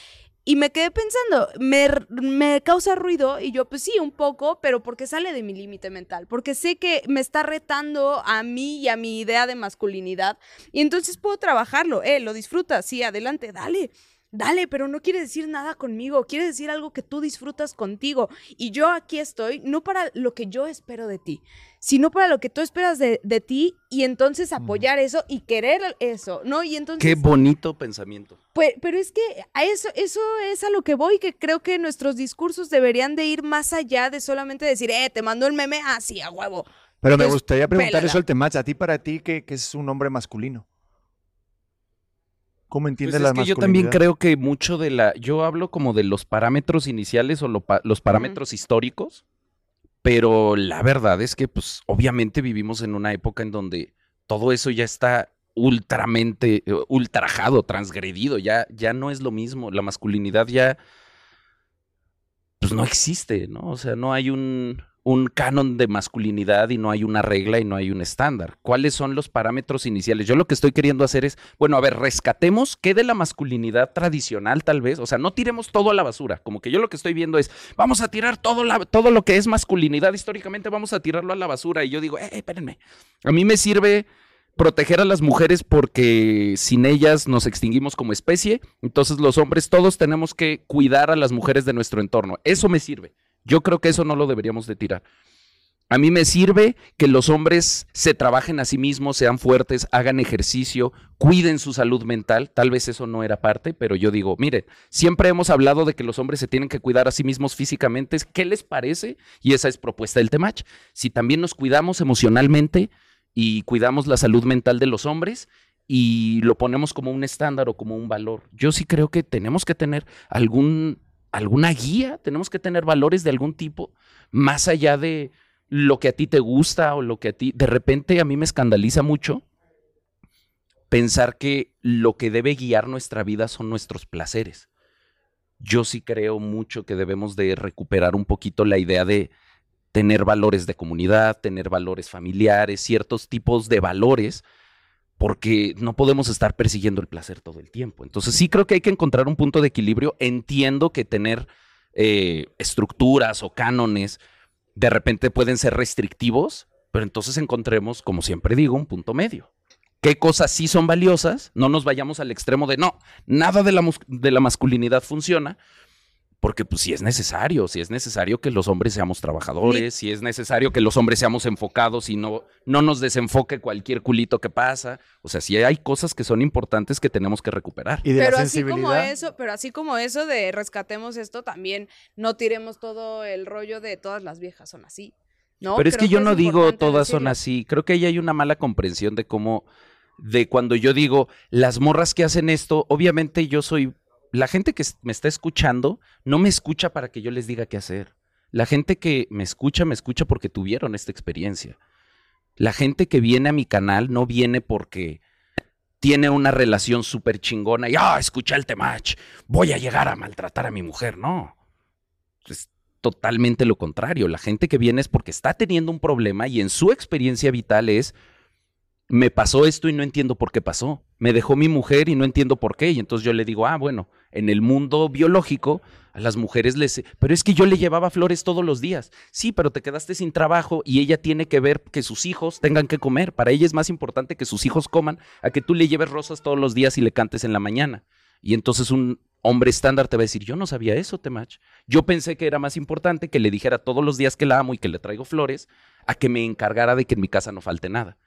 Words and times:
Y 0.46 0.56
me 0.56 0.70
quedé 0.70 0.90
pensando, 0.90 1.48
me, 1.58 1.88
me 2.10 2.62
causa 2.62 2.94
ruido 2.94 3.40
y 3.40 3.50
yo 3.50 3.64
pues 3.64 3.82
sí, 3.82 3.92
un 3.98 4.10
poco, 4.10 4.60
pero 4.60 4.82
porque 4.82 5.06
sale 5.06 5.32
de 5.32 5.42
mi 5.42 5.54
límite 5.54 5.88
mental, 5.88 6.26
porque 6.26 6.54
sé 6.54 6.76
que 6.76 7.02
me 7.08 7.20
está 7.20 7.42
retando 7.42 8.22
a 8.26 8.42
mí 8.42 8.80
y 8.80 8.88
a 8.88 8.96
mi 8.96 9.20
idea 9.20 9.46
de 9.46 9.54
masculinidad 9.54 10.38
y 10.70 10.82
entonces 10.82 11.16
puedo 11.16 11.38
trabajarlo, 11.38 12.02
eh, 12.02 12.20
lo 12.20 12.34
disfrutas, 12.34 12.84
sí, 12.84 13.02
adelante, 13.02 13.52
dale. 13.52 13.90
Dale, 14.34 14.66
pero 14.68 14.88
no 14.88 15.00
quiere 15.00 15.20
decir 15.20 15.48
nada 15.48 15.74
conmigo, 15.74 16.24
quiere 16.24 16.46
decir 16.46 16.70
algo 16.70 16.92
que 16.92 17.02
tú 17.02 17.20
disfrutas 17.20 17.72
contigo. 17.74 18.28
Y 18.56 18.72
yo 18.72 18.90
aquí 18.90 19.18
estoy, 19.18 19.60
no 19.64 19.82
para 19.82 20.10
lo 20.14 20.34
que 20.34 20.46
yo 20.46 20.66
espero 20.66 21.06
de 21.06 21.18
ti, 21.18 21.40
sino 21.78 22.10
para 22.10 22.28
lo 22.28 22.40
que 22.40 22.50
tú 22.50 22.60
esperas 22.60 22.98
de, 22.98 23.20
de 23.22 23.40
ti 23.40 23.76
y 23.90 24.02
entonces 24.04 24.52
apoyar 24.52 24.98
eso 24.98 25.24
y 25.28 25.40
querer 25.40 25.96
eso, 26.00 26.42
¿no? 26.44 26.64
Y 26.64 26.76
entonces... 26.76 27.02
Qué 27.02 27.14
bonito 27.14 27.78
pensamiento. 27.78 28.38
Pues, 28.52 28.74
pero 28.82 28.98
es 28.98 29.12
que 29.12 29.22
a 29.54 29.64
eso, 29.64 29.88
eso 29.94 30.20
es 30.50 30.64
a 30.64 30.70
lo 30.70 30.82
que 30.82 30.94
voy, 30.94 31.18
que 31.18 31.34
creo 31.34 31.60
que 31.60 31.78
nuestros 31.78 32.16
discursos 32.16 32.70
deberían 32.70 33.16
de 33.16 33.26
ir 33.26 33.42
más 33.42 33.72
allá 33.72 34.10
de 34.10 34.20
solamente 34.20 34.64
decir, 34.64 34.90
eh, 34.90 35.10
te 35.10 35.22
mando 35.22 35.46
el 35.46 35.52
meme, 35.52 35.80
así, 35.86 36.20
a 36.20 36.30
huevo. 36.30 36.64
Pero 37.00 37.18
me 37.18 37.26
gustaría 37.26 37.68
preguntar 37.68 37.92
pélala. 37.92 38.06
eso 38.06 38.18
al 38.18 38.24
Temach. 38.24 38.56
A 38.56 38.64
ti, 38.64 38.74
para 38.74 38.98
ti, 38.98 39.20
¿qué, 39.20 39.44
qué 39.44 39.54
es 39.54 39.74
un 39.74 39.88
hombre 39.90 40.08
masculino? 40.08 40.66
¿Cómo 42.74 42.86
Pues 42.86 42.92
entiendes 42.94 43.14
es 43.14 43.22
la 43.22 43.32
que 43.32 43.44
yo 43.44 43.54
también 43.54 43.88
creo 43.88 44.16
que 44.16 44.36
mucho 44.36 44.78
de 44.78 44.90
la. 44.90 45.14
Yo 45.14 45.44
hablo 45.44 45.70
como 45.70 45.92
de 45.92 46.02
los 46.02 46.24
parámetros 46.24 46.88
iniciales 46.88 47.40
o 47.40 47.46
lo 47.46 47.64
los 47.84 48.00
parámetros 48.00 48.52
históricos, 48.52 49.24
pero 50.02 50.56
la 50.56 50.82
verdad 50.82 51.22
es 51.22 51.36
que, 51.36 51.46
pues, 51.46 51.82
obviamente 51.86 52.42
vivimos 52.42 52.82
en 52.82 52.96
una 52.96 53.12
época 53.12 53.44
en 53.44 53.52
donde 53.52 53.94
todo 54.26 54.50
eso 54.50 54.70
ya 54.70 54.82
está 54.82 55.28
ultramente, 55.54 56.64
eh, 56.66 56.74
ultrajado, 56.88 57.62
transgredido, 57.62 58.38
ya, 58.38 58.66
ya 58.70 58.92
no 58.92 59.12
es 59.12 59.22
lo 59.22 59.30
mismo. 59.30 59.70
La 59.70 59.82
masculinidad 59.82 60.48
ya. 60.48 60.76
Pues 62.58 62.72
no 62.72 62.82
existe, 62.82 63.46
¿no? 63.46 63.60
O 63.70 63.76
sea, 63.76 63.94
no 63.94 64.12
hay 64.12 64.30
un, 64.30 64.82
un 65.04 65.26
canon 65.26 65.76
de 65.76 65.86
masculinidad 65.86 66.70
y 66.70 66.78
no 66.78 66.90
hay 66.90 67.04
una 67.04 67.20
regla 67.20 67.60
y 67.60 67.64
no 67.64 67.76
hay 67.76 67.90
un 67.90 68.00
estándar. 68.00 68.56
¿Cuáles 68.62 68.94
son 68.94 69.14
los 69.14 69.28
parámetros 69.28 69.84
iniciales? 69.84 70.26
Yo 70.26 70.34
lo 70.34 70.46
que 70.46 70.54
estoy 70.54 70.72
queriendo 70.72 71.04
hacer 71.04 71.26
es, 71.26 71.38
bueno, 71.58 71.76
a 71.76 71.80
ver, 71.82 71.98
rescatemos 71.98 72.76
qué 72.76 72.94
de 72.94 73.04
la 73.04 73.12
masculinidad 73.12 73.92
tradicional 73.92 74.64
tal 74.64 74.80
vez, 74.80 74.98
o 74.98 75.06
sea, 75.06 75.18
no 75.18 75.34
tiremos 75.34 75.70
todo 75.70 75.90
a 75.90 75.94
la 75.94 76.02
basura, 76.02 76.38
como 76.38 76.60
que 76.60 76.70
yo 76.70 76.80
lo 76.80 76.88
que 76.88 76.96
estoy 76.96 77.12
viendo 77.12 77.36
es, 77.36 77.50
vamos 77.76 78.00
a 78.00 78.08
tirar 78.08 78.38
todo, 78.38 78.64
todo 78.86 79.10
lo 79.10 79.24
que 79.26 79.36
es 79.36 79.46
masculinidad 79.46 80.14
históricamente, 80.14 80.70
vamos 80.70 80.94
a 80.94 81.00
tirarlo 81.00 81.34
a 81.34 81.36
la 81.36 81.46
basura 81.46 81.84
y 81.84 81.90
yo 81.90 82.00
digo, 82.00 82.18
eh, 82.18 82.30
espérenme, 82.32 82.78
a 83.24 83.30
mí 83.30 83.44
me 83.44 83.58
sirve 83.58 84.06
proteger 84.56 85.00
a 85.02 85.04
las 85.04 85.20
mujeres 85.20 85.64
porque 85.64 86.54
sin 86.56 86.86
ellas 86.86 87.28
nos 87.28 87.46
extinguimos 87.46 87.94
como 87.94 88.12
especie, 88.14 88.62
entonces 88.80 89.20
los 89.20 89.36
hombres 89.36 89.68
todos 89.68 89.98
tenemos 89.98 90.32
que 90.32 90.64
cuidar 90.66 91.10
a 91.10 91.16
las 91.16 91.30
mujeres 91.30 91.66
de 91.66 91.74
nuestro 91.74 92.00
entorno, 92.00 92.38
eso 92.44 92.70
me 92.70 92.80
sirve. 92.80 93.12
Yo 93.44 93.62
creo 93.62 93.80
que 93.80 93.90
eso 93.90 94.04
no 94.04 94.16
lo 94.16 94.26
deberíamos 94.26 94.66
de 94.66 94.76
tirar. 94.76 95.02
A 95.90 95.98
mí 95.98 96.10
me 96.10 96.24
sirve 96.24 96.76
que 96.96 97.08
los 97.08 97.28
hombres 97.28 97.86
se 97.92 98.14
trabajen 98.14 98.58
a 98.58 98.64
sí 98.64 98.78
mismos, 98.78 99.18
sean 99.18 99.38
fuertes, 99.38 99.86
hagan 99.92 100.18
ejercicio, 100.18 100.92
cuiden 101.18 101.58
su 101.58 101.74
salud 101.74 102.04
mental. 102.04 102.50
Tal 102.50 102.70
vez 102.70 102.88
eso 102.88 103.06
no 103.06 103.22
era 103.22 103.42
parte, 103.42 103.74
pero 103.74 103.94
yo 103.94 104.10
digo, 104.10 104.34
miren, 104.38 104.64
siempre 104.88 105.28
hemos 105.28 105.50
hablado 105.50 105.84
de 105.84 105.94
que 105.94 106.02
los 106.02 106.18
hombres 106.18 106.40
se 106.40 106.48
tienen 106.48 106.70
que 106.70 106.80
cuidar 106.80 107.06
a 107.06 107.12
sí 107.12 107.22
mismos 107.22 107.54
físicamente. 107.54 108.16
¿Qué 108.32 108.46
les 108.46 108.62
parece? 108.62 109.18
Y 109.42 109.52
esa 109.52 109.68
es 109.68 109.76
propuesta 109.76 110.20
del 110.20 110.30
Temach. 110.30 110.62
Si 110.94 111.10
también 111.10 111.42
nos 111.42 111.54
cuidamos 111.54 112.00
emocionalmente 112.00 112.88
y 113.34 113.62
cuidamos 113.62 114.06
la 114.06 114.16
salud 114.16 114.44
mental 114.44 114.78
de 114.78 114.86
los 114.86 115.04
hombres 115.04 115.48
y 115.86 116.40
lo 116.42 116.56
ponemos 116.56 116.94
como 116.94 117.10
un 117.10 117.24
estándar 117.24 117.68
o 117.68 117.76
como 117.76 117.94
un 117.94 118.08
valor, 118.08 118.44
yo 118.52 118.72
sí 118.72 118.84
creo 118.86 119.10
que 119.10 119.22
tenemos 119.22 119.66
que 119.66 119.74
tener 119.74 120.06
algún, 120.30 120.98
alguna 121.34 121.72
guía, 121.72 122.18
tenemos 122.18 122.48
que 122.48 122.60
tener 122.60 122.84
valores 122.84 123.24
de 123.24 123.30
algún 123.30 123.54
tipo, 123.54 123.92
más 124.30 124.68
allá 124.68 124.96
de 124.96 125.32
lo 125.68 125.98
que 125.98 126.08
a 126.08 126.12
ti 126.12 126.26
te 126.26 126.38
gusta 126.38 126.94
o 126.94 127.02
lo 127.02 127.18
que 127.18 127.28
a 127.28 127.32
ti, 127.32 127.52
de 127.54 127.66
repente 127.66 128.20
a 128.20 128.24
mí 128.24 128.36
me 128.36 128.44
escandaliza 128.44 129.02
mucho 129.02 129.42
pensar 130.88 131.36
que 131.36 131.74
lo 131.82 132.16
que 132.16 132.30
debe 132.30 132.54
guiar 132.54 132.86
nuestra 132.86 133.24
vida 133.24 133.48
son 133.48 133.68
nuestros 133.68 134.06
placeres. 134.06 134.68
Yo 135.58 135.82
sí 135.82 136.00
creo 136.00 136.38
mucho 136.38 136.86
que 136.86 136.94
debemos 136.94 137.34
de 137.34 137.56
recuperar 137.56 138.14
un 138.14 138.24
poquito 138.24 138.64
la 138.64 138.78
idea 138.78 139.04
de 139.04 139.30
tener 139.90 140.24
valores 140.24 140.66
de 140.66 140.76
comunidad, 140.76 141.40
tener 141.40 141.68
valores 141.68 142.10
familiares, 142.10 142.80
ciertos 142.80 143.28
tipos 143.28 143.68
de 143.68 143.80
valores, 143.80 144.44
porque 145.18 145.74
no 145.78 145.94
podemos 145.94 146.28
estar 146.28 146.56
persiguiendo 146.56 147.00
el 147.00 147.06
placer 147.06 147.40
todo 147.40 147.60
el 147.60 147.70
tiempo. 147.70 148.04
Entonces 148.04 148.34
sí 148.34 148.48
creo 148.48 148.66
que 148.66 148.74
hay 148.74 148.80
que 148.80 148.90
encontrar 148.90 149.28
un 149.28 149.36
punto 149.36 149.60
de 149.60 149.68
equilibrio. 149.68 150.16
Entiendo 150.18 150.90
que 150.90 151.04
tener 151.04 151.46
eh, 151.94 152.46
estructuras 152.58 153.42
o 153.42 153.54
cánones 153.54 154.18
de 154.74 154.90
repente 154.90 155.30
pueden 155.30 155.56
ser 155.56 155.74
restrictivos, 155.74 156.66
pero 156.90 157.04
entonces 157.04 157.36
encontremos, 157.36 158.02
como 158.02 158.22
siempre 158.22 158.56
digo, 158.56 158.74
un 158.74 158.86
punto 158.86 159.14
medio. 159.14 159.52
¿Qué 160.00 160.18
cosas 160.18 160.50
sí 160.50 160.68
son 160.68 160.86
valiosas? 160.86 161.50
No 161.54 161.68
nos 161.68 161.84
vayamos 161.84 162.20
al 162.20 162.30
extremo 162.30 162.66
de 162.66 162.76
no, 162.76 162.98
nada 163.26 163.62
de 163.62 163.72
la, 163.72 163.82
de 164.06 164.30
la 164.30 164.40
masculinidad 164.40 165.02
funciona, 165.02 165.56
porque 166.40 166.64
pues 166.64 166.82
si 166.82 166.92
es 166.92 167.02
necesario, 167.02 167.68
si 167.68 167.80
es 167.80 167.90
necesario 167.90 168.40
que 168.40 168.50
los 168.50 168.68
hombres 168.68 168.94
seamos 168.94 169.20
trabajadores, 169.20 169.94
si 169.94 170.10
es 170.10 170.20
necesario 170.20 170.72
que 170.72 170.80
los 170.80 170.96
hombres 170.96 171.18
seamos 171.18 171.46
enfocados 171.46 172.10
y 172.10 172.16
no, 172.16 172.44
no 172.66 172.82
nos 172.82 173.00
desenfoque 173.00 173.60
cualquier 173.60 174.02
culito 174.02 174.40
que 174.40 174.50
pasa. 174.50 175.00
O 175.22 175.28
sea, 175.28 175.40
sí 175.40 175.56
hay 175.56 175.76
cosas 175.76 176.14
que 176.14 176.24
son 176.24 176.42
importantes 176.42 177.00
que 177.00 177.08
tenemos 177.08 177.40
que 177.40 177.50
recuperar. 177.50 178.00
Y 178.04 178.12
de 178.12 178.24
pero 178.24 178.36
la 178.36 178.42
así 178.42 178.62
como 178.62 178.94
eso, 178.94 179.34
pero 179.36 179.52
así 179.52 179.70
como 179.70 179.96
eso 179.96 180.26
de 180.26 180.52
rescatemos 180.52 181.16
esto, 181.16 181.42
también 181.42 181.88
no 182.16 182.36
tiremos 182.36 182.78
todo 182.78 183.24
el 183.24 183.46
rollo 183.46 183.80
de 183.80 183.96
todas 183.96 184.22
las 184.22 184.38
viejas 184.38 184.70
son 184.70 184.84
así. 184.84 185.14
¿no? 185.60 185.76
Pero 185.76 185.88
es 185.88 185.96
que 185.96 186.08
yo 186.08 186.20
no 186.20 186.34
digo 186.34 186.74
todas 186.74 187.08
son 187.08 187.26
así. 187.26 187.64
Creo 187.64 187.84
que 187.84 187.94
ahí 187.94 188.06
hay 188.06 188.18
una 188.18 188.32
mala 188.32 188.56
comprensión 188.56 189.14
de 189.14 189.26
cómo, 189.26 189.64
de 190.18 190.48
cuando 190.48 190.74
yo 190.74 190.92
digo, 190.92 191.28
las 191.50 191.80
morras 191.80 192.14
que 192.14 192.24
hacen 192.24 192.50
esto, 192.50 192.86
obviamente 192.88 193.48
yo 193.48 193.62
soy, 193.62 193.94
la 194.34 194.48
gente 194.48 194.74
que 194.74 194.84
me 195.02 195.12
está 195.12 195.28
escuchando 195.28 196.00
no 196.24 196.38
me 196.38 196.48
escucha 196.48 196.92
para 196.92 197.08
que 197.10 197.22
yo 197.22 197.30
les 197.30 197.46
diga 197.46 197.66
qué 197.66 197.76
hacer. 197.76 198.16
La 198.50 198.66
gente 198.66 198.98
que 198.98 199.26
me 199.30 199.44
escucha, 199.44 199.84
me 199.84 199.94
escucha 199.94 200.24
porque 200.24 200.48
tuvieron 200.48 200.94
esta 200.94 201.12
experiencia. 201.12 201.78
La 202.56 202.72
gente 202.72 203.08
que 203.08 203.20
viene 203.20 203.48
a 203.48 203.52
mi 203.52 203.64
canal 203.64 204.12
no 204.12 204.26
viene 204.26 204.60
porque 204.60 205.20
tiene 206.00 206.30
una 206.30 206.50
relación 206.50 207.02
súper 207.02 207.40
chingona 207.40 207.88
y, 207.88 207.94
ah, 207.98 208.16
escucha 208.18 208.56
el 208.56 208.66
temach, 208.66 209.14
voy 209.46 209.72
a 209.72 209.78
llegar 209.78 210.08
a 210.08 210.16
maltratar 210.16 210.66
a 210.66 210.70
mi 210.70 210.82
mujer. 210.82 211.16
No. 211.16 211.56
Es 212.46 212.70
totalmente 213.00 213.64
lo 213.64 213.76
contrario. 213.76 214.28
La 214.28 214.38
gente 214.38 214.68
que 214.68 214.78
viene 214.78 215.00
es 215.00 215.08
porque 215.08 215.30
está 215.30 215.54
teniendo 215.54 215.92
un 215.92 216.00
problema 216.00 216.48
y 216.48 216.60
en 216.60 216.70
su 216.70 216.92
experiencia 216.92 217.50
vital 217.50 217.88
es, 217.88 218.14
me 219.08 219.30
pasó 219.30 219.66
esto 219.66 219.88
y 219.88 219.92
no 219.92 220.02
entiendo 220.02 220.34
por 220.36 220.52
qué 220.52 220.60
pasó. 220.60 221.02
Me 221.18 221.32
dejó 221.32 221.56
mi 221.56 221.68
mujer 221.68 222.08
y 222.08 222.14
no 222.14 222.24
entiendo 222.24 222.56
por 222.56 222.76
qué. 222.76 222.90
Y 222.90 222.98
entonces 222.98 223.24
yo 223.24 223.32
le 223.32 223.44
digo, 223.44 223.66
ah, 223.66 223.76
bueno, 223.76 224.08
en 224.34 224.50
el 224.50 224.60
mundo 224.60 225.08
biológico 225.08 225.80
a 226.12 226.20
las 226.20 226.36
mujeres 226.36 226.76
les... 226.76 227.02
Pero 227.18 227.32
es 227.32 227.42
que 227.42 227.54
yo 227.54 227.66
le 227.66 227.78
llevaba 227.78 228.10
flores 228.10 228.44
todos 228.44 228.64
los 228.64 228.80
días. 228.80 229.10
Sí, 229.30 229.52
pero 229.52 229.70
te 229.70 229.82
quedaste 229.82 230.14
sin 230.14 230.32
trabajo 230.32 230.82
y 230.84 231.00
ella 231.00 231.20
tiene 231.20 231.48
que 231.48 231.60
ver 231.60 231.82
que 231.90 232.02
sus 232.02 232.26
hijos 232.26 232.60
tengan 232.60 232.86
que 232.86 232.98
comer. 232.98 233.32
Para 233.32 233.52
ella 233.52 233.64
es 233.64 233.74
más 233.74 233.88
importante 233.88 234.36
que 234.36 234.44
sus 234.44 234.66
hijos 234.66 234.88
coman 234.88 235.18
a 235.42 235.50
que 235.50 235.62
tú 235.62 235.74
le 235.74 235.88
lleves 235.88 236.10
rosas 236.10 236.42
todos 236.42 236.58
los 236.58 236.74
días 236.74 236.98
y 236.98 237.00
le 237.00 237.12
cantes 237.12 237.44
en 237.44 237.52
la 237.52 237.60
mañana. 237.60 238.04
Y 238.42 238.54
entonces 238.54 238.90
un 238.90 239.20
hombre 239.40 239.70
estándar 239.70 240.08
te 240.08 240.16
va 240.16 240.22
a 240.22 240.24
decir, 240.24 240.44
yo 240.44 240.56
no 240.56 240.66
sabía 240.66 240.94
eso, 240.94 241.18
Temach. 241.18 241.56
Yo 241.86 242.04
pensé 242.04 242.36
que 242.36 242.46
era 242.46 242.58
más 242.58 242.76
importante 242.76 243.28
que 243.28 243.40
le 243.40 243.50
dijera 243.50 243.78
todos 243.78 244.04
los 244.04 244.16
días 244.16 244.36
que 244.36 244.46
la 244.46 244.58
amo 244.58 244.74
y 244.74 244.78
que 244.78 244.88
le 244.88 244.98
traigo 244.98 245.24
flores 245.24 245.68
a 246.06 246.14
que 246.14 246.28
me 246.28 246.44
encargara 246.44 246.96
de 246.96 247.04
que 247.04 247.14
en 247.14 247.20
mi 247.20 247.28
casa 247.28 247.52
no 247.52 247.60
falte 247.60 247.88
nada. 247.88 248.18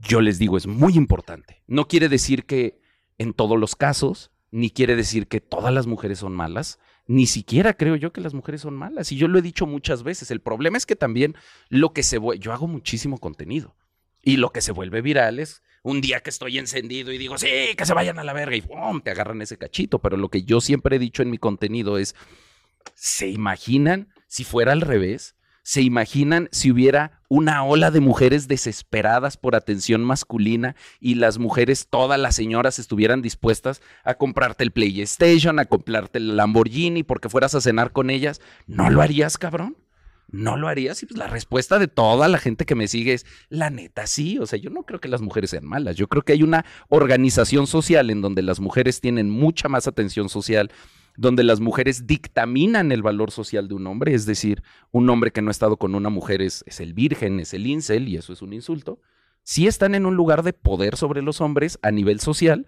Yo 0.00 0.20
les 0.20 0.38
digo, 0.38 0.56
es 0.56 0.66
muy 0.66 0.94
importante. 0.94 1.62
No 1.66 1.88
quiere 1.88 2.08
decir 2.08 2.44
que 2.44 2.80
en 3.18 3.32
todos 3.32 3.58
los 3.58 3.76
casos, 3.76 4.30
ni 4.54 4.70
quiere 4.70 4.94
decir 4.94 5.26
que 5.26 5.40
todas 5.40 5.74
las 5.74 5.88
mujeres 5.88 6.20
son 6.20 6.32
malas, 6.32 6.78
ni 7.08 7.26
siquiera 7.26 7.76
creo 7.76 7.96
yo 7.96 8.12
que 8.12 8.20
las 8.20 8.34
mujeres 8.34 8.60
son 8.60 8.74
malas. 8.74 9.10
Y 9.10 9.16
yo 9.16 9.26
lo 9.26 9.40
he 9.40 9.42
dicho 9.42 9.66
muchas 9.66 10.04
veces. 10.04 10.30
El 10.30 10.40
problema 10.40 10.78
es 10.78 10.86
que 10.86 10.94
también 10.94 11.34
lo 11.70 11.92
que 11.92 12.04
se 12.04 12.20
yo 12.38 12.52
hago 12.52 12.68
muchísimo 12.68 13.18
contenido. 13.18 13.74
Y 14.22 14.36
lo 14.36 14.50
que 14.50 14.60
se 14.60 14.70
vuelve 14.70 15.02
viral 15.02 15.40
es 15.40 15.64
un 15.82 16.00
día 16.00 16.20
que 16.20 16.30
estoy 16.30 16.58
encendido 16.58 17.12
y 17.12 17.18
digo, 17.18 17.36
sí, 17.36 17.48
que 17.76 17.84
se 17.84 17.94
vayan 17.94 18.20
a 18.20 18.24
la 18.24 18.32
verga 18.32 18.54
y 18.54 18.62
¡pum! 18.62 19.00
te 19.00 19.10
agarran 19.10 19.42
ese 19.42 19.58
cachito. 19.58 19.98
Pero 19.98 20.16
lo 20.16 20.28
que 20.28 20.44
yo 20.44 20.60
siempre 20.60 20.94
he 20.96 21.00
dicho 21.00 21.22
en 21.24 21.32
mi 21.32 21.38
contenido 21.38 21.98
es, 21.98 22.14
¿se 22.94 23.26
imaginan 23.26 24.14
si 24.28 24.44
fuera 24.44 24.70
al 24.70 24.82
revés? 24.82 25.34
¿Se 25.66 25.80
imaginan 25.80 26.50
si 26.52 26.70
hubiera 26.70 27.22
una 27.28 27.64
ola 27.64 27.90
de 27.90 28.00
mujeres 28.00 28.48
desesperadas 28.48 29.38
por 29.38 29.56
atención 29.56 30.04
masculina 30.04 30.76
y 31.00 31.14
las 31.14 31.38
mujeres, 31.38 31.88
todas 31.88 32.20
las 32.20 32.36
señoras 32.36 32.78
estuvieran 32.78 33.22
dispuestas 33.22 33.80
a 34.04 34.14
comprarte 34.14 34.62
el 34.62 34.72
PlayStation, 34.72 35.58
a 35.58 35.64
comprarte 35.64 36.18
el 36.18 36.36
Lamborghini 36.36 37.02
porque 37.02 37.30
fueras 37.30 37.54
a 37.54 37.62
cenar 37.62 37.92
con 37.92 38.10
ellas? 38.10 38.42
¿No 38.66 38.90
lo 38.90 39.00
harías, 39.00 39.38
cabrón? 39.38 39.78
¿No 40.30 40.58
lo 40.58 40.68
harías? 40.68 41.02
Y 41.02 41.06
pues 41.06 41.16
la 41.16 41.28
respuesta 41.28 41.78
de 41.78 41.88
toda 41.88 42.28
la 42.28 42.36
gente 42.36 42.66
que 42.66 42.74
me 42.74 42.86
sigue 42.86 43.14
es, 43.14 43.24
la 43.48 43.70
neta, 43.70 44.06
sí. 44.06 44.38
O 44.38 44.44
sea, 44.44 44.58
yo 44.58 44.68
no 44.68 44.82
creo 44.82 45.00
que 45.00 45.08
las 45.08 45.22
mujeres 45.22 45.48
sean 45.48 45.64
malas. 45.64 45.96
Yo 45.96 46.08
creo 46.08 46.22
que 46.22 46.34
hay 46.34 46.42
una 46.42 46.66
organización 46.90 47.66
social 47.66 48.10
en 48.10 48.20
donde 48.20 48.42
las 48.42 48.60
mujeres 48.60 49.00
tienen 49.00 49.30
mucha 49.30 49.70
más 49.70 49.86
atención 49.86 50.28
social, 50.28 50.70
donde 51.16 51.44
las 51.44 51.60
mujeres 51.60 52.06
dictaminan 52.06 52.92
el 52.92 53.02
valor 53.02 53.30
social 53.30 53.68
de 53.68 53.74
un 53.74 53.86
hombre. 53.86 54.14
Es 54.14 54.26
decir, 54.26 54.62
un 54.90 55.08
hombre 55.10 55.30
que 55.30 55.42
no 55.42 55.48
ha 55.48 55.52
estado 55.52 55.76
con 55.76 55.94
una 55.94 56.10
mujer 56.10 56.42
es, 56.42 56.64
el 56.78 56.94
virgen, 56.94 57.40
es 57.40 57.54
el 57.54 57.66
incel, 57.66 58.08
y 58.08 58.16
eso 58.16 58.32
es 58.32 58.42
un 58.42 58.52
insulto. 58.52 59.00
Sí 59.42 59.66
están 59.66 59.94
en 59.94 60.06
un 60.06 60.16
lugar 60.16 60.42
de 60.42 60.52
poder 60.52 60.96
sobre 60.96 61.22
los 61.22 61.40
hombres 61.40 61.78
a 61.82 61.90
nivel 61.90 62.20
social, 62.20 62.66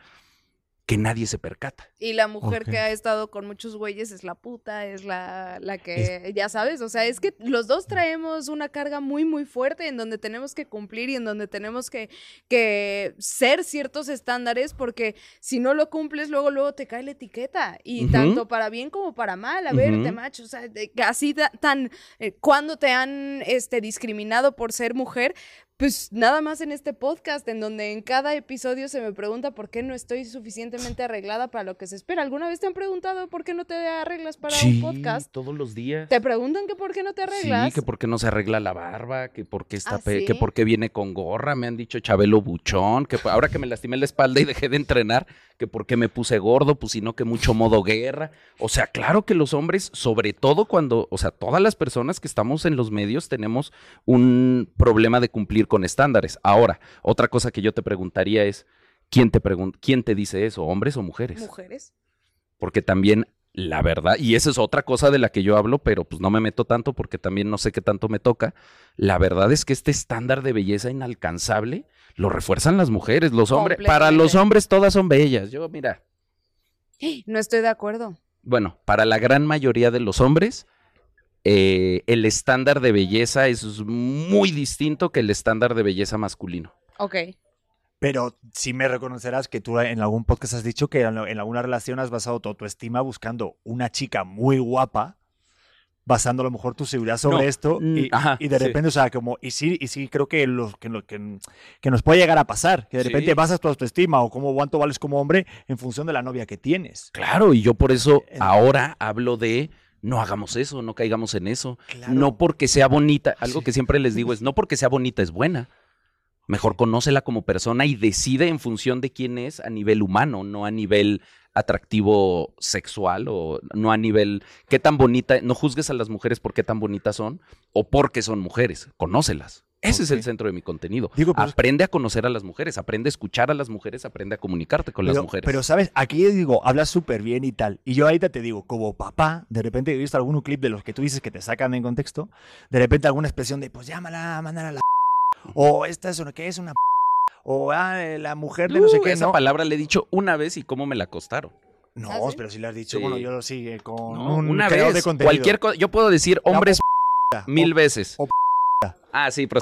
que 0.86 0.96
nadie 0.96 1.26
se 1.26 1.36
percata. 1.38 1.88
Y 1.98 2.12
la 2.12 2.28
mujer 2.28 2.64
que 2.64 2.78
ha 2.78 2.90
estado 2.90 3.28
con 3.28 3.44
muchos 3.44 3.76
güeyes 3.76 4.12
es 4.12 4.22
la 4.22 4.36
puta, 4.36 4.86
es 4.86 5.04
la, 5.04 5.58
la 5.60 5.78
que, 5.78 6.30
ya 6.32 6.48
sabes, 6.48 6.80
o 6.80 6.88
sea, 6.88 7.04
es 7.06 7.18
que 7.18 7.34
los 7.40 7.66
dos 7.66 7.88
traemos 7.88 8.48
una 8.48 8.68
carga 8.68 9.00
muy, 9.00 9.24
muy 9.24 9.44
fuerte 9.46 9.88
en 9.88 9.96
donde 9.96 10.16
tenemos 10.16 10.54
que 10.54 10.66
cumplir 10.66 11.08
y 11.10 11.16
en 11.16 11.24
donde 11.24 11.48
tenemos 11.48 11.90
que, 11.90 12.08
que 12.48 13.14
ser 13.18 13.64
ciertos 13.64 14.08
estándares 14.08 14.74
porque 14.74 15.16
si 15.40 15.58
no 15.58 15.74
lo 15.74 15.90
cumples, 15.90 16.30
luego, 16.30 16.52
luego 16.52 16.72
te 16.72 16.86
cae 16.86 17.02
la 17.02 17.10
etiqueta. 17.10 17.78
Y 17.82 18.06
tanto 18.06 18.46
para 18.46 18.70
bien 18.70 18.88
como 18.90 19.12
para 19.12 19.34
mal, 19.34 19.66
a 19.66 19.72
verte, 19.72 20.02
Ujú. 20.10 20.12
macho, 20.12 20.44
o 20.44 20.46
sea, 20.46 20.68
de- 20.68 20.92
así 21.04 21.32
da- 21.32 21.50
tan, 21.60 21.90
eh, 22.20 22.32
cuando 22.38 22.76
te 22.76 22.92
han 22.92 23.42
este, 23.46 23.80
discriminado 23.80 24.54
por 24.54 24.72
ser 24.72 24.94
mujer, 24.94 25.34
pues 25.77 26.11
nada 26.11 26.40
más 26.40 26.62
en 26.62 26.73
este 26.73 26.94
podcast, 26.94 27.47
en 27.48 27.61
donde 27.61 27.93
en 27.93 28.01
cada 28.01 28.35
episodio 28.35 28.89
se 28.89 29.01
me 29.03 29.12
pregunta 29.12 29.51
por 29.51 29.69
qué 29.69 29.82
no 29.82 29.94
estoy 29.94 30.24
suficientemente 30.24 31.03
arreglada 31.03 31.48
para 31.48 31.65
lo 31.65 31.77
que 31.77 31.86
se 31.86 31.97
espera. 31.97 32.23
¿Alguna 32.23 32.48
vez 32.48 32.61
te 32.61 32.66
han 32.66 32.73
preguntado 32.73 33.28
por 33.28 33.44
qué 33.44 33.53
no 33.53 33.66
te 33.66 33.74
arreglas 33.74 34.39
para 34.39 34.57
un 34.65 34.81
podcast? 34.81 35.31
todos 35.31 35.55
los 35.55 35.74
días. 35.74 36.09
¿Te 36.09 36.20
preguntan 36.20 36.66
que 36.66 36.77
por 36.77 36.93
qué 36.93 37.03
no 37.03 37.12
te 37.12 37.23
arreglas? 37.24 37.66
Sí, 37.66 37.73
que 37.74 37.82
por 37.82 37.98
qué 37.98 38.07
no 38.07 38.19
se 38.19 38.28
arregla 38.28 38.59
la 38.59 38.73
barba, 38.73 39.28
que 39.28 39.44
por 39.44 39.66
qué 39.66 39.77
está 39.77 39.97
¿Ah, 39.97 40.01
pe- 40.03 40.20
sí? 40.20 40.24
que 40.24 40.35
por 40.35 40.55
qué 40.55 40.65
viene 40.65 40.89
con 40.89 41.12
gorra, 41.12 41.55
me 41.55 41.66
han 41.66 41.77
dicho 41.77 42.01
Chabelo 42.01 42.40
Buchón, 42.40 43.05
que 43.05 43.19
ahora 43.24 43.48
que 43.51 43.59
me 43.59 43.66
lastimé 43.66 43.98
la 43.98 44.07
espalda 44.07 44.40
y 44.40 44.44
dejé 44.44 44.70
de 44.70 44.77
entrenar, 44.77 45.27
que 45.59 45.66
por 45.66 45.86
qué 45.86 45.97
me 45.97 46.09
puse 46.09 46.39
gordo, 46.39 46.77
pues 46.77 46.93
sino 46.93 47.15
que 47.15 47.24
mucho 47.24 47.53
modo 47.55 47.82
guerra. 47.82 48.31
O 48.59 48.69
sea, 48.70 48.86
claro 48.86 49.24
que 49.27 49.35
los 49.35 49.53
hombres, 49.53 49.90
sobre 49.93 50.32
todo 50.32 50.65
cuando, 50.66 51.07
o 51.11 51.19
sea, 51.19 51.31
todas 51.32 51.61
las 51.62 51.77
personas 51.77 52.19
que 52.20 52.28
estamos 52.28 52.65
en 52.65 52.77
los 52.77 52.90
medios 52.90 53.28
tenemos 53.28 53.73
un 54.07 54.70
problema 54.77 55.20
de 55.20 55.28
cumplir 55.28 55.65
con 55.66 55.84
estándares. 55.84 56.38
Ahora, 56.43 56.80
otra 57.02 57.28
cosa 57.28 57.51
que 57.51 57.62
yo 57.62 57.72
te 57.72 57.82
preguntaría 57.82 58.44
es, 58.44 58.66
¿quién 59.10 59.30
te 59.30 59.40
pregunta, 59.40 59.78
quién 59.80 60.02
te 60.02 60.14
dice 60.14 60.47
eso, 60.47 60.64
hombres 60.64 60.97
o 60.97 61.02
mujeres? 61.02 61.40
Mujeres. 61.40 61.93
porque 62.59 62.82
también 62.82 63.26
la 63.52 63.80
verdad, 63.80 64.16
y 64.18 64.34
esa 64.34 64.51
es 64.51 64.59
otra 64.59 64.82
cosa 64.82 65.10
de 65.10 65.18
la 65.18 65.30
que 65.30 65.43
yo 65.43 65.56
hablo, 65.56 65.78
pero 65.78 66.05
pues 66.05 66.20
no 66.20 66.28
me 66.28 66.40
meto 66.40 66.66
tanto 66.66 66.93
porque 66.93 67.16
también 67.16 67.48
no 67.48 67.56
sé 67.56 67.72
qué 67.72 67.80
tanto 67.80 68.09
me 68.09 68.18
toca, 68.18 68.55
la 68.97 69.16
verdad 69.16 69.51
es 69.51 69.64
que 69.64 69.72
este 69.72 69.90
estándar 69.90 70.43
de 70.43 70.52
belleza 70.52 70.90
inalcanzable 70.90 71.86
lo 72.16 72.28
refuerzan 72.28 72.76
las 72.76 72.90
mujeres, 72.90 73.32
los 73.32 73.52
hombres, 73.52 73.78
para 73.86 74.10
los 74.10 74.34
hombres 74.34 74.68
todas 74.68 74.93
son 74.93 75.09
bellas, 75.09 75.51
yo 75.51 75.66
mira, 75.70 76.02
No 77.26 77.38
estoy 77.38 77.60
de 77.60 77.68
acuerdo. 77.68 78.16
bueno, 78.43 78.78
para 78.84 79.05
la 79.05 79.18
gran 79.18 79.47
mayoría 79.47 79.90
de 79.90 80.01
los 80.01 80.20
hombres, 80.20 80.66
eh, 81.48 82.02
el 82.09 82.24
estándar 82.24 82.81
de 82.81 82.90
belleza 82.90 83.47
es 83.47 83.62
muy 83.85 84.51
distinto 84.51 85.10
que 85.10 85.20
el 85.20 85.31
estándar 85.31 85.74
de 85.77 85.85
belleza 85.85 86.18
masculino. 86.18 86.73
Ok. 86.98 87.14
Pero 88.01 88.36
sí 88.52 88.73
me 88.73 88.89
reconocerás 88.89 89.47
que 89.47 89.60
tú 89.60 89.78
en 89.78 90.01
algún 90.01 90.24
podcast 90.24 90.55
has 90.55 90.64
dicho 90.64 90.89
que 90.89 91.02
en, 91.02 91.16
en 91.18 91.39
alguna 91.39 91.62
relación 91.62 91.98
has 92.01 92.10
basado 92.10 92.40
tu 92.40 92.48
autoestima 92.48 93.01
buscando 93.01 93.56
una 93.64 93.90
chica 93.90 94.24
muy 94.24 94.59
guapa, 94.59 95.16
basando 96.05 96.43
a 96.43 96.44
lo 96.44 96.51
mejor 96.51 96.74
tu 96.74 96.85
seguridad 96.85 97.16
sobre 97.16 97.39
No, 97.39 97.43
esto. 97.48 97.78
mm, 97.81 97.97
Y, 97.97 98.09
ajá, 98.12 98.36
y 98.39 98.48
de 98.48 98.59
sí. 98.59 98.64
repente, 98.64 98.89
o 98.89 98.90
sea, 98.93 99.09
como, 99.10 99.39
y 99.40 99.51
sí, 99.52 99.78
y 99.81 99.86
sí 99.89 100.09
creo 100.09 100.28
que, 100.28 100.47
lo- 100.47 100.73
que, 100.78 101.39
que 101.81 101.90
nos 101.90 102.02
puede 102.02 102.18
llegar 102.20 102.39
a 102.39 102.47
pasar, 102.47 102.86
que 102.89 102.98
de 102.98 103.05
Sí. 103.05 103.09
repente 103.09 103.35
basas 103.35 103.60
tu 103.60 103.68
autoestima 103.68 104.20
o 104.20 104.31
cómo 104.31 104.52
cuánto 104.55 104.78
vales 104.78 104.98
como 104.98 105.20
hombre 105.20 105.47
en 105.66 105.78
función 105.78 106.06
de 106.06 106.12
la 106.12 106.23
novia 106.23 106.44
que 106.47 106.56
tienes. 106.56 107.10
Claro, 107.12 107.55
y 107.55 107.62
yo 107.62 107.74
por 107.74 107.93
eso 107.93 108.24
Eh, 108.28 108.36
ahora 108.40 108.97
hablo 108.98 109.36
de 109.36 109.70
no 110.06 110.20
hagamos 110.20 110.54
eso, 110.54 110.82
no 110.82 110.94
caigamos 110.94 111.34
en 111.34 111.48
eso. 111.48 111.78
Claro. 111.88 112.14
No 112.14 112.38
porque 112.38 112.68
sea 112.68 112.86
bonita, 112.86 113.34
algo 113.40 113.58
Sí. 113.58 113.64
que 113.64 113.72
siempre 113.72 113.98
les 113.98 114.14
digo 114.14 114.32
es, 114.32 114.40
no 114.40 114.54
porque 114.54 114.76
sea 114.76 114.88
bonita 114.88 115.20
es 115.20 115.32
buena. 115.32 115.68
Mejor 116.46 116.76
conócela 116.76 117.22
como 117.22 117.42
persona 117.42 117.86
y 117.86 117.96
decide 117.96 118.46
en 118.46 118.60
función 118.60 119.00
de 119.00 119.10
quién 119.10 119.36
es 119.36 119.58
a 119.58 119.68
nivel 119.68 120.02
humano, 120.02 120.44
no 120.44 120.64
a 120.64 120.70
nivel 120.70 121.22
atractivo 121.54 122.54
sexual 122.60 123.26
o 123.28 123.58
no 123.74 123.90
a 123.90 123.96
nivel 123.96 124.44
qué 124.68 124.78
tan 124.78 124.96
bonita, 124.96 125.40
no 125.42 125.54
juzgues 125.56 125.90
a 125.90 125.94
las 125.94 126.08
mujeres 126.08 126.38
por 126.38 126.54
qué 126.54 126.62
tan 126.62 126.78
bonitas 126.78 127.16
son 127.16 127.40
o 127.72 127.88
porque 127.90 128.22
son 128.22 128.38
mujeres, 128.38 128.88
conócelas. 128.96 129.64
Ese 129.88 130.02
es 130.04 130.10
el 130.10 130.22
centro 130.22 130.46
de 130.46 130.52
mi 130.52 130.62
contenido. 130.62 131.10
Digo, 131.16 131.32
pero 131.34 131.46
es- 131.46 131.52
aprende 131.52 131.84
a 131.84 131.88
conocer 131.88 132.26
a 132.26 132.28
las 132.28 132.44
mujeres, 132.44 132.78
aprende 132.78 133.08
a 133.08 133.10
escuchar 133.10 133.50
a 133.50 133.54
las 133.54 133.68
mujeres, 133.68 134.04
aprende 134.04 134.34
a 134.34 134.38
comunicarte 134.38 134.92
con 134.92 135.06
las 135.06 135.16
mujeres. 135.16 135.44
pero, 135.46 135.62
¿sabes? 135.62 135.90
Aquí 135.94 136.22
yo 136.22 136.30
digo, 136.30 136.66
hablas 136.66 136.88
súper 136.88 137.22
bien 137.22 137.44
y 137.44 137.52
tal. 137.52 137.80
Y 137.84 137.94
yo 137.94 138.06
ahorita 138.06 138.28
te 138.28 138.40
digo, 138.40 138.62
como 138.62 138.92
papá, 138.94 139.46
de 139.50 139.62
repente 139.62 139.92
he 139.94 139.96
visto 139.98 140.16
algún 140.16 140.40
clip 140.40 140.60
de 140.60 140.68
los 140.68 140.82
que 140.84 140.92
tú 140.92 141.02
dices 141.02 141.20
que 141.20 141.30
te 141.30 141.40
sacan 141.40 141.74
en 141.74 141.82
contexto, 141.82 142.28
de 142.70 142.78
repente 142.78 143.06
alguna 143.06 143.28
expresión 143.28 143.60
de, 143.60 143.70
pues 143.70 143.86
llámala, 143.86 144.40
mándala 144.42 144.68
a 144.68 144.72
la... 144.72 144.80
O 145.54 145.86
esta 145.86 146.10
es 146.10 146.18
una, 146.18 146.32
¿qué 146.32 146.48
es 146.48 146.58
una... 146.58 146.72
O 147.44 147.70
ah, 147.70 148.02
eh, 148.04 148.18
la 148.18 148.34
mujer 148.34 148.72
de 148.72 148.80
no 148.80 148.88
sé 148.88 148.98
Uh, 148.98 149.02
qué, 149.02 149.12
esa 149.12 149.26
¿no? 149.26 149.32
palabra 149.32 149.64
le 149.64 149.76
he 149.76 149.78
dicho 149.78 150.08
una 150.10 150.36
vez 150.36 150.56
y 150.56 150.64
cómo 150.64 150.84
me 150.86 150.96
la 150.96 151.06
costaron. 151.06 151.52
No, 151.94 152.10
¿Ah, 152.10 152.18
sí? 152.30 152.34
pero 152.36 152.50
si 152.50 152.58
le 152.58 152.66
has 152.66 152.74
dicho, 152.74 152.96
Sí. 152.98 153.02
bueno, 153.02 153.16
yo 153.18 153.30
lo 153.30 153.40
sigue 153.40 153.78
con 153.80 153.94
No, 154.18 154.34
un 154.36 154.48
una 154.50 154.68
vez. 154.68 154.92
de 154.92 155.02
contenido. 155.02 155.30
Cualquier 155.32 155.58
cosa. 155.60 155.76
Yo 155.76 155.88
puedo 155.88 156.10
decir 156.10 156.40
hombres 156.44 156.80
mil 157.46 157.72
o- 157.72 157.74
veces. 157.76 158.16
o 158.18 158.26
ah, 159.12 159.30
sí, 159.30 159.46
pero. 159.46 159.60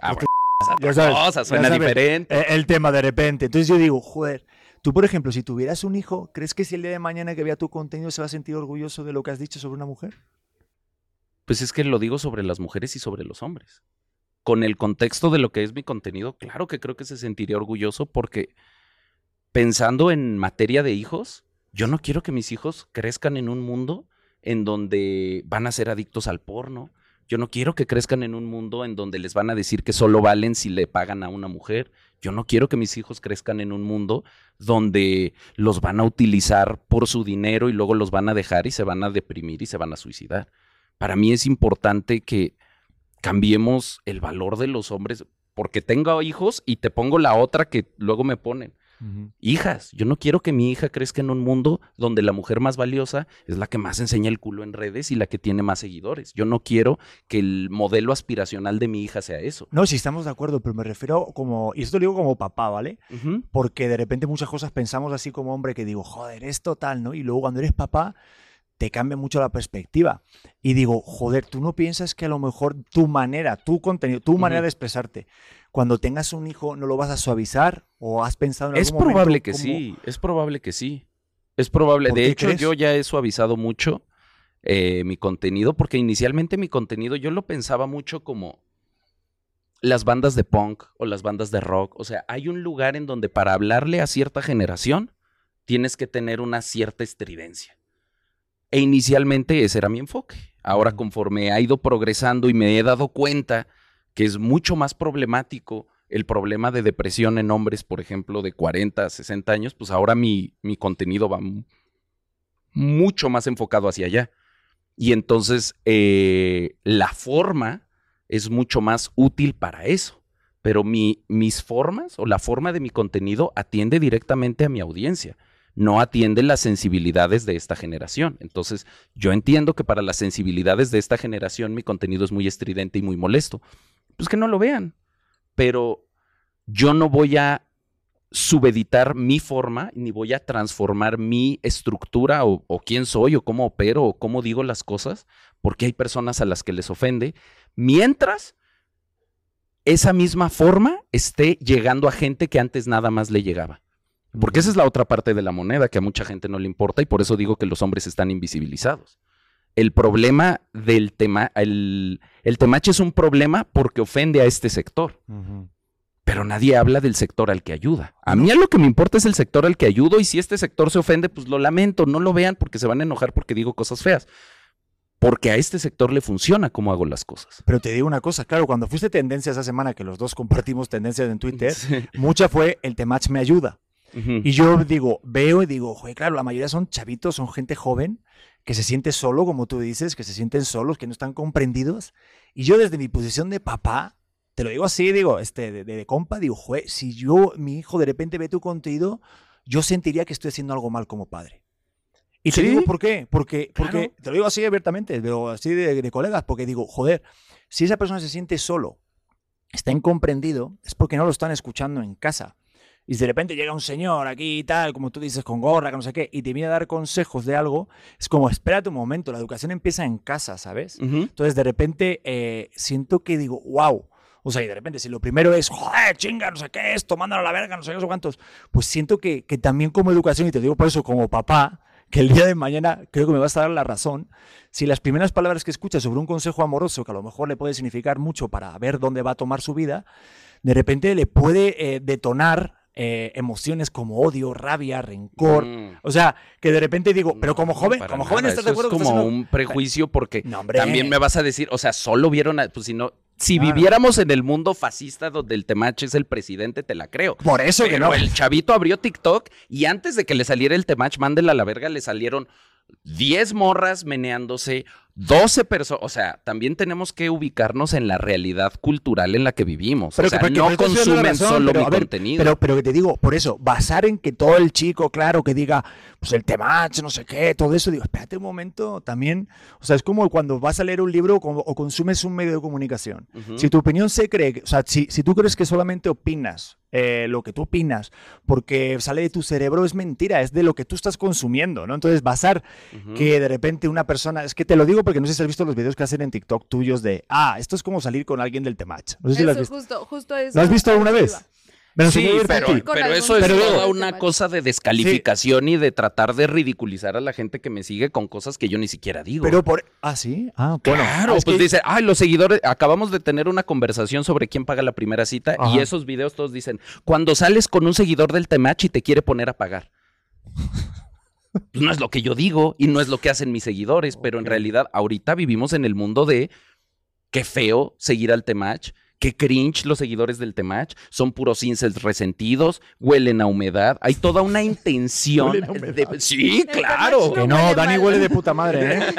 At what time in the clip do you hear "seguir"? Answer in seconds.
327.98-328.30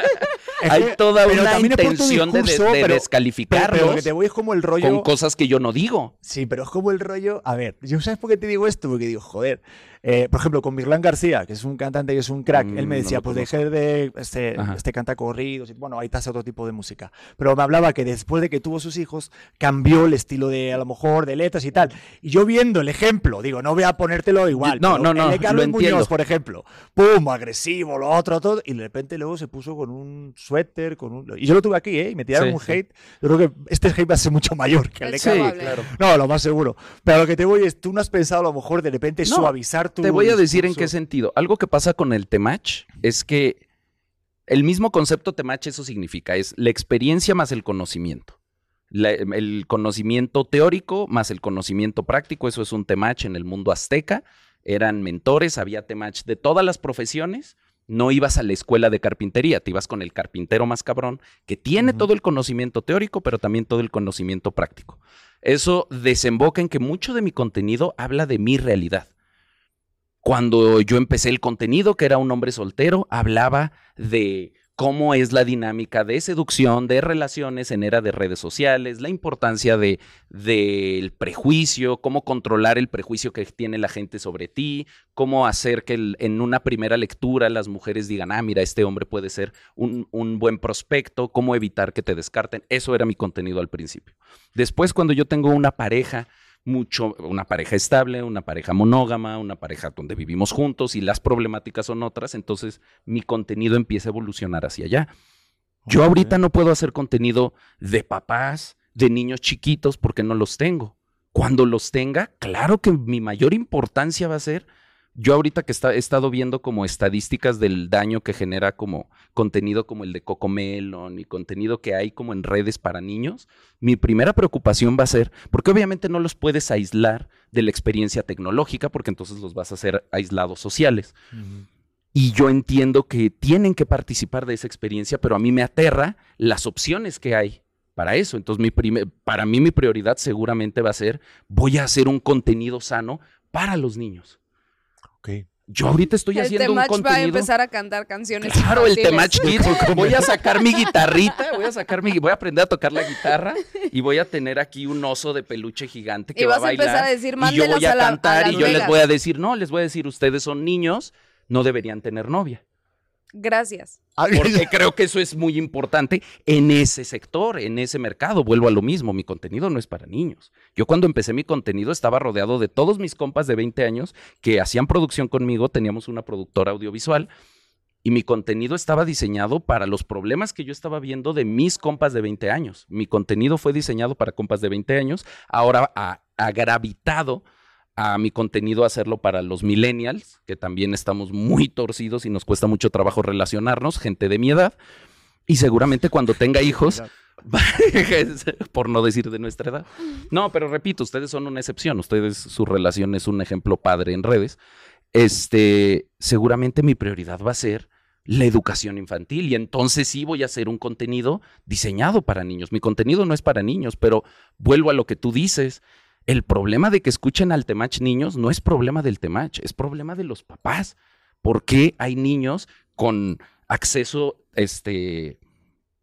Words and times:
Es 0.59 0.71
Hay 0.71 0.83
que- 0.83 0.95
toda 0.95 1.27
una 1.27 1.59
intención 1.59 2.31
de, 2.31 2.39
de- 2.41 2.43
discurso, 2.47 2.63
de 2.63 2.71
pero- 2.71 2.81
Pero, 2.87 2.93
descalificarlos 2.95 3.69
pero 3.79 3.85
lo 3.91 3.95
que 3.95 4.01
te 4.01 4.11
voy 4.11 4.25
es 4.25 4.31
como 4.33 4.55
el 4.55 4.63
rollo. 4.63 4.89
con 4.89 5.01
cosas 5.03 5.35
que 5.35 5.47
yo 5.47 5.59
no 5.59 5.71
digo. 5.71 6.17
Sí, 6.21 6.47
pero 6.47 6.63
es 6.63 6.69
como 6.69 6.89
el 6.89 6.99
rollo. 6.99 7.43
A 7.45 7.55
ver, 7.55 7.75
¿yo 7.81 8.01
sabes 8.01 8.17
por 8.17 8.31
qué 8.31 8.37
te 8.37 8.47
digo 8.47 8.65
esto? 8.65 8.89
Porque 8.89 9.05
digo, 9.05 9.21
joder. 9.21 9.61
Eh, 10.03 10.27
por 10.29 10.39
ejemplo, 10.39 10.61
con 10.61 10.75
Mirlán 10.75 11.01
García, 11.01 11.45
que 11.45 11.53
es 11.53 11.63
un 11.63 11.77
cantante 11.77 12.13
y 12.13 12.17
es 12.17 12.29
un 12.29 12.43
crack, 12.43 12.67
Mm, 12.67 12.77
él 12.77 12.87
me 12.87 12.97
no 12.97 13.03
decía, 13.03 13.17
lo 13.19 13.23
pues 13.23 13.35
deje 13.35 13.69
de. 13.69 14.11
Este, 14.15 14.55
este 14.75 14.91
canta 14.91 15.15
corridos. 15.15 15.69
y, 15.69 15.73
Bueno, 15.73 15.99
ahí 15.99 16.09
hace 16.11 16.29
otro 16.29 16.43
tipo 16.43 16.65
de 16.65 16.71
música. 16.71 17.11
Pero 17.37 17.55
me 17.55 17.63
hablaba 17.63 17.93
que 17.93 18.03
después 18.05 18.41
de 18.41 18.49
que 18.49 18.59
tuvo 18.59 18.79
sus 18.79 18.97
hijos, 18.97 19.31
cambió 19.57 20.05
el 20.05 20.13
estilo 20.13 20.47
de, 20.47 20.73
a 20.73 20.77
lo 20.77 20.85
mejor, 20.85 21.25
de 21.25 21.35
letras 21.35 21.65
y 21.65 21.71
tal. 21.71 21.91
Y 22.21 22.29
yo 22.29 22.45
viendo 22.45 22.81
el 22.81 22.89
ejemplo, 22.89 23.41
digo, 23.41 23.61
no 23.61 23.73
voy 23.73 23.83
a 23.83 23.97
ponértelo 23.97 24.49
igual. 24.49 24.79
No, 24.81 24.93
pero 24.93 25.03
no, 25.03 25.13
no, 25.13 25.25
el 25.25 25.31
de 25.31 25.39
Carlos 25.39 25.65
lo 25.67 25.71
Muñoz, 25.71 26.07
por 26.07 26.21
ejemplo, 26.21 26.63
pum, 26.93 27.27
agresivo, 27.29 27.97
lo 27.97 28.09
otro, 28.09 28.39
todo. 28.41 28.61
Y 28.65 28.73
de 28.73 28.83
repente 28.83 29.17
luego 29.17 29.37
se 29.37 29.47
puso 29.47 29.75
con 29.75 29.89
un 29.89 30.33
suéter, 30.35 30.97
con 30.97 31.13
un. 31.13 31.33
Y 31.37 31.45
yo 31.45 31.53
lo 31.53 31.61
tuve 31.61 31.77
aquí, 31.77 31.99
¿eh? 31.99 32.11
Y 32.11 32.15
me 32.15 32.25
tiraron 32.25 32.49
Sí, 32.49 32.53
un 32.55 32.59
sí. 32.61 32.71
hate. 32.71 32.93
Yo 33.21 33.27
creo 33.29 33.37
que 33.37 33.51
este 33.69 33.89
hate 33.89 34.09
va 34.09 34.13
a 34.15 34.17
ser 34.17 34.31
mucho 34.31 34.55
mayor 34.55 34.89
que 34.89 35.03
el 35.05 35.11
de 35.11 35.19
Carlos. 35.19 35.51
probable. 35.53 35.61
claro. 35.63 35.83
No, 35.99 36.17
lo 36.17 36.27
más 36.27 36.41
seguro. 36.41 36.75
Pero 37.03 37.19
lo 37.19 37.27
que 37.27 37.35
te 37.35 37.45
voy 37.45 37.63
es, 37.65 37.79
tú 37.79 37.93
no 37.93 38.01
has 38.01 38.09
pensado 38.09 38.41
a 38.41 38.43
lo 38.43 38.53
mejor 38.53 38.81
de 38.81 38.89
repente 38.91 39.23
No, 39.23 39.35
suavizar 39.35 39.86
tu. 39.89 40.01
Te 40.01 40.09
voy 40.11 40.29
a 40.29 40.35
decir 40.35 40.65
en 40.65 40.75
qué 40.75 40.87
sentido. 40.87 41.33
Algo 41.35 41.57
que 41.57 41.67
pasa 41.67 41.93
con 41.93 42.13
el 42.13 42.27
Temach 42.27 42.85
es 43.01 43.23
que 43.23 43.67
el 44.45 44.63
mismo 44.63 44.91
concepto 44.91 45.33
Temach 45.33 45.67
eso 45.67 45.83
significa, 45.83 46.35
es 46.35 46.53
la 46.57 46.69
experiencia 46.69 47.35
más 47.35 47.51
el 47.51 47.63
conocimiento. 47.63 48.39
La- 48.89 49.11
el 49.11 49.65
conocimiento 49.67 50.45
teórico 50.45 51.07
más 51.07 51.29
el 51.31 51.41
conocimiento 51.41 52.03
práctico, 52.03 52.47
eso 52.47 52.61
es 52.61 52.71
un 52.71 52.85
Temach 52.85 53.25
en 53.25 53.35
el 53.35 53.43
mundo 53.43 53.71
azteca. 53.71 54.23
Eran 54.63 55.01
mentores, 55.03 55.57
había 55.57 55.85
Temach 55.85 56.23
de 56.23 56.35
todas 56.35 56.63
las 56.65 56.77
profesiones. 56.77 57.57
No 57.89 58.11
ibas 58.11 58.37
a 58.37 58.43
la 58.43 58.51
escuela 58.51 58.89
de 58.89 58.99
carpintería, 58.99 59.61
te 59.61 59.71
ibas 59.71 59.87
con 59.87 60.01
el 60.01 60.11
carpintero 60.11 60.65
más 60.65 60.83
cabrón, 60.83 61.21
que 61.45 61.55
tiene 61.55 61.93
todo 61.93 62.11
el 62.13 62.21
conocimiento 62.21 62.81
teórico, 62.81 63.21
pero 63.21 63.37
también 63.39 63.63
todo 63.63 63.79
el 63.79 63.91
conocimiento 63.91 64.51
práctico. 64.51 64.99
Eso 65.41 65.87
desemboca 65.89 66.59
en 66.59 66.67
que 66.67 66.79
mucho 66.79 67.13
de 67.13 67.21
mi 67.21 67.31
contenido 67.31 67.93
habla 67.97 68.25
de 68.25 68.39
mi 68.39 68.57
realidad. 68.57 69.07
Cuando 70.27 70.81
yo 70.81 70.97
empecé 70.97 71.29
el 71.29 71.39
contenido, 71.39 71.95
que 71.95 72.03
era 72.03 72.17
un 72.17 72.29
hombre 72.31 72.51
soltero, 72.51 73.07
hablaba 73.09 73.71
de 73.95 74.51
cómo 74.75 75.13
es 75.13 75.31
la 75.31 75.45
dinámica 75.45 76.03
de 76.03 76.19
seducción, 76.19 76.87
de 76.87 76.99
relaciones 76.99 77.71
en 77.71 77.81
era 77.81 78.01
de 78.01 78.11
redes 78.11 78.37
sociales, 78.37 78.99
la 78.99 79.07
importancia 79.07 79.77
de 79.77 80.01
del 80.29 81.13
prejuicio, 81.13 82.01
cómo 82.01 82.25
controlar 82.25 82.77
el 82.77 82.89
prejuicio 82.89 83.31
que 83.31 83.45
tiene 83.45 83.77
la 83.77 83.87
gente 83.87 84.19
sobre 84.19 84.49
ti, 84.49 84.85
cómo 85.13 85.47
hacer 85.47 85.85
que 85.85 85.93
en 86.19 86.41
una 86.41 86.59
primera 86.59 86.97
lectura 86.97 87.49
las 87.49 87.69
mujeres 87.69 88.09
digan, 88.09 88.33
ah, 88.33 88.41
mira, 88.41 88.61
este 88.61 88.83
hombre 88.83 89.05
puede 89.05 89.29
ser 89.29 89.53
un 89.77 90.39
buen 90.39 90.57
prospecto, 90.57 91.29
cómo 91.29 91.55
evitar 91.55 91.93
que 91.93 92.01
te 92.01 92.15
descarten. 92.15 92.65
Eso 92.67 92.93
era 92.93 93.05
mi 93.05 93.15
contenido 93.15 93.61
al 93.61 93.69
principio. 93.69 94.13
Después, 94.53 94.93
cuando 94.93 95.13
yo 95.13 95.23
tengo 95.23 95.51
una 95.51 95.71
pareja, 95.71 96.27
mucho 96.67 97.15
una 97.19 97.45
pareja 97.45 97.75
estable, 97.75 98.21
una 98.21 98.41
pareja 98.41 98.73
monógama, 98.73 99.37
una 99.37 99.55
pareja 99.55 99.91
donde 99.91 100.15
vivimos 100.15 100.51
juntos 100.51 100.95
y 100.95 101.01
las 101.01 101.19
problemáticas 101.19 101.85
son 101.85 102.03
otras, 102.03 102.35
entonces 102.35 102.81
mi 103.05 103.21
contenido 103.21 103.77
empieza 103.77 104.09
a 104.09 104.11
evolucionar 104.11 104.65
hacia 104.65 104.85
allá. 104.85 105.07
Yo 105.85 106.03
ahorita 106.03 106.37
no 106.37 106.49
puedo 106.49 106.69
hacer 106.69 106.91
contenido 106.91 107.53
de 107.79 108.03
papás, 108.03 108.77
de 108.93 109.09
niños 109.09 109.39
chiquitos, 109.39 109.97
porque 109.97 110.23
no 110.23 110.35
los 110.35 110.57
tengo. 110.57 110.97
Cuando 111.31 111.65
los 111.65 111.91
tenga, 111.91 112.31
claro 112.39 112.79
que 112.79 112.91
mi 112.91 113.21
mayor 113.21 113.53
importancia 113.53 114.27
va 114.27 114.35
a 114.35 114.39
ser 114.39 114.67
yo 115.19 115.33
ahorita 115.33 115.63
que 115.63 115.73
he 115.73 115.97
estado 115.97 116.29
viendo 116.29 116.61
como 116.61 116.85
estadísticas 116.85 117.59
del 117.59 117.89
daño 117.89 118.21
que 118.21 118.33
genera 118.33 118.75
como 118.75 119.09
contenido 119.33 119.87
como 119.87 120.03
el 120.03 120.13
de 120.13 120.21
Cocomelon 120.21 121.17
y 121.17 121.25
contenido 121.25 121.81
que 121.81 121.95
hay 121.95 122.11
como 122.11 122.33
en 122.33 122.43
redes 122.43 122.77
para 122.77 123.01
niños, 123.01 123.47
mi 123.79 123.95
primera 123.95 124.33
preocupación 124.33 124.95
va 124.97 125.05
a 125.05 125.07
ser, 125.07 125.31
porque 125.49 125.71
obviamente 125.71 126.07
no 126.07 126.19
los 126.19 126.35
puedes 126.35 126.69
aislar 126.69 127.29
de 127.51 127.63
la 127.63 127.71
experiencia 127.71 128.21
tecnológica, 128.21 128.89
porque 128.89 129.09
entonces 129.09 129.39
los 129.39 129.55
vas 129.55 129.71
a 129.71 129.75
hacer 129.75 130.07
aislados 130.11 130.59
sociales. 130.59 131.15
Y 132.13 132.31
yo 132.33 132.49
entiendo 132.49 133.07
que 133.07 133.31
tienen 133.31 133.73
que 133.73 133.87
participar 133.87 134.45
de 134.45 134.53
esa 134.53 134.67
experiencia, 134.67 135.19
pero 135.19 135.35
a 135.35 135.39
mí 135.39 135.51
me 135.51 135.63
aterra 135.63 136.17
las 136.37 136.67
opciones 136.67 137.19
que 137.19 137.35
hay 137.35 137.63
para 137.95 138.15
eso. 138.15 138.37
Entonces, 138.37 138.61
mi 138.61 138.69
para 139.23 139.47
mí 139.47 139.61
mi 139.61 139.71
prioridad 139.71 140.17
seguramente 140.17 140.83
va 140.83 140.91
a 140.91 140.93
ser, 140.93 141.21
voy 141.47 141.79
a 141.79 141.85
hacer 141.85 142.07
un 142.07 142.19
contenido 142.19 142.81
sano 142.81 143.19
para 143.49 143.77
los 143.77 143.97
niños. 143.97 144.39
Yo 145.69 145.89
ahorita 145.89 146.15
estoy 146.15 146.39
haciendo 146.39 146.71
un 146.71 146.79
contenido. 146.83 147.09
va 147.09 147.15
a 147.15 147.21
empezar 147.23 147.59
a 147.59 147.67
cantar 147.67 148.07
canciones. 148.07 148.53
Claro, 148.53 148.87
el 148.87 148.95
Temach 148.95 149.37
Kids. 149.37 149.65
voy 149.95 150.13
a 150.13 150.21
sacar 150.21 150.61
mi 150.61 150.73
guitarrita, 150.73 151.51
voy 151.55 151.65
a 151.65 151.71
sacar 151.73 152.01
mi, 152.01 152.17
voy 152.19 152.31
a 152.31 152.35
aprender 152.35 152.63
a 152.63 152.67
tocar 152.67 152.93
la 152.93 153.03
guitarra 153.03 153.53
y 153.91 153.99
voy 153.99 154.17
a 154.17 154.23
tener 154.23 154.59
aquí 154.59 154.85
un 154.85 155.03
oso 155.03 155.33
de 155.33 155.43
peluche 155.43 155.89
gigante 155.89 156.33
que 156.33 156.45
va 156.45 156.55
a 156.55 156.59
bailar. 156.59 156.87
empezar 156.87 157.05
a 157.05 157.09
decir, 157.09 157.35
y 157.51 157.55
yo 157.55 157.67
voy 157.67 157.83
a, 157.83 157.97
cantar 157.97 158.47
y 158.53 158.57
yo 158.57 158.65
les 158.65 158.87
voy 158.87 158.99
a 158.99 159.07
decir, 159.07 159.39
no, 159.39 159.57
les 159.57 159.69
voy 159.69 159.81
a 159.81 159.83
decir, 159.83 160.07
ustedes 160.07 160.41
son 160.43 160.63
niños, 160.63 161.13
no 161.49 161.63
deberían 161.63 162.01
tener 162.01 162.29
novia. 162.29 162.63
Gracias. 163.33 163.99
Porque 164.15 164.67
creo 164.71 164.95
que 164.95 165.03
eso 165.03 165.19
es 165.19 165.35
muy 165.35 165.57
importante 165.57 166.23
en 166.45 166.71
ese 166.71 167.03
sector, 167.03 167.59
en 167.59 167.77
ese 167.77 167.99
mercado. 167.99 168.43
Vuelvo 168.43 168.67
a 168.67 168.71
lo 168.71 168.81
mismo, 168.81 169.13
mi 169.13 169.23
contenido 169.23 169.69
no 169.69 169.79
es 169.79 169.87
para 169.87 170.07
niños. 170.07 170.51
Yo 170.75 170.85
cuando 170.85 171.05
empecé 171.07 171.33
mi 171.33 171.43
contenido 171.43 171.91
estaba 171.91 172.19
rodeado 172.19 172.57
de 172.57 172.67
todos 172.67 172.99
mis 172.99 173.15
compas 173.15 173.45
de 173.47 173.55
20 173.55 173.83
años 173.83 174.15
que 174.41 174.61
hacían 174.61 174.87
producción 174.87 175.27
conmigo, 175.27 175.69
teníamos 175.69 176.07
una 176.07 176.23
productora 176.23 176.71
audiovisual 176.71 177.29
y 178.01 178.11
mi 178.11 178.23
contenido 178.23 178.75
estaba 178.75 179.03
diseñado 179.03 179.59
para 179.59 179.85
los 179.85 180.03
problemas 180.03 180.53
que 180.53 180.63
yo 180.63 180.71
estaba 180.71 180.99
viendo 180.99 181.33
de 181.33 181.43
mis 181.43 181.77
compas 181.77 182.13
de 182.13 182.21
20 182.21 182.49
años. 182.49 182.85
Mi 182.87 183.05
contenido 183.05 183.57
fue 183.57 183.73
diseñado 183.73 184.15
para 184.15 184.31
compas 184.31 184.61
de 184.61 184.69
20 184.69 184.97
años, 184.97 185.25
ahora 185.49 185.91
ha, 185.95 186.21
ha 186.37 186.51
gravitado 186.51 187.43
a 187.97 188.17
mi 188.19 188.29
contenido 188.29 188.85
hacerlo 188.85 189.17
para 189.17 189.41
los 189.41 189.63
millennials, 189.63 190.39
que 190.45 190.55
también 190.55 190.93
estamos 190.93 191.31
muy 191.31 191.67
torcidos 191.67 192.27
y 192.27 192.29
nos 192.29 192.45
cuesta 192.45 192.67
mucho 192.67 192.91
trabajo 192.91 193.23
relacionarnos, 193.23 193.97
gente 193.97 194.29
de 194.29 194.37
mi 194.37 194.51
edad. 194.51 194.77
Y 195.47 195.55
seguramente 195.55 196.09
cuando 196.09 196.35
tenga 196.35 196.61
hijos, 196.61 197.01
por 198.71 198.87
no 198.87 199.01
decir 199.01 199.31
de 199.31 199.39
nuestra 199.39 199.71
edad. 199.71 199.85
No, 200.29 200.51
pero 200.51 200.67
repito, 200.67 201.03
ustedes 201.03 201.31
son 201.31 201.47
una 201.47 201.59
excepción. 201.59 201.99
Ustedes, 201.99 202.37
su 202.37 202.65
relación 202.65 203.15
es 203.15 203.27
un 203.27 203.41
ejemplo 203.41 203.77
padre 203.77 204.13
en 204.13 204.21
redes. 204.21 204.59
Este, 205.11 206.07
seguramente 206.19 206.83
mi 206.83 206.93
prioridad 206.93 207.41
va 207.41 207.51
a 207.51 207.55
ser 207.55 207.89
la 208.25 208.45
educación 208.45 208.99
infantil 208.99 209.49
y 209.49 209.55
entonces 209.55 210.07
sí 210.07 210.23
voy 210.23 210.43
a 210.43 210.47
hacer 210.47 210.69
un 210.69 210.77
contenido 210.77 211.41
diseñado 211.65 212.21
para 212.21 212.43
niños. 212.43 212.71
Mi 212.71 212.79
contenido 212.79 213.25
no 213.25 213.33
es 213.33 213.41
para 213.41 213.63
niños, 213.63 213.95
pero 213.95 214.23
vuelvo 214.59 214.91
a 214.91 214.93
lo 214.93 215.07
que 215.07 215.15
tú 215.15 215.31
dices. 215.31 215.81
El 216.27 216.43
problema 216.43 216.89
de 216.89 217.01
que 217.01 217.09
escuchen 217.09 217.53
al 217.53 217.65
Temach 217.65 218.01
niños 218.01 218.35
no 218.35 218.51
es 218.51 218.59
problema 218.59 219.01
del 219.01 219.19
Temach, 219.19 219.59
es 219.63 219.71
problema 219.71 220.13
de 220.13 220.25
los 220.25 220.43
papás. 220.43 220.97
¿Por 221.41 221.63
qué 221.63 221.95
hay 221.97 222.17
niños 222.17 222.67
con 222.95 223.37
acceso 223.69 224.43
este, 224.53 225.39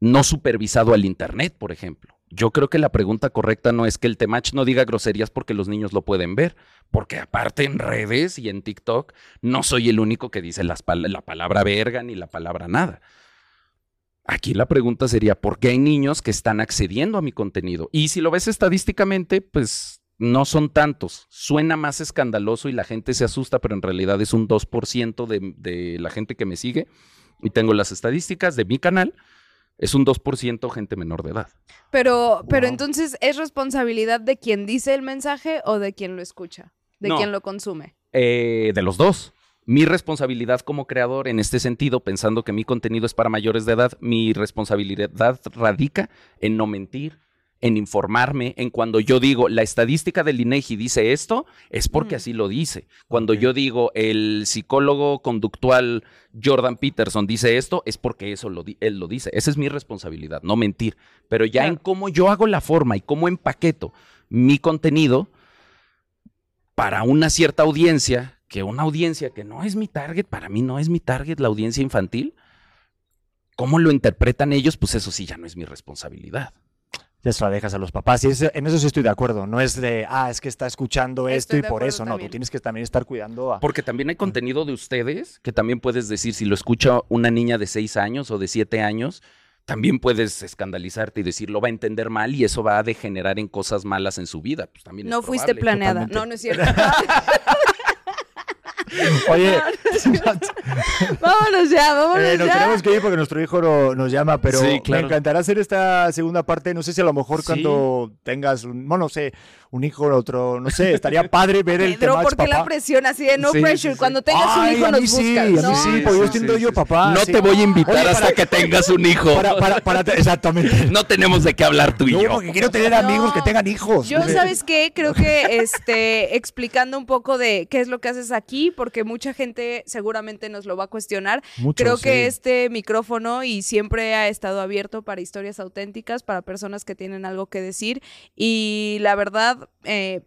no 0.00 0.24
supervisado 0.24 0.94
al 0.94 1.04
Internet, 1.04 1.54
por 1.58 1.72
ejemplo? 1.72 2.18
Yo 2.30 2.52
creo 2.52 2.70
que 2.70 2.78
la 2.78 2.90
pregunta 2.90 3.28
correcta 3.28 3.72
no 3.72 3.84
es 3.84 3.98
que 3.98 4.06
el 4.06 4.16
Temach 4.16 4.54
no 4.54 4.64
diga 4.64 4.86
groserías 4.86 5.28
porque 5.28 5.52
los 5.52 5.68
niños 5.68 5.92
lo 5.92 6.06
pueden 6.06 6.34
ver, 6.34 6.56
porque 6.90 7.18
aparte 7.18 7.64
en 7.64 7.78
redes 7.78 8.38
y 8.38 8.48
en 8.48 8.62
TikTok 8.62 9.12
no 9.42 9.62
soy 9.62 9.90
el 9.90 10.00
único 10.00 10.30
que 10.30 10.40
dice 10.40 10.64
la 10.64 10.74
palabra 10.74 11.62
verga 11.64 12.02
ni 12.02 12.14
la 12.14 12.28
palabra 12.28 12.66
nada. 12.66 13.02
Aquí 14.24 14.54
la 14.54 14.66
pregunta 14.66 15.06
sería, 15.06 15.38
¿por 15.38 15.58
qué 15.58 15.68
hay 15.68 15.78
niños 15.78 16.22
que 16.22 16.30
están 16.30 16.60
accediendo 16.60 17.18
a 17.18 17.22
mi 17.22 17.30
contenido? 17.30 17.90
Y 17.92 18.08
si 18.08 18.22
lo 18.22 18.30
ves 18.30 18.48
estadísticamente, 18.48 19.42
pues 19.42 20.00
no 20.18 20.44
son 20.44 20.70
tantos. 20.70 21.26
Suena 21.28 21.76
más 21.76 22.00
escandaloso 22.00 22.68
y 22.68 22.72
la 22.72 22.84
gente 22.84 23.14
se 23.14 23.24
asusta, 23.24 23.58
pero 23.58 23.74
en 23.74 23.82
realidad 23.82 24.20
es 24.20 24.32
un 24.32 24.48
2% 24.48 25.26
de, 25.26 25.54
de 25.56 25.98
la 25.98 26.10
gente 26.10 26.36
que 26.36 26.46
me 26.46 26.56
sigue. 26.56 26.86
Y 27.42 27.50
tengo 27.50 27.74
las 27.74 27.92
estadísticas 27.92 28.56
de 28.56 28.64
mi 28.64 28.78
canal. 28.78 29.14
Es 29.76 29.94
un 29.94 30.06
2% 30.06 30.70
gente 30.70 30.96
menor 30.96 31.22
de 31.22 31.30
edad. 31.30 31.48
Pero, 31.90 32.44
pero 32.48 32.66
entonces, 32.66 33.16
¿es 33.20 33.36
responsabilidad 33.36 34.20
de 34.20 34.36
quien 34.36 34.66
dice 34.66 34.94
el 34.94 35.02
mensaje 35.02 35.60
o 35.64 35.78
de 35.78 35.92
quien 35.92 36.16
lo 36.16 36.22
escucha? 36.22 36.72
¿De 37.00 37.10
quien 37.10 37.32
lo 37.32 37.40
consume? 37.40 37.96
Eh, 38.12 38.72
de 38.74 38.82
los 38.82 38.96
dos. 38.96 39.34
Mi 39.66 39.84
responsabilidad 39.84 40.60
como 40.60 40.86
creador 40.86 41.26
en 41.26 41.38
este 41.38 41.58
sentido, 41.58 42.00
pensando 42.00 42.44
que 42.44 42.52
mi 42.52 42.64
contenido 42.64 43.06
es 43.06 43.14
para 43.14 43.30
mayores 43.30 43.64
de 43.64 43.72
edad, 43.72 43.92
mi 44.00 44.32
responsabilidad 44.32 45.40
radica 45.54 46.10
en 46.38 46.56
no 46.56 46.66
mentir, 46.66 47.18
en 47.64 47.78
informarme, 47.78 48.52
en 48.58 48.68
cuando 48.68 49.00
yo 49.00 49.20
digo 49.20 49.48
la 49.48 49.62
estadística 49.62 50.22
del 50.22 50.38
INEGI 50.38 50.76
dice 50.76 51.12
esto, 51.14 51.46
es 51.70 51.88
porque 51.88 52.16
así 52.16 52.34
lo 52.34 52.46
dice. 52.46 52.86
Cuando 53.08 53.32
yo 53.32 53.54
digo 53.54 53.90
el 53.94 54.42
psicólogo 54.44 55.22
conductual 55.22 56.04
Jordan 56.40 56.76
Peterson 56.76 57.26
dice 57.26 57.56
esto, 57.56 57.82
es 57.86 57.96
porque 57.96 58.32
eso 58.32 58.50
lo 58.50 58.64
él 58.80 58.98
lo 58.98 59.08
dice. 59.08 59.30
Esa 59.32 59.50
es 59.50 59.56
mi 59.56 59.70
responsabilidad, 59.70 60.42
no 60.42 60.56
mentir. 60.56 60.98
Pero 61.30 61.46
ya 61.46 61.66
en 61.66 61.76
cómo 61.76 62.10
yo 62.10 62.28
hago 62.28 62.46
la 62.46 62.60
forma 62.60 62.98
y 62.98 63.00
cómo 63.00 63.28
empaqueto 63.28 63.94
mi 64.28 64.58
contenido 64.58 65.30
para 66.74 67.02
una 67.02 67.30
cierta 67.30 67.62
audiencia, 67.62 68.40
que 68.46 68.62
una 68.62 68.82
audiencia 68.82 69.30
que 69.30 69.44
no 69.44 69.62
es 69.62 69.74
mi 69.74 69.88
target, 69.88 70.26
para 70.26 70.50
mí 70.50 70.60
no 70.60 70.78
es 70.78 70.90
mi 70.90 71.00
target 71.00 71.40
la 71.40 71.48
audiencia 71.48 71.82
infantil, 71.82 72.34
¿cómo 73.56 73.78
lo 73.78 73.90
interpretan 73.90 74.52
ellos? 74.52 74.76
Pues 74.76 74.94
eso 74.96 75.10
sí 75.10 75.24
ya 75.24 75.38
no 75.38 75.46
es 75.46 75.56
mi 75.56 75.64
responsabilidad 75.64 76.52
ya 77.24 77.32
se 77.32 77.42
la 77.42 77.50
dejas 77.50 77.72
a 77.74 77.78
los 77.78 77.90
papás. 77.90 78.22
Y 78.24 78.28
en 78.28 78.66
eso 78.66 78.78
sí 78.78 78.86
estoy 78.86 79.02
de 79.02 79.08
acuerdo. 79.08 79.46
No 79.46 79.60
es 79.60 79.80
de, 79.80 80.06
ah, 80.08 80.30
es 80.30 80.40
que 80.40 80.48
está 80.48 80.66
escuchando 80.66 81.28
esto 81.28 81.56
y 81.56 81.62
por 81.62 81.82
eso. 81.82 82.04
No, 82.04 82.18
tú 82.18 82.28
tienes 82.28 82.50
que 82.50 82.60
también 82.60 82.84
estar 82.84 83.06
cuidando 83.06 83.54
a... 83.54 83.60
Porque 83.60 83.82
también 83.82 84.10
hay 84.10 84.16
contenido 84.16 84.64
de 84.64 84.72
ustedes 84.72 85.40
que 85.40 85.52
también 85.52 85.80
puedes 85.80 86.08
decir, 86.08 86.34
si 86.34 86.44
lo 86.44 86.54
escucha 86.54 87.00
una 87.08 87.30
niña 87.30 87.56
de 87.56 87.66
6 87.66 87.96
años 87.96 88.30
o 88.30 88.38
de 88.38 88.46
7 88.46 88.82
años, 88.82 89.22
también 89.64 89.98
puedes 89.98 90.42
escandalizarte 90.42 91.20
y 91.20 91.22
decir, 91.22 91.48
lo 91.48 91.60
va 91.62 91.68
a 91.68 91.70
entender 91.70 92.10
mal 92.10 92.34
y 92.34 92.44
eso 92.44 92.62
va 92.62 92.78
a 92.78 92.82
degenerar 92.82 93.38
en 93.38 93.48
cosas 93.48 93.86
malas 93.86 94.18
en 94.18 94.26
su 94.26 94.42
vida. 94.42 94.66
Pues 94.66 94.84
también 94.84 95.08
no 95.08 95.22
fuiste 95.22 95.54
planeada. 95.54 96.06
No, 96.06 96.26
no 96.26 96.34
es 96.34 96.42
cierto. 96.42 96.62
Oye, 99.30 99.52
vámonos 101.20 101.70
ya, 101.70 101.94
vámonos 101.94 102.24
eh, 102.24 102.38
nos 102.38 102.50
tenemos 102.50 102.82
que 102.82 102.94
ir 102.94 103.00
porque 103.00 103.16
nuestro 103.16 103.40
hijo 103.40 103.94
nos 103.94 104.12
llama, 104.12 104.38
pero 104.38 104.60
me 104.62 105.00
encantará 105.00 105.40
hacer 105.40 105.58
esta 105.58 106.10
segunda 106.12 106.42
parte. 106.42 106.74
No 106.74 106.82
sé 106.82 106.92
si 106.92 107.00
a 107.00 107.04
lo 107.04 107.12
mejor 107.12 107.44
cuando 107.44 108.12
tengas, 108.22 108.64
un, 108.64 108.86
no 108.86 109.08
sé, 109.08 109.32
un 109.74 109.82
hijo, 109.82 110.06
otro, 110.06 110.60
no 110.60 110.70
sé, 110.70 110.94
estaría 110.94 111.28
padre 111.28 111.64
ver 111.64 111.80
el 111.80 111.98
tema. 111.98 112.22
¿por 112.22 112.36
qué 112.36 112.46
la 112.46 112.64
presión 112.64 113.06
así 113.06 113.24
de 113.24 113.38
no 113.38 113.50
pressure? 113.50 113.96
Cuando 113.96 114.22
tengas 114.22 114.56
un 114.56 114.72
hijo 114.72 114.88
nos 114.88 115.00
buscas. 115.00 115.18
Sí, 115.18 115.36
a 115.36 115.44
mí 115.46 115.56
sí, 115.58 116.02
porque 116.04 116.18
yo 116.20 116.28
siento 116.28 116.56
yo 116.56 116.72
papá. 116.72 117.12
No 117.12 117.20
te 117.26 117.40
voy 117.40 117.56
a 117.58 117.62
invitar 117.62 118.06
hasta 118.06 118.32
que 118.32 118.46
tengas 118.46 118.88
un 118.88 119.04
hijo. 119.04 119.34
Para, 119.34 119.80
para, 119.80 120.00
exactamente. 120.12 120.86
No 120.92 121.04
tenemos 121.04 121.42
de 121.42 121.54
qué 121.54 121.64
hablar 121.64 121.96
tú 121.96 122.06
y 122.06 122.12
yo. 122.12 122.30
porque 122.30 122.52
quiero 122.52 122.70
tener 122.70 122.94
amigos 122.94 123.32
que 123.32 123.42
tengan 123.42 123.66
hijos. 123.66 124.08
Yo, 124.08 124.22
¿sabes 124.28 124.62
qué? 124.62 124.92
Creo 124.94 125.12
que 125.12 125.58
este, 125.58 126.36
explicando 126.36 126.96
un 126.96 127.06
poco 127.06 127.36
de 127.36 127.66
qué 127.68 127.80
es 127.80 127.88
lo 127.88 128.00
que 128.00 128.08
haces 128.08 128.30
aquí, 128.30 128.70
porque 128.70 129.02
mucha 129.02 129.34
gente 129.34 129.82
seguramente 129.86 130.50
nos 130.50 130.66
lo 130.66 130.76
va 130.76 130.84
a 130.84 130.88
cuestionar. 130.88 131.42
Creo 131.74 131.98
que 131.98 132.26
este 132.26 132.70
micrófono 132.70 133.42
y 133.42 133.62
siempre 133.62 134.14
ha 134.14 134.28
estado 134.28 134.60
abierto 134.60 135.02
para 135.02 135.20
historias 135.20 135.58
auténticas, 135.58 136.22
para 136.22 136.42
personas 136.42 136.84
que 136.84 136.94
tienen 136.94 137.24
algo 137.24 137.46
que 137.46 137.60
decir. 137.60 138.02
Y 138.36 138.98
la 139.00 139.16
verdad, 139.16 139.63
eh, 139.84 140.22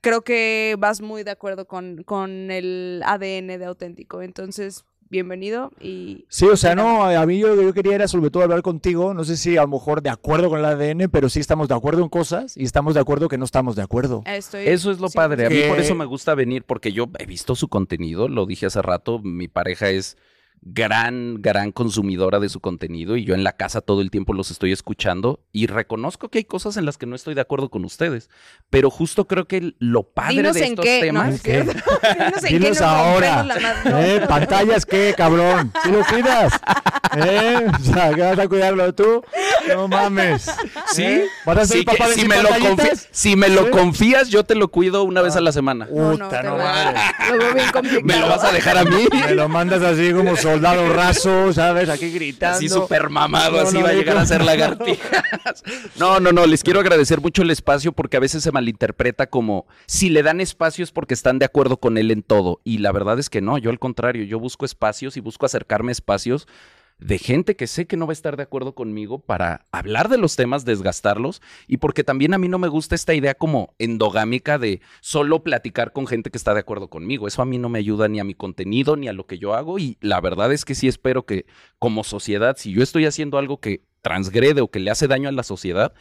creo 0.00 0.22
que 0.22 0.76
vas 0.78 1.00
muy 1.00 1.22
de 1.22 1.30
acuerdo 1.30 1.66
con, 1.66 2.02
con 2.04 2.50
el 2.50 3.02
ADN 3.04 3.46
de 3.58 3.64
auténtico. 3.64 4.22
Entonces, 4.22 4.84
bienvenido 5.10 5.72
y... 5.80 6.24
Sí, 6.28 6.46
o 6.46 6.56
sea, 6.56 6.74
no, 6.74 7.04
a 7.04 7.26
mí 7.26 7.38
yo, 7.38 7.60
yo 7.60 7.74
quería 7.74 7.96
era 7.96 8.08
sobre 8.08 8.30
todo 8.30 8.44
hablar 8.44 8.62
contigo, 8.62 9.12
no 9.12 9.24
sé 9.24 9.36
si 9.36 9.56
a 9.56 9.62
lo 9.62 9.68
mejor 9.68 10.02
de 10.02 10.10
acuerdo 10.10 10.48
con 10.48 10.60
el 10.60 10.64
ADN, 10.64 11.10
pero 11.10 11.28
sí 11.28 11.40
estamos 11.40 11.68
de 11.68 11.74
acuerdo 11.74 12.02
en 12.02 12.08
cosas 12.08 12.56
y 12.56 12.64
estamos 12.64 12.94
de 12.94 13.00
acuerdo 13.00 13.28
que 13.28 13.36
no 13.36 13.44
estamos 13.44 13.74
de 13.76 13.82
acuerdo. 13.82 14.22
eso 14.24 14.58
es 14.90 15.00
lo 15.00 15.10
padre, 15.10 15.46
a 15.46 15.50
mí 15.50 15.62
por 15.68 15.80
eso 15.80 15.94
me 15.94 16.04
gusta 16.04 16.34
venir, 16.34 16.64
porque 16.64 16.92
yo 16.92 17.06
he 17.18 17.26
visto 17.26 17.56
su 17.56 17.68
contenido, 17.68 18.28
lo 18.28 18.46
dije 18.46 18.66
hace 18.66 18.80
rato, 18.82 19.18
mi 19.18 19.48
pareja 19.48 19.90
es 19.90 20.16
gran, 20.62 21.40
gran 21.40 21.72
consumidora 21.72 22.38
de 22.38 22.48
su 22.48 22.60
contenido 22.60 23.16
y 23.16 23.24
yo 23.24 23.34
en 23.34 23.44
la 23.44 23.52
casa 23.52 23.80
todo 23.80 24.02
el 24.02 24.10
tiempo 24.10 24.34
los 24.34 24.50
estoy 24.50 24.72
escuchando 24.72 25.40
y 25.52 25.66
reconozco 25.66 26.28
que 26.28 26.38
hay 26.38 26.44
cosas 26.44 26.76
en 26.76 26.84
las 26.84 26.98
que 26.98 27.06
no 27.06 27.16
estoy 27.16 27.34
de 27.34 27.40
acuerdo 27.40 27.70
con 27.70 27.84
ustedes, 27.84 28.28
pero 28.68 28.90
justo 28.90 29.26
creo 29.26 29.46
que 29.46 29.74
lo 29.78 30.02
padre 30.02 30.36
Dinos 30.36 30.54
de 30.54 30.60
en 30.60 30.72
estos 30.72 30.84
qué. 30.84 31.00
Temas... 31.00 31.28
no 31.28 31.34
es 31.34 31.42
cierto. 31.42 31.72
Dinos 32.18 32.44
en 32.44 32.48
qué 32.48 32.58
Dinos 32.58 32.68
nos 32.68 32.80
ahora. 32.82 33.42
la. 33.44 33.84
No. 33.84 33.98
¿Eh? 34.00 34.20
¿Pantallas 34.28 34.84
qué, 34.84 35.14
cabrón? 35.16 35.72
¿Sí 35.82 35.90
lo 35.90 36.04
cuidas? 36.04 36.52
¿Eh? 37.16 37.66
O 37.80 37.82
sea, 37.82 38.14
¿qué 38.14 38.20
vas 38.20 38.38
a 38.38 38.48
cuidarlo 38.48 38.94
tú? 38.94 39.22
No 39.68 39.88
mames. 39.88 40.50
Sí, 40.92 41.02
¿Eh? 41.02 41.24
¿Vas 41.46 41.58
a 41.58 41.66
ser 41.66 41.78
sí, 41.78 41.84
papá 41.84 42.08
de 42.08 42.14
si, 42.14 42.28
me 42.28 42.42
lo 42.42 42.48
si 43.10 43.36
me 43.36 43.48
lo 43.48 43.70
confías, 43.70 44.28
yo 44.28 44.44
te 44.44 44.54
lo 44.54 44.68
cuido 44.68 45.04
una 45.04 45.22
vez 45.22 45.36
a 45.36 45.40
la 45.40 45.52
semana. 45.52 45.88
No, 45.90 46.16
no, 46.16 46.28
Puta, 46.28 46.42
no 46.42 46.56
mames. 46.58 47.02
Lo 47.30 47.38
veo 47.38 47.54
bien 47.54 47.70
complicado. 47.72 48.04
¿Me 48.04 48.18
lo 48.18 48.28
vas 48.28 48.44
a 48.44 48.52
dejar 48.52 48.78
a 48.78 48.84
mí? 48.84 49.08
Me 49.12 49.34
lo 49.34 49.48
mandas 49.48 49.82
así 49.82 50.12
como 50.12 50.36
soldado 50.52 50.92
raso, 50.92 51.52
¿sabes? 51.52 51.88
Aquí 51.88 52.10
gritando. 52.10 52.56
Así 52.56 52.68
súper 52.68 53.08
mamado, 53.10 53.52
No, 53.52 53.68
así 53.68 53.78
no, 53.78 53.84
va 53.84 53.90
a 53.90 53.92
llegar 53.92 54.16
a 54.16 54.26
ser 54.26 54.44
lagartijas. 54.44 55.24
No, 55.96 56.20
no, 56.20 56.32
no, 56.32 56.46
les 56.46 56.62
quiero 56.62 56.80
agradecer 56.80 57.20
mucho 57.20 57.42
el 57.42 57.50
espacio 57.50 57.92
porque 57.92 58.16
a 58.16 58.20
veces 58.20 58.42
se 58.42 58.52
malinterpreta 58.52 59.28
como 59.28 59.66
si 59.86 60.08
le 60.08 60.22
dan 60.22 60.40
espacio 60.40 60.82
es 60.82 60.92
porque 60.92 61.14
están 61.14 61.38
de 61.38 61.44
acuerdo 61.44 61.78
con 61.78 61.98
él 61.98 62.10
en 62.10 62.22
todo. 62.22 62.60
Y 62.64 62.78
la 62.78 62.92
verdad 62.92 63.18
es 63.18 63.28
que 63.28 63.40
no, 63.40 63.58
yo 63.58 63.70
al 63.70 63.78
contrario, 63.78 64.24
yo 64.24 64.38
busco 64.38 64.64
espacios 64.64 65.16
y 65.16 65.20
busco 65.20 65.46
acercarme 65.46 65.90
a 65.90 65.92
espacios 65.92 66.46
de 67.00 67.18
gente 67.18 67.56
que 67.56 67.66
sé 67.66 67.86
que 67.86 67.96
no 67.96 68.06
va 68.06 68.12
a 68.12 68.14
estar 68.14 68.36
de 68.36 68.42
acuerdo 68.42 68.74
conmigo 68.74 69.18
para 69.18 69.64
hablar 69.72 70.10
de 70.10 70.18
los 70.18 70.36
temas, 70.36 70.66
desgastarlos 70.66 71.40
y 71.66 71.78
porque 71.78 72.04
también 72.04 72.34
a 72.34 72.38
mí 72.38 72.48
no 72.48 72.58
me 72.58 72.68
gusta 72.68 72.94
esta 72.94 73.14
idea 73.14 73.34
como 73.34 73.74
endogámica 73.78 74.58
de 74.58 74.82
solo 75.00 75.42
platicar 75.42 75.92
con 75.92 76.06
gente 76.06 76.30
que 76.30 76.36
está 76.36 76.52
de 76.52 76.60
acuerdo 76.60 76.88
conmigo. 76.88 77.26
Eso 77.26 77.40
a 77.40 77.46
mí 77.46 77.56
no 77.56 77.70
me 77.70 77.78
ayuda 77.78 78.06
ni 78.08 78.20
a 78.20 78.24
mi 78.24 78.34
contenido 78.34 78.96
ni 78.96 79.08
a 79.08 79.14
lo 79.14 79.26
que 79.26 79.38
yo 79.38 79.54
hago 79.54 79.78
y 79.78 79.96
la 80.00 80.20
verdad 80.20 80.52
es 80.52 80.66
que 80.66 80.74
sí 80.74 80.88
espero 80.88 81.24
que 81.24 81.46
como 81.78 82.04
sociedad, 82.04 82.56
si 82.58 82.72
yo 82.72 82.82
estoy 82.82 83.06
haciendo 83.06 83.38
algo 83.38 83.60
que 83.60 83.82
transgrede 84.02 84.60
o 84.60 84.70
que 84.70 84.80
le 84.80 84.90
hace 84.90 85.08
daño 85.08 85.30
a 85.30 85.32
la 85.32 85.42
sociedad, 85.42 85.94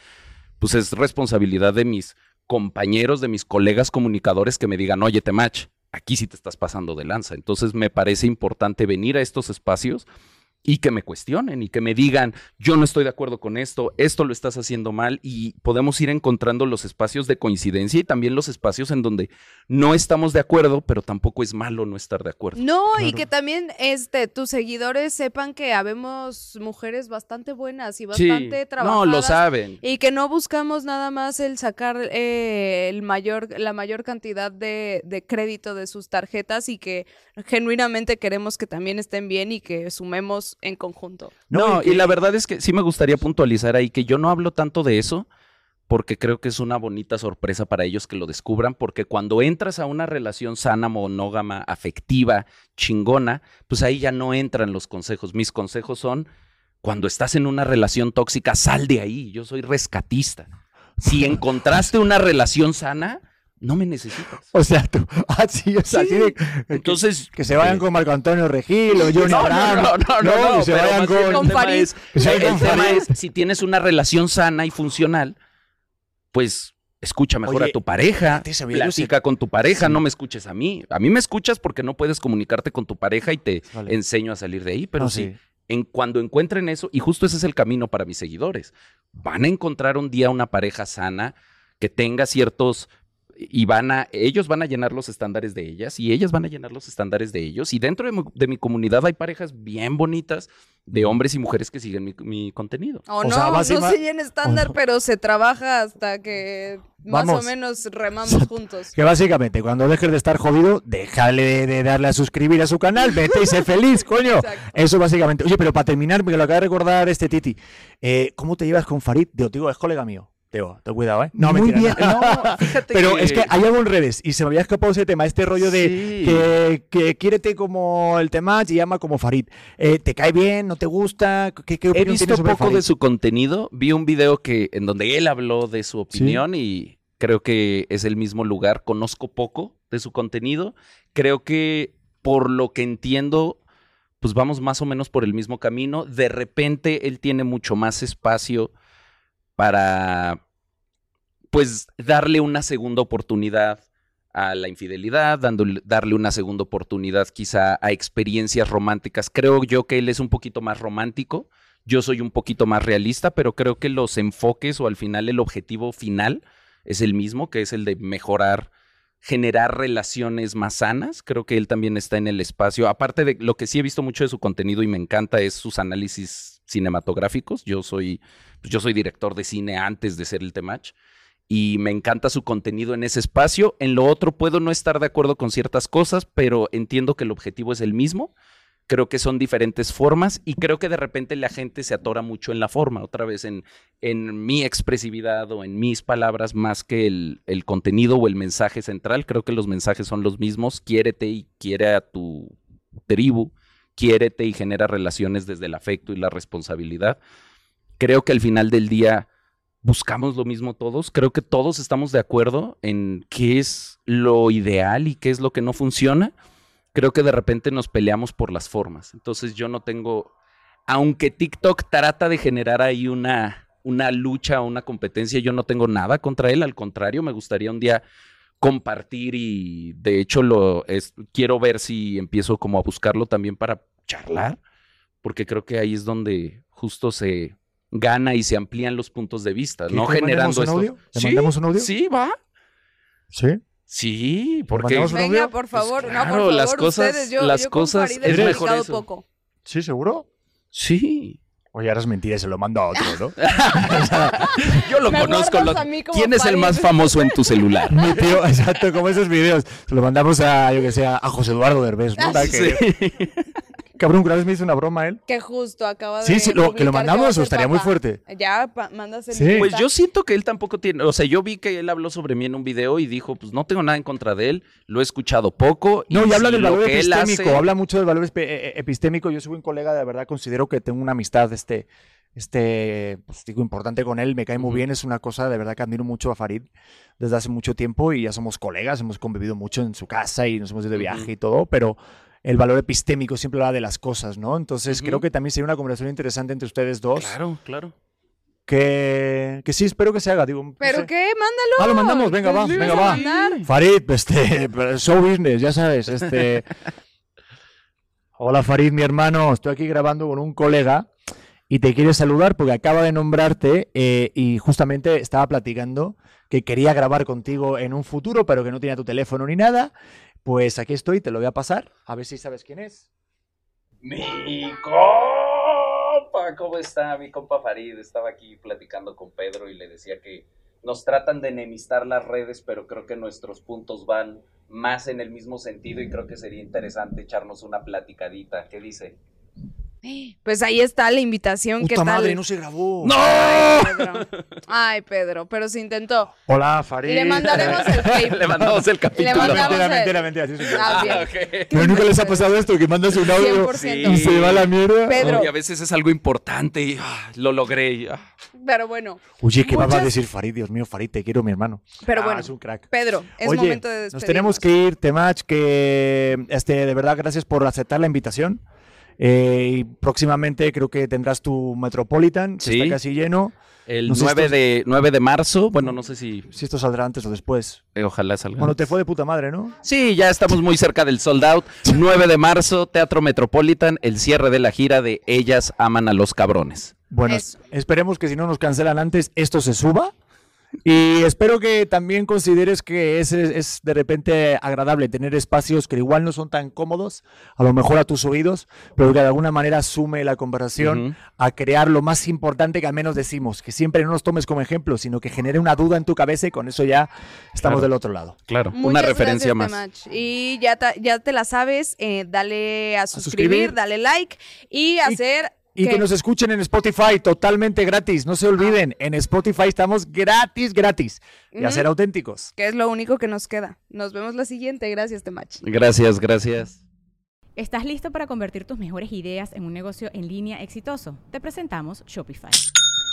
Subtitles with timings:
[0.59, 5.67] pues es responsabilidad de mis compañeros, de mis colegas comunicadores que me digan, oye, Temach,
[5.93, 7.35] aquí sí te estás pasando de lanza.
[7.35, 10.05] Entonces me parece importante venir a estos espacios
[10.63, 13.93] y que me cuestionen y que me digan, yo no estoy de acuerdo con esto,
[13.97, 18.35] esto lo estás haciendo mal y podemos ir encontrando los espacios de coincidencia y también
[18.35, 19.29] los espacios en donde
[19.67, 22.61] no estamos de acuerdo, pero tampoco es malo no estar de acuerdo.
[22.61, 28.27] No, y que también este tus seguidores sepan que habemos mujeres bastante buenas y Sí,
[28.27, 29.05] bastante trabajadas.
[29.07, 29.79] no, lo saben.
[29.81, 35.01] Y que no buscamos nada más el sacar eh, el mayor, la mayor cantidad de,
[35.05, 37.05] de crédito de sus tarjetas y que
[37.45, 41.31] genuinamente queremos que también estén bien y que sumemos en conjunto.
[41.49, 44.17] No, y que- y la verdad es que sí me gustaría puntualizar ahí que yo
[44.17, 45.27] no hablo tanto de eso
[45.87, 49.79] porque creo que es una bonita sorpresa para ellos que lo descubran, porque cuando entras
[49.79, 52.45] a una relación sana, monógama, afectiva,
[52.77, 55.33] chingona, pues ahí ya no entran los consejos.
[55.33, 56.27] Mis consejos son,
[56.81, 60.47] cuando estás en una relación tóxica, sal de ahí, yo soy rescatista.
[60.99, 63.21] Si encontraste una relación sana,
[63.61, 64.39] no me necesitas.
[64.51, 65.05] O sea, tú.
[65.27, 66.07] Ah, sí, o sea, Sí.
[66.07, 66.35] así de.
[66.69, 69.83] Entonces, Que se vayan eh, con Marco Antonio Regil o Johnny no, Abraham.
[69.83, 71.17] no, no, no, no, que se vayan con.
[71.17, 71.73] Con el tema Farid.
[71.81, 75.35] es- Que se vayan el tema es, si tienes una relación sana y funcional,
[76.31, 79.91] pues escucha mejor Oye, a tu pareja, sí- platica con tu pareja, Sí.
[79.93, 80.83] no me escuches a mí.
[80.89, 83.93] A mí me escuchas porque no puedes comunicarte con tu pareja y te Vale.
[83.95, 85.35] enseño a salir de ahí, pero No, sí,
[85.69, 88.73] en cuando encuentren eso, y justo ese es el camino para mis seguidores,
[89.13, 91.35] van a encontrar un día una pareja sana
[91.79, 92.89] que tenga ciertos
[93.41, 96.49] y van a ellos van a llenar los estándares de ellas y ellas van a
[96.49, 99.95] llenar los estándares de ellos y dentro de mi, de mi comunidad hay parejas bien
[99.95, 100.49] bonitas
[100.85, 103.01] de hombres y mujeres que siguen mi, mi contenido.
[103.07, 103.31] O, O no,
[103.63, 104.73] sea, no llena estándar, no.
[104.73, 107.45] pero se trabaja hasta que más Vamos.
[107.45, 108.91] o menos remamos juntos.
[108.91, 112.77] Que básicamente, cuando dejes de estar jodido, déjale de, de darle a suscribir a su
[112.79, 114.37] canal, vete y sé feliz, coño.
[114.37, 114.71] Exacto.
[114.73, 115.43] Eso básicamente.
[115.45, 117.55] Oye, pero para terminar, me lo acaba de recordar este Titi.
[118.01, 119.27] eh, ¿Cómo te llevas con Farid?
[119.31, 120.28] Digo, digo, es colega mío.
[120.49, 121.29] Teo, ten cuidado, ¿eh?
[121.33, 122.09] No, Muy mentira, bien.
[122.09, 122.21] no.
[122.21, 125.05] No, fíjate Pero es que hay algo al revés, y se me había escapado ese
[125.05, 125.87] tema, este rollo de
[126.25, 129.45] que, que quiérete como el tema y llama como Farid.
[129.77, 130.67] Eh, ¿Te cae bien?
[130.67, 131.53] ¿No te gusta?
[131.65, 132.75] ¿Qué, qué He opinión visto tienes sobre poco Farid?
[132.77, 133.69] de su contenido.
[133.71, 138.03] Vi un video que en donde él habló de su opinión y creo que es
[138.03, 138.83] el mismo lugar.
[138.83, 140.73] Conozco poco de su contenido.
[141.13, 141.93] Creo que
[142.23, 143.59] por lo que entiendo,
[144.19, 146.05] pues vamos más o menos por el mismo camino.
[146.05, 148.71] De repente él tiene mucho más espacio
[149.59, 150.47] para
[151.49, 153.83] pues darle una segunda oportunidad
[154.31, 159.29] a la infidelidad, darle una segunda oportunidad quizá a experiencias románticas.
[159.29, 161.49] Creo yo que él es un poquito más romántico,
[161.83, 165.41] yo soy un poquito más realista, pero creo que los enfoques o al final el
[165.41, 166.41] objetivo final
[166.85, 168.71] es el mismo, que es el de mejorar,
[169.19, 171.21] generar relaciones más sanas.
[171.21, 172.87] Creo que él también está en el espacio.
[172.87, 175.53] Aparte de lo que sí he visto mucho de su contenido y me encanta es
[175.53, 177.63] sus análisis cinematográficos.
[177.65, 178.21] Yo soy,
[178.61, 180.93] pues yo soy director de cine antes de ser el Temach
[181.47, 183.75] y me encanta su contenido en ese espacio.
[183.79, 187.31] En lo otro puedo no estar de acuerdo con ciertas cosas, pero entiendo que el
[187.31, 188.35] objetivo es el mismo.
[188.85, 192.51] Creo que son diferentes formas y creo que de repente la gente se atora mucho
[192.51, 193.63] en la forma, otra vez en,
[194.01, 198.81] en mi expresividad o en mis palabras más que el, el contenido o el mensaje
[198.81, 199.27] central.
[199.27, 200.81] Creo que los mensajes son los mismos.
[200.81, 202.55] Quiérete y quiere a tu
[203.05, 203.51] tribu,
[203.99, 207.19] quiérete y genera relaciones desde el afecto y la responsabilidad.
[207.97, 209.27] Creo que al final del día
[209.81, 211.11] buscamos lo mismo todos.
[211.11, 215.51] Creo que todos estamos de acuerdo en qué es lo ideal y qué es lo
[215.51, 216.31] que no funciona.
[216.93, 219.13] Creo que de repente nos peleamos por las formas.
[219.13, 220.31] Entonces yo no tengo,
[220.87, 226.19] aunque TikTok trata de generar ahí una, una lucha una competencia, yo no tengo nada
[226.19, 226.63] contra él.
[226.63, 228.01] Al contrario, me gustaría un día
[228.59, 230.85] compartir y de hecho lo
[231.33, 234.59] quiero ver si empiezo como a buscarlo también para charlar,
[235.21, 237.55] porque creo que ahí es donde justo se
[237.91, 240.75] gana y se amplían los puntos de vista, ¿Que- no generando un esto.
[240.77, 240.97] audio?
[241.13, 241.79] ¿Le Sí, mandamos un audio?
[241.79, 242.29] Sí, va.
[243.29, 243.47] ¿Sí?
[243.85, 246.01] Sí, porque mandamos un Venga, por favor.
[246.03, 247.29] Pues no, por claro, favor, las cosas- ustedes.
[247.31, 248.91] Yo, las yo cosas es mejor eso.
[248.93, 249.27] poco.
[249.63, 250.27] ¿Sí, seguro?
[250.69, 251.39] sí.
[251.71, 253.31] Oye, ahora es mentira, se lo mando a otro, ¿no?
[254.89, 255.59] Yo lo Me conozco.
[255.63, 255.75] lo-
[256.13, 257.91] ¿Quién es el más famoso en tu celular?
[257.93, 259.63] Mi tío, exacto, como esos videos.
[259.87, 262.31] Se lo mandamos a, yo que sé, a José Eduardo Derbez, ¿no?
[262.33, 263.29] Ah, Que- Sí.
[263.99, 265.21] Cabrón, una vez me hizo una broma él.
[265.27, 266.25] Que justo acaba de.
[266.25, 268.21] Sí, sí, lo- que lo mandamos, va a o ser estaría muy fuerte.
[268.37, 269.55] Ya, el Sí.
[269.59, 272.33] Pues yo siento que él tampoco tiene, o sea, yo vi que él habló sobre
[272.33, 275.01] mí en un video y dijo, pues no tengo nada en contra de él, lo
[275.01, 276.03] he escuchado poco.
[276.09, 278.73] No, y habla si del lo valor epistémico, hace- habla mucho del valor eh, eh,
[278.77, 279.29] epistémico.
[279.29, 281.87] Yo soy un colega, de verdad, considero que tengo una amistad, este,
[282.35, 285.75] este, pues digo, importante con él, me cae muy bien, es una cosa de verdad
[285.75, 286.61] que admiro mucho a Farid
[287.17, 290.59] desde hace mucho tiempo y ya somos colegas, hemos convivido mucho en su casa y
[290.59, 291.97] nos hemos ido de viaje y todo, pero
[292.43, 294.55] el valor epistémico siempre habla de las cosas, ¿no?
[294.57, 295.07] Entonces Ujú.
[295.07, 297.93] creo que también sería una conversación interesante entre ustedes dos, Claro, claro.
[298.65, 300.63] que, que sí, espero que se haga, digo.
[300.63, 301.05] no ¿Pero sé.
[301.05, 301.31] qué?
[301.33, 301.75] Mándalo.
[301.79, 303.15] Ah, lo mandamos, venga, va, venga, va.
[303.15, 303.65] mandar.
[303.65, 306.63] Farid, este, show business, ya sabes, este.
[308.41, 311.07] Hola Farid, mi hermano, estoy aquí grabando con un colega
[311.67, 316.15] y te quiere saludar porque acaba de nombrarte eh, y justamente estaba platicando
[316.49, 319.91] que quería grabar contigo en un futuro, pero que no tenía tu teléfono ni nada.
[320.43, 323.11] Pues aquí estoy, te lo voy a pasar, a ver si sabes quién es.
[324.01, 327.17] Mi compa, ¿cómo está?
[327.17, 330.45] Mi compa Farid estaba aquí platicando con Pedro y le decía que
[330.83, 335.31] nos tratan de enemistar las redes, pero creo que nuestros puntos van más en el
[335.31, 338.69] mismo sentido y creo que sería interesante echarnos una platicadita.
[338.69, 339.17] ¿Qué dice?
[340.43, 341.81] Pues ahí está la invitación.
[341.81, 342.21] ¿Qué Puta tal?
[342.21, 343.05] madre, no se grabó.
[343.11, 344.27] Ay, Pedro.
[344.67, 346.31] Ay, Pedro, pero se intentó.
[346.45, 347.13] Hola Farid.
[347.13, 348.31] Le mandaremos el tape.
[348.37, 349.31] Le mandamos el capítulo.
[349.31, 350.75] No, mandamos mentira, el- mentira, mentira, sí, sí, sí.
[350.79, 351.25] Ah, Ah.
[351.69, 354.13] Pero nunca les ha pasado esto, que mandas un audio 100%.
[354.13, 355.07] y se va a la mierda.
[355.09, 355.43] Pedro.
[355.43, 357.91] Y a veces es algo importante y ah, lo logré.
[357.91, 358.19] y, ah.
[358.65, 360.53] Pero bueno, Oye, ¿qué va a Muchas- decir Farid?
[360.53, 361.81] Dios mío, Farid, te quiero, mi hermano.
[362.05, 362.39] pero Ah, bueno.
[362.39, 362.87] Es un crack.
[362.89, 364.13] Pedro, es Oye, momento de despedirnos.
[364.13, 368.61] nos tenemos que ir, Temach, que este, de verdad gracias por aceptar la invitación.
[369.21, 372.81] Eh, y próximamente creo que tendrás tu Metropolitan, que Sí.
[372.81, 373.51] está casi lleno.
[373.85, 376.77] El No sé, 9, estos- de, 9 de marzo, bueno, no sé si Si esto
[376.77, 377.83] saldrá antes o después.
[377.95, 378.59] eh, ojalá salga.
[378.59, 379.71] Bueno, te fue de puta madre, ¿no?
[379.81, 381.65] Sí, ya estamos muy cerca del sold out.
[381.95, 386.33] 9 de marzo, Teatro Metropolitan, el cierre de la gira de Ellas aman a los
[386.35, 386.95] cabrones.
[387.09, 387.57] Bueno, Eso.
[387.71, 390.13] esperemos que si no nos cancelan antes, esto se suba.
[390.83, 396.23] Y espero que también consideres que es, es de repente agradable tener espacios que igual
[396.23, 397.23] no son tan cómodos,
[397.57, 401.51] a lo mejor a tus oídos, pero que de alguna manera sume la conversación a
[401.51, 404.97] crear lo más importante que al menos decimos, que siempre no nos tomes como ejemplo,
[404.99, 407.09] sino que genere una duda en tu cabeza y con eso ya
[407.53, 407.81] estamos Claro.
[407.81, 408.37] del otro lado.
[408.45, 410.03] Claro, Muchas una referencia gracias, más.
[410.03, 410.15] Temach.
[410.15, 413.73] Y ya, ta- ya te la sabes, eh, dale a suscribir, suscribir.
[413.73, 414.37] dale like
[414.69, 415.51] y hacer...
[415.75, 420.73] Y que nos escuchen en Spotify totalmente gratis, no se olviden, en Spotify estamos gratis,
[420.73, 421.21] gratis,
[421.51, 422.53] y a ser auténticos.
[422.55, 423.77] que es lo único que nos queda.
[423.89, 424.89] Nos vemos la siguiente.
[424.89, 425.57] Gracias, Temach.
[425.61, 426.85] Gracias, gracias.
[427.55, 431.17] ¿Estás listo para convertir tus mejores ideas en un negocio en línea exitoso?
[431.31, 432.51] Te presentamos Shopify.